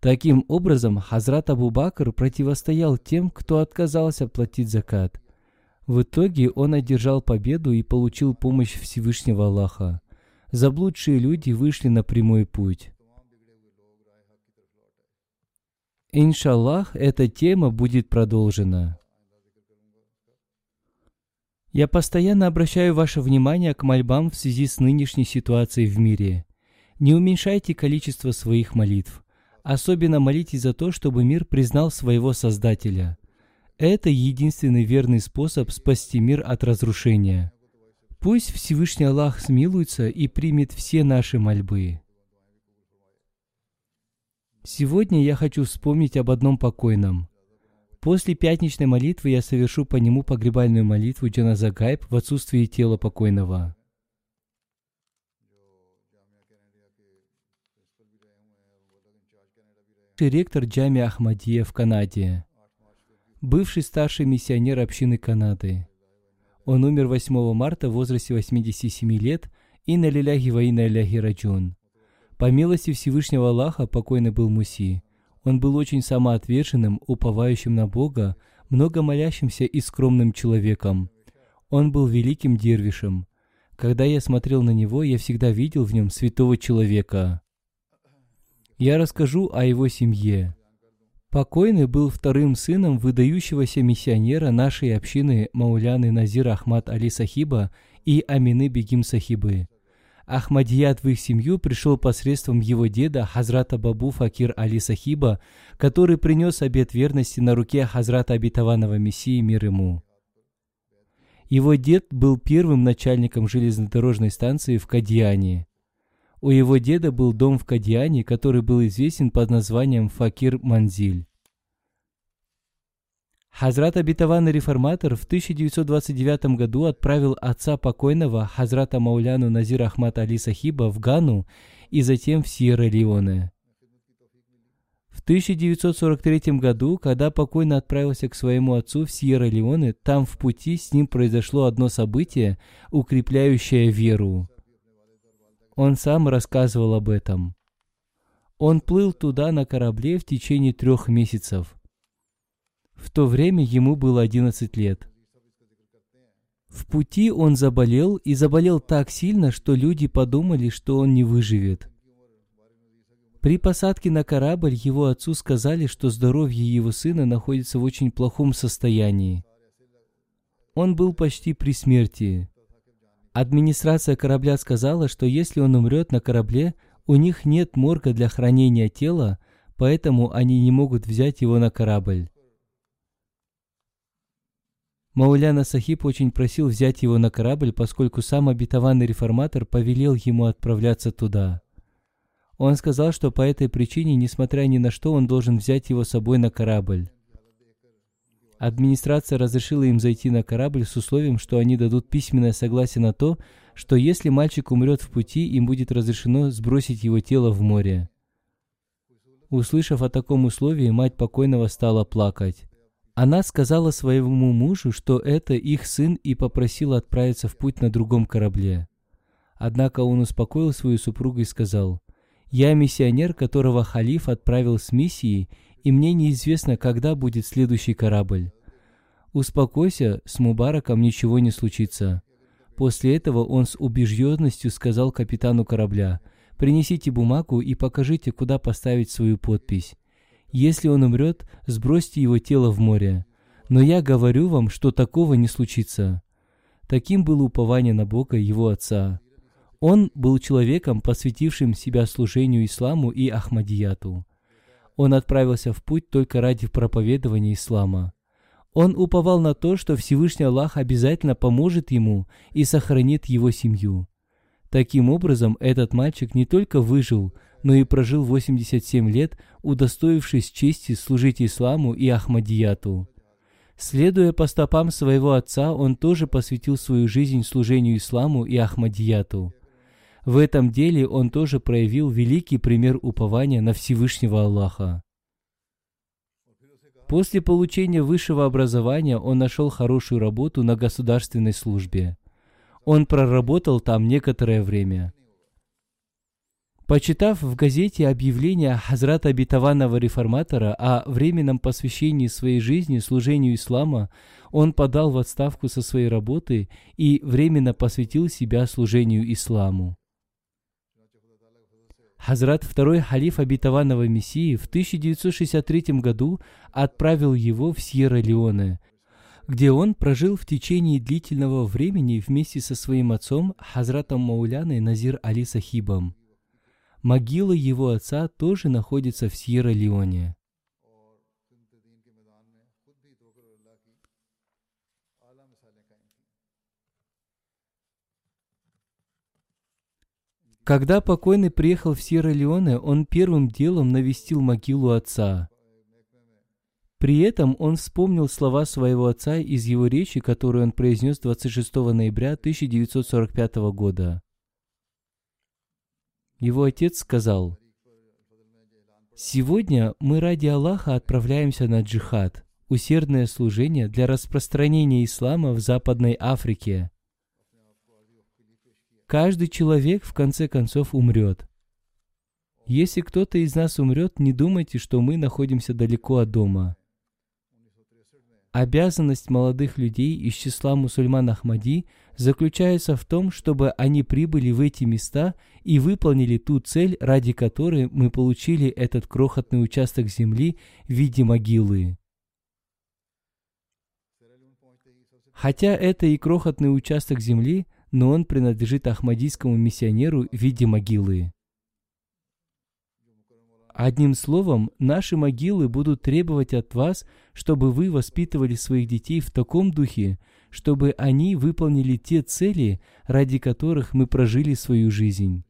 Таким 0.00 0.44
образом, 0.48 0.98
Хазрат 0.98 1.50
Абу 1.50 1.70
Бакр 1.70 2.12
противостоял 2.12 2.96
тем, 2.96 3.30
кто 3.30 3.58
отказался 3.58 4.28
платить 4.28 4.70
закат. 4.70 5.20
В 5.86 6.02
итоге 6.02 6.48
он 6.50 6.74
одержал 6.74 7.20
победу 7.20 7.72
и 7.72 7.82
получил 7.82 8.34
помощь 8.34 8.74
Всевышнего 8.74 9.46
Аллаха. 9.46 10.00
Заблудшие 10.56 11.18
люди 11.18 11.50
вышли 11.50 11.88
на 11.88 12.02
прямой 12.02 12.46
путь. 12.46 12.90
Иншаллах, 16.12 16.96
эта 16.96 17.28
тема 17.28 17.70
будет 17.70 18.08
продолжена. 18.08 18.98
Я 21.72 21.86
постоянно 21.88 22.46
обращаю 22.46 22.94
ваше 22.94 23.20
внимание 23.20 23.74
к 23.74 23.82
мольбам 23.82 24.30
в 24.30 24.34
связи 24.34 24.66
с 24.66 24.80
нынешней 24.80 25.26
ситуацией 25.26 25.88
в 25.88 25.98
мире. 25.98 26.46
Не 27.00 27.12
уменьшайте 27.12 27.74
количество 27.74 28.30
своих 28.30 28.74
молитв. 28.74 29.22
Особенно 29.62 30.20
молитесь 30.20 30.62
за 30.62 30.72
то, 30.72 30.90
чтобы 30.90 31.22
мир 31.22 31.44
признал 31.44 31.90
своего 31.90 32.32
Создателя. 32.32 33.18
Это 33.76 34.08
единственный 34.08 34.84
верный 34.84 35.20
способ 35.20 35.70
спасти 35.70 36.18
мир 36.18 36.42
от 36.46 36.64
разрушения. 36.64 37.52
Пусть 38.20 38.52
Всевышний 38.52 39.06
Аллах 39.06 39.40
смилуется 39.40 40.08
и 40.08 40.28
примет 40.28 40.72
все 40.72 41.04
наши 41.04 41.38
мольбы. 41.38 42.00
Сегодня 44.64 45.22
я 45.22 45.36
хочу 45.36 45.64
вспомнить 45.64 46.16
об 46.16 46.30
одном 46.30 46.58
покойном. 46.58 47.28
После 48.00 48.34
пятничной 48.34 48.86
молитвы 48.86 49.30
я 49.30 49.42
совершу 49.42 49.84
по 49.84 49.96
нему 49.96 50.22
погребальную 50.22 50.84
молитву 50.84 51.28
Джаназа 51.28 51.70
Гайб 51.70 52.04
в 52.10 52.16
отсутствии 52.16 52.66
тела 52.66 52.96
покойного. 52.96 53.76
ректор 60.18 60.64
Джами 60.64 61.00
Ахмадия 61.00 61.62
в 61.62 61.72
Канаде, 61.72 62.46
бывший 63.40 63.82
старший 63.82 64.24
миссионер 64.24 64.78
общины 64.80 65.18
Канады. 65.18 65.86
Он 66.66 66.82
умер 66.82 67.06
8 67.06 67.54
марта 67.54 67.88
в 67.88 67.92
возрасте 67.92 68.34
87 68.34 69.12
лет 69.18 69.48
и 69.84 69.96
на 69.96 70.10
лиляхи 70.10 70.50
ва 70.50 70.60
на 70.60 70.88
ляхи 70.88 71.16
раджун. 71.16 71.76
По 72.38 72.50
милости 72.50 72.92
Всевышнего 72.92 73.50
Аллаха 73.50 73.86
покойный 73.86 74.32
был 74.32 74.50
Муси. 74.50 75.00
Он 75.44 75.60
был 75.60 75.76
очень 75.76 76.02
самоотверженным, 76.02 77.00
уповающим 77.06 77.76
на 77.76 77.86
Бога, 77.86 78.34
много 78.68 79.00
молящимся 79.00 79.64
и 79.64 79.80
скромным 79.80 80.32
человеком. 80.32 81.08
Он 81.70 81.92
был 81.92 82.08
великим 82.08 82.56
дервишем. 82.56 83.28
Когда 83.76 84.02
я 84.02 84.20
смотрел 84.20 84.64
на 84.64 84.70
него, 84.70 85.04
я 85.04 85.18
всегда 85.18 85.52
видел 85.52 85.84
в 85.84 85.94
нем 85.94 86.10
святого 86.10 86.56
человека. 86.56 87.42
Я 88.76 88.98
расскажу 88.98 89.50
о 89.52 89.64
его 89.64 89.86
семье. 89.86 90.56
Покойный 91.36 91.86
был 91.86 92.08
вторым 92.08 92.54
сыном 92.54 92.96
выдающегося 92.96 93.82
миссионера 93.82 94.50
нашей 94.50 94.96
общины 94.96 95.50
Мауляны 95.52 96.10
Назира 96.10 96.54
Ахмад 96.54 96.88
Али 96.88 97.10
Сахиба 97.10 97.70
и 98.06 98.24
Амины 98.26 98.68
Бегим 98.68 99.02
Сахибы. 99.02 99.68
Ахмадият 100.24 101.02
в 101.02 101.08
их 101.10 101.20
семью 101.20 101.58
пришел 101.58 101.98
посредством 101.98 102.60
его 102.60 102.86
деда 102.86 103.26
Хазрата 103.26 103.76
Бабу 103.76 104.12
Факир 104.12 104.54
Али 104.56 104.78
Сахиба, 104.78 105.38
который 105.76 106.16
принес 106.16 106.62
обет 106.62 106.94
верности 106.94 107.40
на 107.40 107.54
руке 107.54 107.84
Хазрата 107.84 108.32
Обетованного 108.32 108.96
Мессии 108.96 109.42
мир 109.42 109.62
ему. 109.66 110.02
Его 111.50 111.74
дед 111.74 112.06
был 112.10 112.38
первым 112.38 112.82
начальником 112.82 113.46
железнодорожной 113.46 114.30
станции 114.30 114.78
в 114.78 114.86
Кадьяне. 114.86 115.66
У 116.40 116.50
его 116.50 116.76
деда 116.76 117.12
был 117.12 117.32
дом 117.32 117.58
в 117.58 117.64
Кадьяне, 117.64 118.22
который 118.22 118.62
был 118.62 118.84
известен 118.86 119.30
под 119.30 119.50
названием 119.50 120.08
Факир 120.08 120.58
Манзиль. 120.62 121.26
Хазрат 123.50 123.96
Абитаван 123.96 124.46
Реформатор 124.50 125.16
в 125.16 125.24
1929 125.24 126.56
году 126.56 126.84
отправил 126.84 127.38
отца 127.40 127.78
покойного 127.78 128.46
Хазрата 128.46 129.00
Мауляну 129.00 129.48
Назир 129.48 129.82
Ахмад 129.82 130.18
Али 130.18 130.36
Сахиба 130.36 130.90
в 130.90 130.98
Гану 130.98 131.46
и 131.88 132.02
затем 132.02 132.42
в 132.42 132.48
Сьерра-Леоне. 132.48 133.50
В 135.08 135.22
1943 135.22 136.58
году, 136.58 136.98
когда 136.98 137.30
покойно 137.30 137.78
отправился 137.78 138.28
к 138.28 138.34
своему 138.34 138.74
отцу 138.74 139.06
в 139.06 139.10
Сьерра-Леоне, 139.10 139.94
там 139.94 140.26
в 140.26 140.36
пути 140.36 140.76
с 140.76 140.92
ним 140.92 141.06
произошло 141.06 141.64
одно 141.64 141.88
событие, 141.88 142.58
укрепляющее 142.90 143.90
веру. 143.90 144.50
Он 145.76 145.94
сам 145.94 146.26
рассказывал 146.26 146.94
об 146.94 147.10
этом. 147.10 147.54
Он 148.58 148.80
плыл 148.80 149.12
туда 149.12 149.52
на 149.52 149.66
корабле 149.66 150.18
в 150.18 150.24
течение 150.24 150.72
трех 150.72 151.08
месяцев. 151.08 151.76
В 152.94 153.10
то 153.10 153.26
время 153.26 153.62
ему 153.62 153.94
было 153.94 154.22
11 154.22 154.74
лет. 154.78 155.06
В 156.68 156.86
пути 156.86 157.30
он 157.30 157.56
заболел 157.56 158.16
и 158.16 158.34
заболел 158.34 158.80
так 158.80 159.10
сильно, 159.10 159.50
что 159.50 159.74
люди 159.74 160.06
подумали, 160.08 160.70
что 160.70 160.98
он 160.98 161.14
не 161.14 161.24
выживет. 161.24 161.90
При 163.40 163.58
посадке 163.58 164.10
на 164.10 164.24
корабль 164.24 164.74
его 164.74 165.06
отцу 165.06 165.34
сказали, 165.34 165.86
что 165.86 166.08
здоровье 166.08 166.66
его 166.66 166.90
сына 166.90 167.26
находится 167.26 167.78
в 167.78 167.84
очень 167.84 168.10
плохом 168.10 168.54
состоянии. 168.54 169.44
Он 170.74 170.96
был 170.96 171.14
почти 171.14 171.52
при 171.52 171.72
смерти. 171.72 172.50
Администрация 173.38 174.16
корабля 174.16 174.56
сказала, 174.56 175.08
что 175.08 175.26
если 175.26 175.60
он 175.60 175.74
умрет 175.74 176.10
на 176.10 176.20
корабле, 176.20 176.74
у 177.06 177.16
них 177.16 177.44
нет 177.44 177.76
морга 177.76 178.14
для 178.14 178.30
хранения 178.30 178.88
тела, 178.88 179.38
поэтому 179.76 180.32
они 180.32 180.58
не 180.62 180.70
могут 180.70 181.06
взять 181.06 181.42
его 181.42 181.58
на 181.58 181.70
корабль. 181.70 182.30
Мауляна 185.12 185.64
Сахиб 185.64 186.06
очень 186.06 186.30
просил 186.30 186.68
взять 186.68 187.02
его 187.02 187.18
на 187.18 187.30
корабль, 187.30 187.74
поскольку 187.74 188.22
сам 188.22 188.48
обетованный 188.48 189.04
реформатор 189.04 189.66
повелел 189.66 190.14
ему 190.14 190.46
отправляться 190.46 191.12
туда. 191.12 191.60
Он 192.56 192.74
сказал, 192.76 193.12
что 193.12 193.30
по 193.30 193.42
этой 193.42 193.68
причине, 193.68 194.16
несмотря 194.16 194.62
ни 194.62 194.78
на 194.78 194.90
что, 194.90 195.12
он 195.12 195.26
должен 195.26 195.58
взять 195.58 195.90
его 195.90 196.04
с 196.04 196.08
собой 196.08 196.38
на 196.38 196.50
корабль. 196.50 197.10
Администрация 198.58 199.38
разрешила 199.38 199.82
им 199.82 200.00
зайти 200.00 200.30
на 200.30 200.42
корабль 200.42 200.84
с 200.84 200.96
условием, 200.96 201.38
что 201.38 201.58
они 201.58 201.76
дадут 201.76 202.08
письменное 202.08 202.52
согласие 202.52 203.02
на 203.02 203.12
то, 203.12 203.38
что 203.74 203.96
если 203.96 204.30
мальчик 204.30 204.70
умрет 204.72 205.02
в 205.02 205.10
пути, 205.10 205.46
им 205.48 205.66
будет 205.66 205.92
разрешено 205.92 206.50
сбросить 206.50 207.04
его 207.04 207.20
тело 207.20 207.50
в 207.50 207.60
море. 207.60 208.08
Услышав 209.50 210.02
о 210.02 210.08
таком 210.08 210.46
условии, 210.46 210.90
мать 210.90 211.16
покойного 211.16 211.66
стала 211.66 212.04
плакать. 212.04 212.64
Она 213.14 213.42
сказала 213.42 213.90
своему 213.90 214.52
мужу, 214.52 214.92
что 214.92 215.18
это 215.18 215.54
их 215.54 215.86
сын 215.86 216.14
и 216.14 216.34
попросила 216.34 216.98
отправиться 216.98 217.48
в 217.48 217.56
путь 217.56 217.80
на 217.80 217.90
другом 217.90 218.26
корабле. 218.26 218.88
Однако 219.56 220.00
он 220.00 220.20
успокоил 220.20 220.72
свою 220.72 220.98
супругу 220.98 221.40
и 221.40 221.44
сказал, 221.44 222.00
«Я 222.50 222.74
миссионер, 222.74 223.34
которого 223.34 223.84
халиф 223.84 224.28
отправил 224.28 224.78
с 224.78 224.92
миссией, 224.92 225.48
и 225.86 225.92
мне 225.92 226.14
неизвестно, 226.14 226.76
когда 226.76 227.14
будет 227.14 227.46
следующий 227.46 227.94
корабль. 227.94 228.50
Успокойся, 229.32 230.20
с 230.24 230.40
Мубараком 230.40 231.00
ничего 231.00 231.38
не 231.38 231.52
случится. 231.52 232.22
После 232.74 233.14
этого 233.14 233.44
он 233.44 233.66
с 233.66 233.76
убежденностью 233.78 234.72
сказал 234.72 235.12
капитану 235.12 235.64
корабля, 235.64 236.18
принесите 236.56 237.12
бумагу 237.12 237.60
и 237.60 237.76
покажите, 237.76 238.32
куда 238.32 238.58
поставить 238.58 239.12
свою 239.12 239.38
подпись. 239.38 239.94
Если 240.50 240.88
он 240.88 241.04
умрет, 241.04 241.48
сбросьте 241.68 242.20
его 242.20 242.38
тело 242.38 242.72
в 242.72 242.80
море. 242.80 243.24
Но 243.68 243.80
я 243.80 244.02
говорю 244.02 244.48
вам, 244.48 244.70
что 244.70 244.90
такого 244.90 245.34
не 245.34 245.46
случится. 245.46 246.20
Таким 246.88 247.22
было 247.22 247.44
упование 247.44 247.94
на 247.94 248.06
Бога 248.06 248.36
его 248.36 248.70
отца. 248.70 249.20
Он 249.78 250.10
был 250.16 250.40
человеком, 250.40 251.00
посвятившим 251.00 251.74
себя 251.74 252.06
служению 252.06 252.64
исламу 252.64 253.10
и 253.10 253.28
Ахмадияту. 253.28 254.26
Он 254.96 255.14
отправился 255.14 255.72
в 255.72 255.84
путь 255.84 256.10
только 256.10 256.40
ради 256.40 256.66
проповедования 256.66 257.52
ислама. 257.52 258.12
Он 258.72 258.94
уповал 258.96 259.40
на 259.40 259.54
то, 259.54 259.76
что 259.76 259.96
Всевышний 259.96 260.44
Аллах 260.44 260.76
обязательно 260.76 261.34
поможет 261.34 261.90
ему 261.90 262.26
и 262.52 262.64
сохранит 262.64 263.26
его 263.26 263.50
семью. 263.50 264.08
Таким 264.70 265.10
образом, 265.10 265.56
этот 265.60 265.94
мальчик 265.94 266.34
не 266.34 266.44
только 266.44 266.80
выжил, 266.80 267.32
но 267.62 267.74
и 267.74 267.84
прожил 267.84 268.22
87 268.24 269.10
лет, 269.10 269.38
удостоившись 269.62 270.50
чести 270.50 270.94
служить 270.94 271.40
исламу 271.40 271.94
и 271.94 272.08
Ахмадияту. 272.08 273.08
Следуя 273.78 274.32
по 274.32 274.46
стопам 274.46 274.90
своего 274.90 275.32
отца, 275.32 275.72
он 275.72 275.96
тоже 275.96 276.26
посвятил 276.26 276.76
свою 276.76 277.08
жизнь 277.08 277.42
служению 277.42 277.96
исламу 277.96 278.44
и 278.44 278.56
Ахмадияту. 278.56 279.52
В 280.26 280.38
этом 280.38 280.72
деле 280.72 281.06
он 281.06 281.30
тоже 281.30 281.60
проявил 281.60 282.10
великий 282.10 282.58
пример 282.58 282.98
упования 283.00 283.60
на 283.62 283.72
Всевышнего 283.72 284.42
Аллаха. 284.42 285.04
После 287.06 287.40
получения 287.40 288.02
высшего 288.02 288.44
образования 288.44 289.18
он 289.18 289.38
нашел 289.38 289.70
хорошую 289.70 290.18
работу 290.18 290.64
на 290.64 290.74
государственной 290.74 291.52
службе. 291.52 292.16
Он 292.84 293.06
проработал 293.06 293.78
там 293.78 294.08
некоторое 294.08 294.64
время. 294.64 295.12
Почитав 296.88 297.40
в 297.42 297.54
газете 297.54 298.08
объявление 298.08 298.74
Хазрата 298.74 299.28
обетованного 299.28 299.96
реформатора 299.96 300.74
о 300.74 301.08
временном 301.08 301.60
посвящении 301.60 302.26
своей 302.26 302.58
жизни 302.58 302.98
служению 302.98 303.54
ислама, 303.54 304.10
он 304.50 304.72
подал 304.72 305.12
в 305.12 305.18
отставку 305.18 305.68
со 305.68 305.82
своей 305.82 306.08
работы 306.08 306.68
и 306.96 307.20
временно 307.22 307.74
посвятил 307.74 308.28
себя 308.28 308.66
служению 308.66 309.32
исламу. 309.32 309.96
Хазрат 312.26 312.64
второй 312.64 312.98
халиф 312.98 313.38
обетованного 313.38 314.08
Мессии 314.08 314.56
в 314.56 314.66
1963 314.66 316.00
году 316.00 316.40
отправил 316.72 317.34
его 317.34 317.72
в 317.72 317.78
Сьерра-Леоне, 317.78 318.80
где 319.46 319.70
он 319.70 319.94
прожил 319.94 320.34
в 320.34 320.44
течение 320.44 320.98
длительного 320.98 321.66
времени 321.66 322.18
вместе 322.18 322.60
со 322.60 322.74
своим 322.74 323.12
отцом 323.12 323.54
Хазратом 323.58 324.22
Мауляной 324.22 324.80
Назир 324.80 325.20
Али 325.22 325.44
Сахибом. 325.44 326.16
Могила 327.00 327.52
его 327.52 327.90
отца 327.90 328.26
тоже 328.26 328.70
находится 328.70 329.28
в 329.28 329.36
Сьерра-Леоне. 329.36 330.34
Когда 340.66 341.00
покойный 341.00 341.52
приехал 341.52 341.94
в 341.94 342.00
Сьерра-Леоне, 342.00 342.76
он 342.80 343.06
первым 343.06 343.46
делом 343.46 343.90
навестил 343.90 344.40
могилу 344.40 344.90
отца. 344.90 345.48
При 346.98 347.20
этом 347.20 347.54
он 347.60 347.76
вспомнил 347.76 348.28
слова 348.28 348.64
своего 348.64 349.06
отца 349.06 349.36
из 349.36 349.64
его 349.64 349.86
речи, 349.86 350.18
которую 350.18 350.64
он 350.64 350.72
произнес 350.72 351.20
26 351.20 351.72
ноября 351.76 352.32
1945 352.32 353.54
года. 353.72 354.20
Его 356.40 356.64
отец 356.64 356.98
сказал, 356.98 357.60
«Сегодня 359.14 359.94
мы 360.00 360.18
ради 360.18 360.48
Аллаха 360.48 360.96
отправляемся 360.96 361.68
на 361.68 361.82
джихад, 361.82 362.44
усердное 362.68 363.26
служение 363.26 363.86
для 363.86 364.08
распространения 364.08 365.04
ислама 365.04 365.52
в 365.52 365.60
Западной 365.60 366.16
Африке. 366.18 366.90
Каждый 369.06 369.46
человек 369.46 370.04
в 370.04 370.12
конце 370.12 370.48
концов 370.48 370.92
умрет. 370.92 371.48
Если 372.66 373.02
кто-то 373.02 373.38
из 373.38 373.54
нас 373.54 373.78
умрет, 373.78 374.18
не 374.18 374.32
думайте, 374.32 374.78
что 374.78 375.00
мы 375.00 375.16
находимся 375.16 375.74
далеко 375.74 376.18
от 376.18 376.32
дома. 376.32 376.76
Обязанность 378.50 379.30
молодых 379.30 379.78
людей 379.78 380.16
из 380.16 380.34
числа 380.34 380.74
мусульман 380.74 381.30
Ахмади 381.30 381.86
заключается 382.16 382.96
в 382.96 383.04
том, 383.04 383.30
чтобы 383.30 383.70
они 383.72 384.02
прибыли 384.02 384.50
в 384.50 384.60
эти 384.60 384.82
места 384.82 385.34
и 385.62 385.78
выполнили 385.78 386.38
ту 386.38 386.58
цель, 386.58 386.96
ради 386.98 387.32
которой 387.32 387.88
мы 387.88 388.10
получили 388.10 388.66
этот 388.66 389.06
крохотный 389.06 389.62
участок 389.62 390.08
земли 390.08 390.58
в 390.88 390.92
виде 390.92 391.22
могилы. 391.22 391.96
Хотя 395.32 395.76
это 395.76 396.06
и 396.06 396.16
крохотный 396.16 396.74
участок 396.74 397.20
земли, 397.20 397.66
но 397.90 398.10
он 398.10 398.24
принадлежит 398.24 398.86
ахмадийскому 398.86 399.56
миссионеру 399.56 400.26
в 400.30 400.36
виде 400.36 400.66
могилы. 400.66 401.32
Одним 403.78 404.14
словом, 404.14 404.70
наши 404.78 405.18
могилы 405.18 405.68
будут 405.68 406.00
требовать 406.00 406.54
от 406.54 406.74
вас, 406.74 407.04
чтобы 407.34 407.72
вы 407.72 407.90
воспитывали 407.90 408.54
своих 408.54 408.88
детей 408.88 409.20
в 409.20 409.30
таком 409.30 409.70
духе, 409.70 410.18
чтобы 410.48 410.94
они 410.96 411.36
выполнили 411.36 411.98
те 411.98 412.22
цели, 412.22 412.80
ради 413.04 413.38
которых 413.38 413.92
мы 413.92 414.06
прожили 414.06 414.54
свою 414.54 414.90
жизнь. 414.90 415.44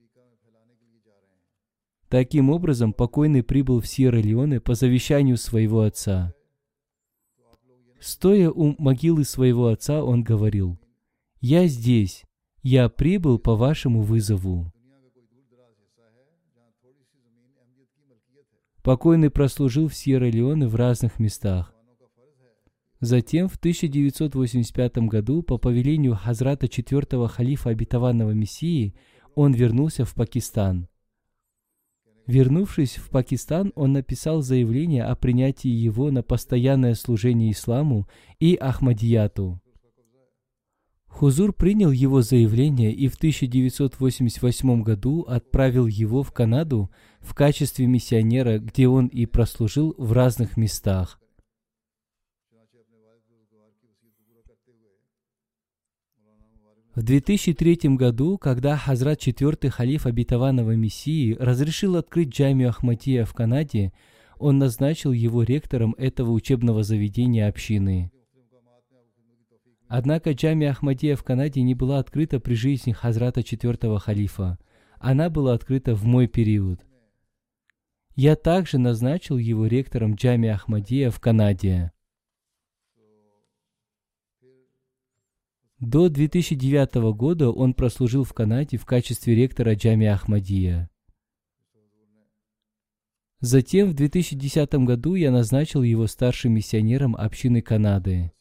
Таким 2.09 2.51
образом, 2.51 2.93
покойный 2.93 3.45
прибыл 3.45 3.80
в 3.80 3.87
Сьерра-Леоне 3.87 4.61
по 4.61 4.74
завещанию 4.74 5.37
своего 5.37 5.82
отца. 5.82 6.34
Стоя 8.01 8.51
у 8.51 8.74
могилы 8.82 9.24
своего 9.24 9.68
отца, 9.68 10.03
он 10.03 10.24
говорил, 10.24 10.80
«Я 11.41 11.68
здесь, 11.68 12.24
я 12.68 12.88
прибыл 12.88 13.38
по 13.38 13.54
вашему 13.54 14.02
вызову». 14.02 14.72
Покойный 18.82 19.30
прослужил 19.30 19.86
в 19.86 19.94
Сьерра-Леоне 19.94 20.66
в 20.66 20.74
разных 20.74 21.20
местах. 21.20 21.72
Затем 22.98 23.48
в 23.48 23.54
1985 23.54 24.98
году 24.98 25.42
по 25.42 25.58
повелению 25.58 26.16
Хазрата 26.16 26.66
четвертого 26.66 27.28
халифа 27.28 27.70
обетованного 27.70 28.32
Мессии 28.32 28.96
он 29.36 29.52
вернулся 29.52 30.04
в 30.04 30.14
Пакистан. 30.14 30.88
Вернувшись 32.26 32.96
в 32.96 33.10
Пакистан, 33.10 33.72
он 33.76 33.92
написал 33.92 34.42
заявление 34.42 35.04
о 35.04 35.14
принятии 35.14 35.68
его 35.68 36.10
на 36.10 36.24
постоянное 36.24 36.94
служение 36.94 37.52
исламу 37.52 38.08
и 38.40 38.56
Ахмадияту. 38.56 39.60
Хузур 41.16 41.54
принял 41.54 41.90
его 41.90 42.20
заявление 42.20 42.92
и 42.92 43.08
в 43.08 43.14
1988 43.14 44.82
году 44.82 45.22
отправил 45.22 45.86
его 45.86 46.22
в 46.22 46.30
Канаду 46.30 46.90
в 47.20 47.32
качестве 47.32 47.86
миссионера, 47.86 48.58
где 48.58 48.86
он 48.86 49.06
и 49.06 49.24
прослужил 49.24 49.94
в 49.96 50.12
разных 50.12 50.58
местах. 50.58 51.18
В 56.94 57.02
2003 57.02 57.96
году, 57.96 58.36
когда 58.36 58.76
Хазрат 58.76 59.26
IV 59.26 59.70
халиф 59.70 60.04
обетованного 60.04 60.76
Мессии 60.76 61.34
разрешил 61.40 61.96
открыть 61.96 62.28
джамию 62.28 62.68
Ахматия 62.68 63.24
в 63.24 63.32
Канаде, 63.32 63.94
он 64.38 64.58
назначил 64.58 65.12
его 65.12 65.44
ректором 65.44 65.94
этого 65.96 66.32
учебного 66.32 66.82
заведения 66.82 67.48
общины. 67.48 68.10
Однако 69.89 70.32
джамия 70.32 70.70
Ахмадия 70.70 71.14
в 71.14 71.22
Канаде 71.22 71.62
не 71.62 71.74
была 71.74 71.99
открыта 71.99 72.41
при 72.41 72.55
жизни 72.55 72.93
Хазрата 72.93 73.43
четвертого 73.43 74.01
халифа. 74.01 74.59
Она 74.99 75.30
была 75.30 75.55
открыта 75.55 75.95
в 75.95 76.05
мой 76.05 76.26
период. 76.26 76.84
Я 78.16 78.34
также 78.34 78.78
назначил 78.78 79.37
его 79.37 79.66
ректором 79.66 80.14
джамия 80.14 80.55
Ахмадия 80.55 81.11
в 81.11 81.20
Канаде. 81.20 81.93
До 85.78 86.09
2009 86.09 86.95
года 87.14 87.51
он 87.51 87.74
прослужил 87.74 88.24
в 88.24 88.32
Канаде 88.32 88.78
в 88.78 88.87
качестве 88.87 89.34
ректора 89.34 89.74
джамия 89.74 90.14
Ахмадия. 90.14 90.91
Затем 93.41 93.91
в 93.91 93.95
2010 93.95 94.74
году 94.87 95.14
я 95.14 95.30
назначил 95.30 95.82
его 95.82 96.07
старшим 96.07 96.55
миссионером 96.55 97.14
общины 97.14 97.61
Канады. 97.61 98.32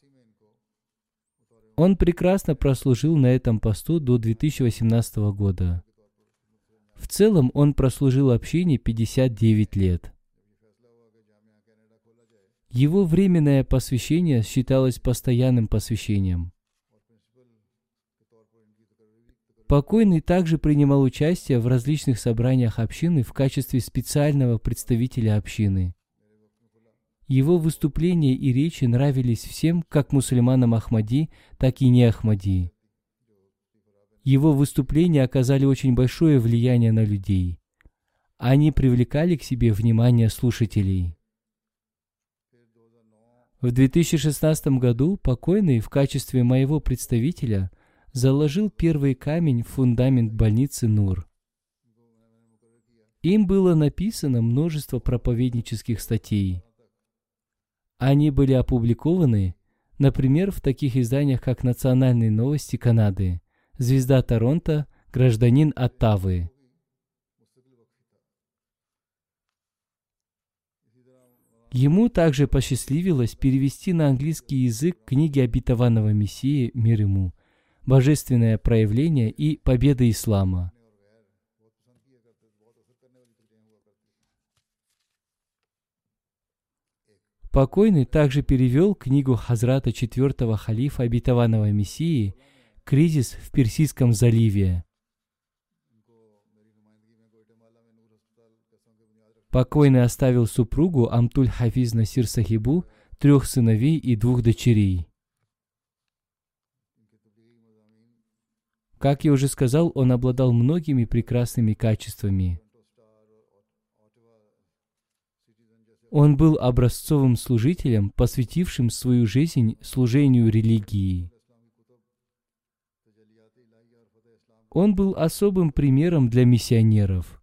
Он 1.76 1.96
прекрасно 1.98 2.56
прослужил 2.56 3.16
на 3.16 3.26
этом 3.26 3.60
посту 3.60 4.00
до 4.00 4.16
2018 4.16 5.16
года. 5.34 5.84
В 6.94 7.06
целом 7.06 7.50
он 7.52 7.74
прослужил 7.74 8.30
общине 8.30 8.78
59 8.78 9.76
лет. 9.76 10.12
Его 12.70 13.04
временное 13.04 13.62
посвящение 13.62 14.42
считалось 14.42 14.98
постоянным 14.98 15.68
посвящением. 15.68 16.52
Покойный 19.66 20.20
также 20.20 20.58
принимал 20.58 21.02
участие 21.02 21.58
в 21.58 21.66
различных 21.66 22.18
собраниях 22.18 22.78
общины 22.78 23.22
в 23.22 23.32
качестве 23.32 23.80
специального 23.80 24.58
представителя 24.58 25.36
общины. 25.36 25.94
Его 27.28 27.58
выступления 27.58 28.34
и 28.34 28.52
речи 28.52 28.84
нравились 28.84 29.42
всем, 29.42 29.82
как 29.88 30.12
мусульманам 30.12 30.74
Ахмади, 30.74 31.30
так 31.58 31.80
и 31.80 31.88
не 31.88 32.04
Ахмади. 32.04 32.72
Его 34.22 34.52
выступления 34.52 35.24
оказали 35.24 35.64
очень 35.64 35.94
большое 35.94 36.38
влияние 36.38 36.92
на 36.92 37.04
людей. 37.04 37.58
Они 38.38 38.70
привлекали 38.70 39.36
к 39.36 39.42
себе 39.42 39.72
внимание 39.72 40.28
слушателей. 40.28 41.16
В 43.60 43.72
2016 43.72 44.66
году 44.78 45.16
покойный 45.16 45.80
в 45.80 45.88
качестве 45.88 46.44
моего 46.44 46.78
представителя 46.78 47.70
заложил 48.12 48.70
первый 48.70 49.14
камень 49.14 49.62
в 49.62 49.68
фундамент 49.68 50.32
больницы 50.32 50.86
Нур. 50.86 51.28
Им 53.22 53.46
было 53.46 53.74
написано 53.74 54.42
множество 54.42 55.00
проповеднических 55.00 56.00
статей. 56.00 56.65
Они 57.98 58.30
были 58.30 58.52
опубликованы, 58.52 59.54
например, 59.98 60.50
в 60.50 60.60
таких 60.60 60.96
изданиях, 60.96 61.40
как 61.40 61.64
«Национальные 61.64 62.30
новости 62.30 62.76
Канады», 62.76 63.40
«Звезда 63.78 64.22
Торонто», 64.22 64.86
«Гражданин 65.12 65.72
Оттавы». 65.74 66.50
Ему 71.72 72.08
также 72.08 72.46
посчастливилось 72.46 73.34
перевести 73.34 73.92
на 73.92 74.08
английский 74.08 74.56
язык 74.56 74.98
книги 75.04 75.40
обетованного 75.40 76.12
Мессии 76.12 76.70
«Мир 76.74 77.00
ему», 77.00 77.32
«Божественное 77.86 78.58
проявление» 78.58 79.30
и 79.30 79.56
«Победа 79.58 80.08
ислама». 80.08 80.72
Покойный 87.56 88.04
также 88.04 88.42
перевел 88.42 88.94
книгу 88.94 89.34
Хазрата 89.34 89.90
четвертого 89.90 90.58
халифа 90.58 91.04
обетованного 91.04 91.72
Мессии 91.72 92.36
«Кризис 92.84 93.30
в 93.32 93.50
Персидском 93.50 94.12
заливе». 94.12 94.84
Покойный 99.50 100.02
оставил 100.02 100.46
супругу 100.46 101.08
Амтуль 101.08 101.48
Хафиз 101.48 101.94
Насир 101.94 102.26
Сахибу, 102.26 102.84
трех 103.16 103.46
сыновей 103.46 103.96
и 103.96 104.16
двух 104.16 104.42
дочерей. 104.42 105.08
Как 108.98 109.24
я 109.24 109.32
уже 109.32 109.48
сказал, 109.48 109.90
он 109.94 110.12
обладал 110.12 110.52
многими 110.52 111.06
прекрасными 111.06 111.72
качествами. 111.72 112.60
Он 116.10 116.36
был 116.36 116.56
образцовым 116.58 117.36
служителем, 117.36 118.10
посвятившим 118.10 118.90
свою 118.90 119.26
жизнь 119.26 119.76
служению 119.80 120.50
религии. 120.50 121.30
Он 124.70 124.94
был 124.94 125.14
особым 125.16 125.72
примером 125.72 126.28
для 126.28 126.44
миссионеров. 126.44 127.42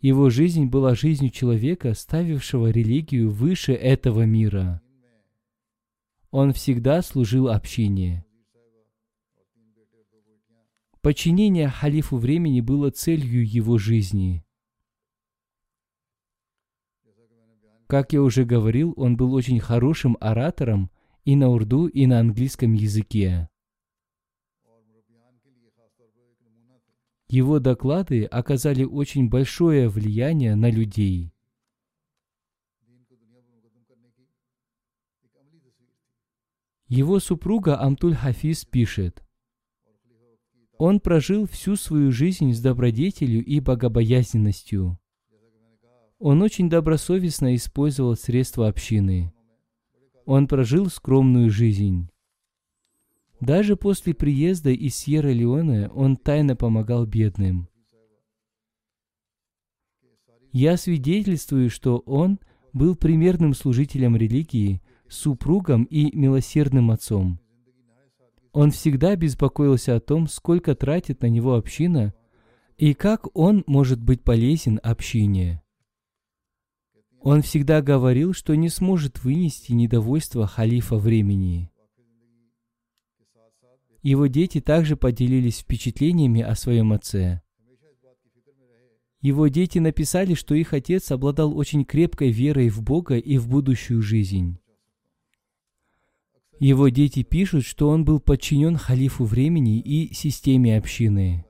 Его 0.00 0.30
жизнь 0.30 0.66
была 0.66 0.94
жизнью 0.94 1.30
человека, 1.30 1.94
ставившего 1.94 2.70
религию 2.70 3.30
выше 3.30 3.72
этого 3.72 4.22
мира. 4.26 4.80
Он 6.30 6.52
всегда 6.52 7.02
служил 7.02 7.48
общине. 7.48 8.24
Подчинение 11.00 11.68
халифу 11.68 12.18
времени 12.18 12.60
было 12.60 12.90
целью 12.90 13.48
его 13.48 13.78
жизни. 13.78 14.45
Как 17.86 18.12
я 18.12 18.22
уже 18.22 18.44
говорил, 18.44 18.94
он 18.96 19.16
был 19.16 19.32
очень 19.32 19.60
хорошим 19.60 20.16
оратором 20.20 20.90
и 21.24 21.36
на 21.36 21.48
урду, 21.48 21.86
и 21.86 22.06
на 22.06 22.18
английском 22.18 22.72
языке. 22.72 23.48
Его 27.28 27.58
доклады 27.58 28.24
оказали 28.24 28.84
очень 28.84 29.28
большое 29.28 29.88
влияние 29.88 30.54
на 30.54 30.70
людей. 30.70 31.32
Его 36.88 37.18
супруга 37.18 37.80
Амтуль 37.80 38.14
Хафиз 38.14 38.64
пишет, 38.64 39.26
он 40.78 41.00
прожил 41.00 41.46
всю 41.46 41.74
свою 41.74 42.12
жизнь 42.12 42.52
с 42.52 42.60
добродетелью 42.60 43.44
и 43.44 43.60
богобоязненностью. 43.60 44.98
Он 46.18 46.42
очень 46.42 46.70
добросовестно 46.70 47.54
использовал 47.54 48.16
средства 48.16 48.68
общины. 48.68 49.32
Он 50.24 50.48
прожил 50.48 50.86
скромную 50.86 51.50
жизнь. 51.50 52.08
Даже 53.40 53.76
после 53.76 54.14
приезда 54.14 54.70
из 54.70 54.96
Сьерра-Леоне 54.96 55.88
он 55.90 56.16
тайно 56.16 56.56
помогал 56.56 57.04
бедным. 57.04 57.68
Я 60.52 60.78
свидетельствую, 60.78 61.68
что 61.68 61.98
он 61.98 62.40
был 62.72 62.96
примерным 62.96 63.52
служителем 63.52 64.16
религии, 64.16 64.80
супругом 65.06 65.84
и 65.84 66.16
милосердным 66.16 66.90
отцом. 66.90 67.38
Он 68.52 68.70
всегда 68.70 69.16
беспокоился 69.16 69.96
о 69.96 70.00
том, 70.00 70.28
сколько 70.28 70.74
тратит 70.74 71.20
на 71.20 71.26
него 71.26 71.56
община 71.56 72.14
и 72.78 72.94
как 72.94 73.28
он 73.36 73.64
может 73.66 74.00
быть 74.00 74.24
полезен 74.24 74.80
общине. 74.82 75.62
Он 77.26 77.42
всегда 77.42 77.82
говорил, 77.82 78.32
что 78.32 78.54
не 78.54 78.68
сможет 78.68 79.24
вынести 79.24 79.72
недовольство 79.72 80.46
халифа 80.46 80.94
времени. 80.94 81.72
Его 84.00 84.28
дети 84.28 84.60
также 84.60 84.96
поделились 84.96 85.58
впечатлениями 85.58 86.40
о 86.40 86.54
своем 86.54 86.92
отце. 86.92 87.42
Его 89.20 89.48
дети 89.48 89.80
написали, 89.80 90.34
что 90.34 90.54
их 90.54 90.72
отец 90.72 91.10
обладал 91.10 91.58
очень 91.58 91.84
крепкой 91.84 92.30
верой 92.30 92.68
в 92.68 92.80
Бога 92.80 93.16
и 93.16 93.38
в 93.38 93.48
будущую 93.48 94.02
жизнь. 94.02 94.60
Его 96.60 96.90
дети 96.90 97.24
пишут, 97.24 97.64
что 97.64 97.88
он 97.88 98.04
был 98.04 98.20
подчинен 98.20 98.76
халифу 98.76 99.24
времени 99.24 99.80
и 99.80 100.14
системе 100.14 100.78
общины. 100.78 101.45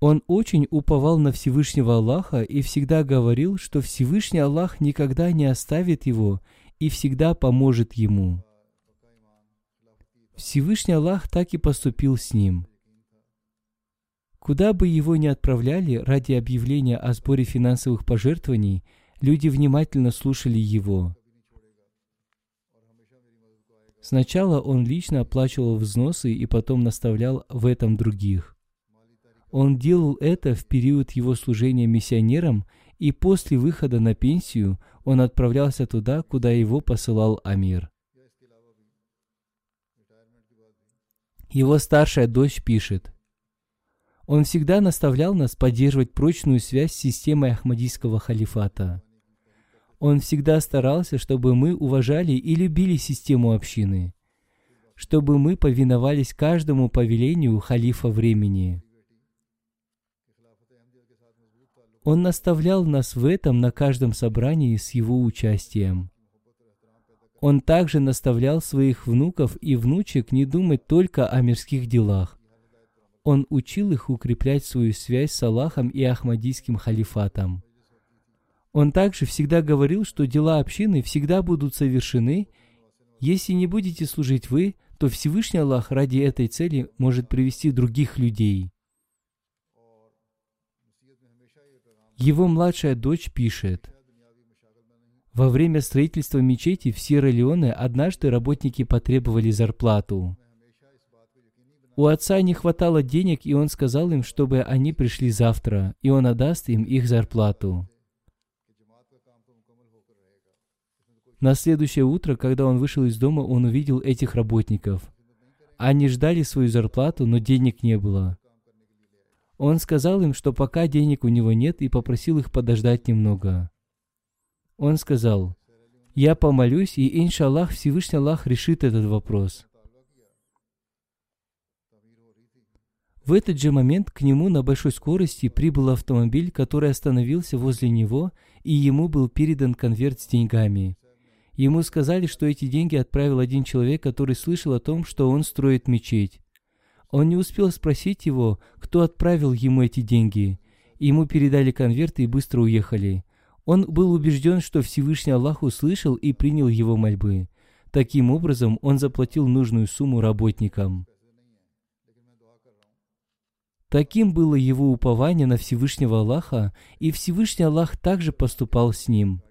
Он 0.00 0.22
очень 0.26 0.66
уповал 0.70 1.18
на 1.18 1.32
Всевышнего 1.32 1.96
Аллаха 1.96 2.42
и 2.42 2.60
всегда 2.60 3.02
говорил, 3.02 3.56
что 3.56 3.80
Всевышний 3.80 4.40
Аллах 4.40 4.80
никогда 4.80 5.32
не 5.32 5.46
оставит 5.46 6.04
его 6.04 6.42
и 6.78 6.90
всегда 6.90 7.34
поможет 7.34 7.94
ему. 7.94 8.44
Всевышний 10.34 10.92
Аллах 10.92 11.30
так 11.30 11.54
и 11.54 11.58
поступил 11.58 12.18
с 12.18 12.34
ним. 12.34 12.66
Куда 14.38 14.74
бы 14.74 14.86
его 14.86 15.16
ни 15.16 15.26
отправляли 15.26 15.96
ради 15.96 16.32
объявления 16.34 16.98
о 16.98 17.14
сборе 17.14 17.44
финансовых 17.44 18.04
пожертвований, 18.04 18.84
люди 19.22 19.48
внимательно 19.48 20.10
слушали 20.10 20.58
его. 20.58 21.16
Сначала 24.02 24.60
он 24.60 24.86
лично 24.86 25.20
оплачивал 25.20 25.78
взносы 25.78 26.32
и 26.32 26.46
потом 26.46 26.80
наставлял 26.80 27.46
в 27.48 27.64
этом 27.64 27.96
других. 27.96 28.55
Он 29.50 29.78
делал 29.78 30.16
это 30.20 30.54
в 30.54 30.66
период 30.66 31.12
его 31.12 31.34
служения 31.34 31.86
миссионерам, 31.86 32.64
и 32.98 33.12
после 33.12 33.58
выхода 33.58 34.00
на 34.00 34.14
пенсию 34.14 34.78
он 35.04 35.20
отправлялся 35.20 35.86
туда, 35.86 36.22
куда 36.22 36.50
его 36.50 36.80
посылал 36.80 37.40
Амир. 37.44 37.90
Его 41.50 41.78
старшая 41.78 42.26
дочь 42.26 42.62
пишет, 42.62 43.12
«Он 44.26 44.44
всегда 44.44 44.80
наставлял 44.80 45.34
нас 45.34 45.54
поддерживать 45.54 46.12
прочную 46.12 46.58
связь 46.58 46.92
с 46.92 46.96
системой 46.96 47.52
Ахмадийского 47.52 48.18
халифата. 48.18 49.02
Он 49.98 50.20
всегда 50.20 50.60
старался, 50.60 51.16
чтобы 51.18 51.54
мы 51.54 51.74
уважали 51.74 52.32
и 52.32 52.54
любили 52.54 52.96
систему 52.96 53.52
общины, 53.52 54.12
чтобы 54.96 55.38
мы 55.38 55.56
повиновались 55.56 56.34
каждому 56.34 56.90
повелению 56.90 57.60
халифа 57.60 58.08
времени. 58.08 58.82
Он 62.06 62.22
наставлял 62.22 62.84
нас 62.84 63.16
в 63.16 63.24
этом 63.24 63.60
на 63.60 63.72
каждом 63.72 64.12
собрании 64.12 64.76
с 64.76 64.92
его 64.92 65.20
участием. 65.20 66.12
Он 67.40 67.60
также 67.60 67.98
наставлял 67.98 68.60
своих 68.60 69.08
внуков 69.08 69.58
и 69.60 69.74
внучек 69.74 70.30
не 70.30 70.44
думать 70.44 70.86
только 70.86 71.26
о 71.26 71.40
мирских 71.40 71.88
делах. 71.88 72.38
Он 73.24 73.44
учил 73.50 73.90
их 73.90 74.08
укреплять 74.08 74.64
свою 74.64 74.92
связь 74.92 75.32
с 75.32 75.42
Аллахом 75.42 75.88
и 75.88 76.04
Ахмадийским 76.04 76.76
халифатом. 76.76 77.64
Он 78.72 78.92
также 78.92 79.26
всегда 79.26 79.60
говорил, 79.60 80.04
что 80.04 80.28
дела 80.28 80.60
общины 80.60 81.02
всегда 81.02 81.42
будут 81.42 81.74
совершены. 81.74 82.46
Если 83.18 83.52
не 83.52 83.66
будете 83.66 84.06
служить 84.06 84.48
вы, 84.48 84.76
то 84.98 85.08
Всевышний 85.08 85.58
Аллах 85.58 85.90
ради 85.90 86.18
этой 86.18 86.46
цели 86.46 86.88
может 86.98 87.28
привести 87.28 87.72
других 87.72 88.16
людей. 88.16 88.70
Его 92.16 92.48
младшая 92.48 92.94
дочь 92.94 93.30
пишет, 93.30 93.90
во 95.36 95.50
время 95.50 95.82
строительства 95.82 96.38
мечети 96.38 96.90
в 96.90 96.98
Сьерра-Леоне 96.98 97.70
однажды 97.70 98.30
работники 98.30 98.84
потребовали 98.84 99.50
зарплату. 99.50 100.34
У 101.94 102.06
отца 102.06 102.40
не 102.40 102.54
хватало 102.54 103.02
денег, 103.02 103.44
и 103.44 103.52
он 103.52 103.68
сказал 103.68 104.10
им, 104.12 104.22
чтобы 104.22 104.62
они 104.62 104.94
пришли 104.94 105.30
завтра, 105.30 105.94
и 106.00 106.08
он 106.08 106.26
отдаст 106.26 106.70
им 106.70 106.84
их 106.84 107.06
зарплату. 107.06 107.86
На 111.38 111.54
следующее 111.54 112.06
утро, 112.06 112.36
когда 112.36 112.64
он 112.64 112.78
вышел 112.78 113.04
из 113.04 113.18
дома, 113.18 113.42
он 113.42 113.66
увидел 113.66 114.00
этих 114.00 114.34
работников. 114.36 115.12
Они 115.76 116.08
ждали 116.08 116.42
свою 116.44 116.68
зарплату, 116.68 117.26
но 117.26 117.36
денег 117.38 117.82
не 117.82 117.98
было. 117.98 118.38
Он 119.58 119.78
сказал 119.78 120.20
им, 120.20 120.34
что 120.34 120.52
пока 120.52 120.86
денег 120.86 121.24
у 121.24 121.28
него 121.28 121.52
нет, 121.52 121.80
и 121.80 121.88
попросил 121.88 122.38
их 122.38 122.52
подождать 122.52 123.08
немного. 123.08 123.70
Он 124.76 124.98
сказал, 124.98 125.56
«Я 126.14 126.34
помолюсь, 126.34 126.98
и, 126.98 127.22
иншаллах, 127.22 127.70
Всевышний 127.70 128.18
Аллах 128.18 128.46
решит 128.46 128.84
этот 128.84 129.06
вопрос». 129.06 129.66
В 133.24 133.32
этот 133.32 133.60
же 133.60 133.72
момент 133.72 134.12
к 134.12 134.20
нему 134.20 134.48
на 134.48 134.62
большой 134.62 134.92
скорости 134.92 135.48
прибыл 135.48 135.90
автомобиль, 135.90 136.52
который 136.52 136.90
остановился 136.90 137.58
возле 137.58 137.88
него, 137.88 138.30
и 138.62 138.72
ему 138.72 139.08
был 139.08 139.28
передан 139.28 139.74
конверт 139.74 140.20
с 140.20 140.28
деньгами. 140.28 140.96
Ему 141.54 141.82
сказали, 141.82 142.26
что 142.26 142.46
эти 142.46 142.66
деньги 142.66 142.94
отправил 142.94 143.40
один 143.40 143.64
человек, 143.64 144.00
который 144.02 144.36
слышал 144.36 144.74
о 144.74 144.80
том, 144.80 145.04
что 145.04 145.28
он 145.28 145.42
строит 145.42 145.88
мечеть. 145.88 146.40
Он 147.10 147.28
не 147.28 147.36
успел 147.36 147.70
спросить 147.70 148.26
его, 148.26 148.58
кто 148.76 149.02
отправил 149.02 149.52
ему 149.52 149.82
эти 149.82 150.00
деньги. 150.00 150.58
Ему 150.98 151.26
передали 151.26 151.70
конверт 151.70 152.18
и 152.18 152.26
быстро 152.26 152.62
уехали. 152.62 153.24
Он 153.64 153.84
был 153.86 154.12
убежден, 154.12 154.60
что 154.60 154.82
Всевышний 154.82 155.32
Аллах 155.32 155.62
услышал 155.62 156.14
и 156.14 156.32
принял 156.32 156.68
его 156.68 156.96
мольбы. 156.96 157.48
Таким 157.90 158.30
образом, 158.30 158.78
он 158.82 158.98
заплатил 158.98 159.46
нужную 159.46 159.86
сумму 159.86 160.20
работникам. 160.20 161.06
Таким 163.88 164.34
было 164.34 164.56
его 164.56 164.90
упование 164.90 165.46
на 165.46 165.56
Всевышнего 165.56 166.20
Аллаха, 166.20 166.74
и 166.98 167.12
Всевышний 167.12 167.64
Аллах 167.64 167.96
также 167.96 168.32
поступал 168.32 168.92
с 168.92 169.08
ним. 169.08 169.42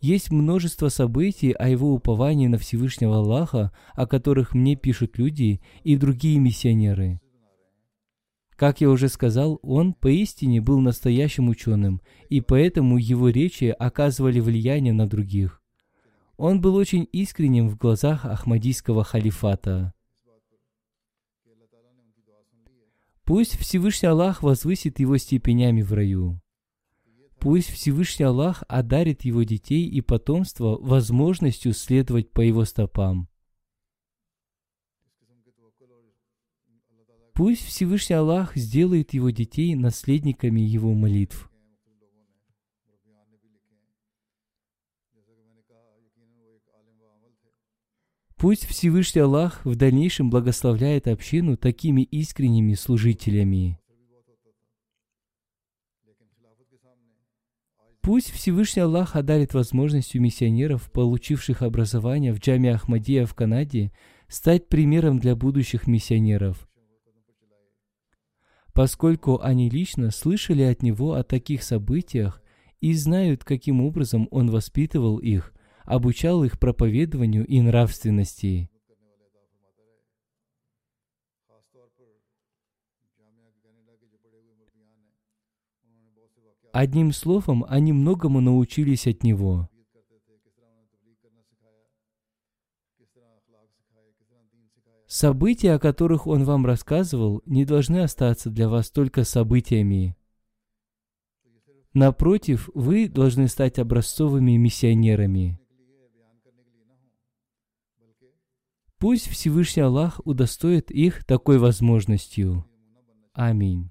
Есть 0.00 0.30
множество 0.30 0.88
событий 0.88 1.52
о 1.52 1.68
его 1.68 1.92
уповании 1.92 2.46
на 2.46 2.56
Всевышнего 2.58 3.16
Аллаха, 3.16 3.72
о 3.94 4.06
которых 4.06 4.54
мне 4.54 4.76
пишут 4.76 5.18
люди 5.18 5.60
и 5.82 5.96
другие 5.96 6.38
миссионеры. 6.38 7.20
Как 8.54 8.80
я 8.80 8.90
уже 8.90 9.08
сказал, 9.08 9.58
он 9.62 9.92
поистине 9.92 10.60
был 10.60 10.80
настоящим 10.80 11.48
ученым, 11.48 12.00
и 12.28 12.40
поэтому 12.40 12.98
его 12.98 13.28
речи 13.28 13.74
оказывали 13.76 14.40
влияние 14.40 14.92
на 14.92 15.06
других. 15.06 15.62
Он 16.36 16.60
был 16.60 16.76
очень 16.76 17.08
искренним 17.12 17.68
в 17.68 17.76
глазах 17.76 18.24
Ахмадийского 18.24 19.02
халифата. 19.02 19.94
Пусть 23.24 23.58
Всевышний 23.58 24.08
Аллах 24.08 24.42
возвысит 24.42 25.00
его 25.00 25.18
степенями 25.18 25.82
в 25.82 25.92
раю. 25.92 26.40
Пусть 27.40 27.70
Всевышний 27.70 28.24
Аллах 28.24 28.64
одарит 28.68 29.22
его 29.22 29.44
детей 29.44 29.86
и 29.86 30.00
потомство 30.00 30.76
возможностью 30.80 31.72
следовать 31.72 32.32
по 32.32 32.40
его 32.40 32.64
стопам. 32.64 33.28
Пусть 37.34 37.64
Всевышний 37.64 38.16
Аллах 38.16 38.56
сделает 38.56 39.14
его 39.14 39.30
детей 39.30 39.76
наследниками 39.76 40.60
его 40.60 40.92
молитв. 40.94 41.48
Пусть 48.36 48.66
Всевышний 48.66 49.20
Аллах 49.20 49.64
в 49.64 49.76
дальнейшем 49.76 50.30
благословляет 50.30 51.06
общину 51.06 51.56
такими 51.56 52.02
искренними 52.02 52.74
служителями. 52.74 53.78
Пусть 58.08 58.30
Всевышний 58.30 58.80
Аллах 58.80 59.16
одарит 59.16 59.52
возможностью 59.52 60.22
миссионеров, 60.22 60.90
получивших 60.90 61.60
образование 61.60 62.32
в 62.32 62.38
Джаме 62.38 62.72
Ахмадия 62.72 63.26
в 63.26 63.34
Канаде, 63.34 63.92
стать 64.28 64.66
примером 64.66 65.18
для 65.18 65.36
будущих 65.36 65.86
миссионеров. 65.86 66.66
Поскольку 68.72 69.42
они 69.42 69.68
лично 69.68 70.10
слышали 70.10 70.62
от 70.62 70.82
него 70.82 71.12
о 71.12 71.22
таких 71.22 71.62
событиях 71.62 72.40
и 72.80 72.94
знают, 72.94 73.44
каким 73.44 73.82
образом 73.82 74.26
он 74.30 74.50
воспитывал 74.50 75.18
их, 75.18 75.52
обучал 75.84 76.44
их 76.44 76.58
проповедованию 76.58 77.46
и 77.46 77.60
нравственности. 77.60 78.70
Одним 86.72 87.12
словом, 87.12 87.64
они 87.68 87.92
многому 87.92 88.40
научились 88.40 89.06
от 89.06 89.22
него. 89.22 89.68
События, 95.06 95.72
о 95.72 95.78
которых 95.78 96.26
он 96.26 96.44
вам 96.44 96.66
рассказывал, 96.66 97.42
не 97.46 97.64
должны 97.64 98.02
остаться 98.02 98.50
для 98.50 98.68
вас 98.68 98.90
только 98.90 99.24
событиями. 99.24 100.14
Напротив, 101.94 102.68
вы 102.74 103.08
должны 103.08 103.48
стать 103.48 103.78
образцовыми 103.78 104.56
миссионерами. 104.56 105.58
Пусть 108.98 109.28
Всевышний 109.28 109.82
Аллах 109.82 110.20
удостоит 110.24 110.90
их 110.90 111.24
такой 111.24 111.58
возможностью. 111.58 112.66
Аминь. 113.32 113.90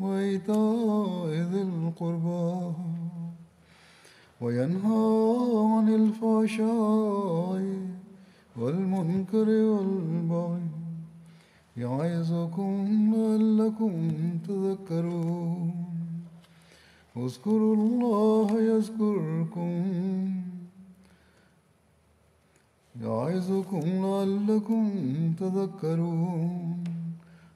وإيتاء 0.00 1.28
ذي 1.52 1.62
القربى 1.62 2.72
وينهى 4.40 5.06
عن 5.72 5.86
الفحشاء 6.00 7.62
والمنكر 8.56 9.48
والبغي 9.48 10.66
يعظكم 11.76 12.72
لعلكم 13.14 13.92
تذكرون. 14.48 15.70
اذكروا 17.16 17.74
الله 17.76 18.48
يذكركم 18.72 19.72
يعظكم 23.02 23.84
لعلكم 24.04 24.84
تذكرون. 25.40 26.99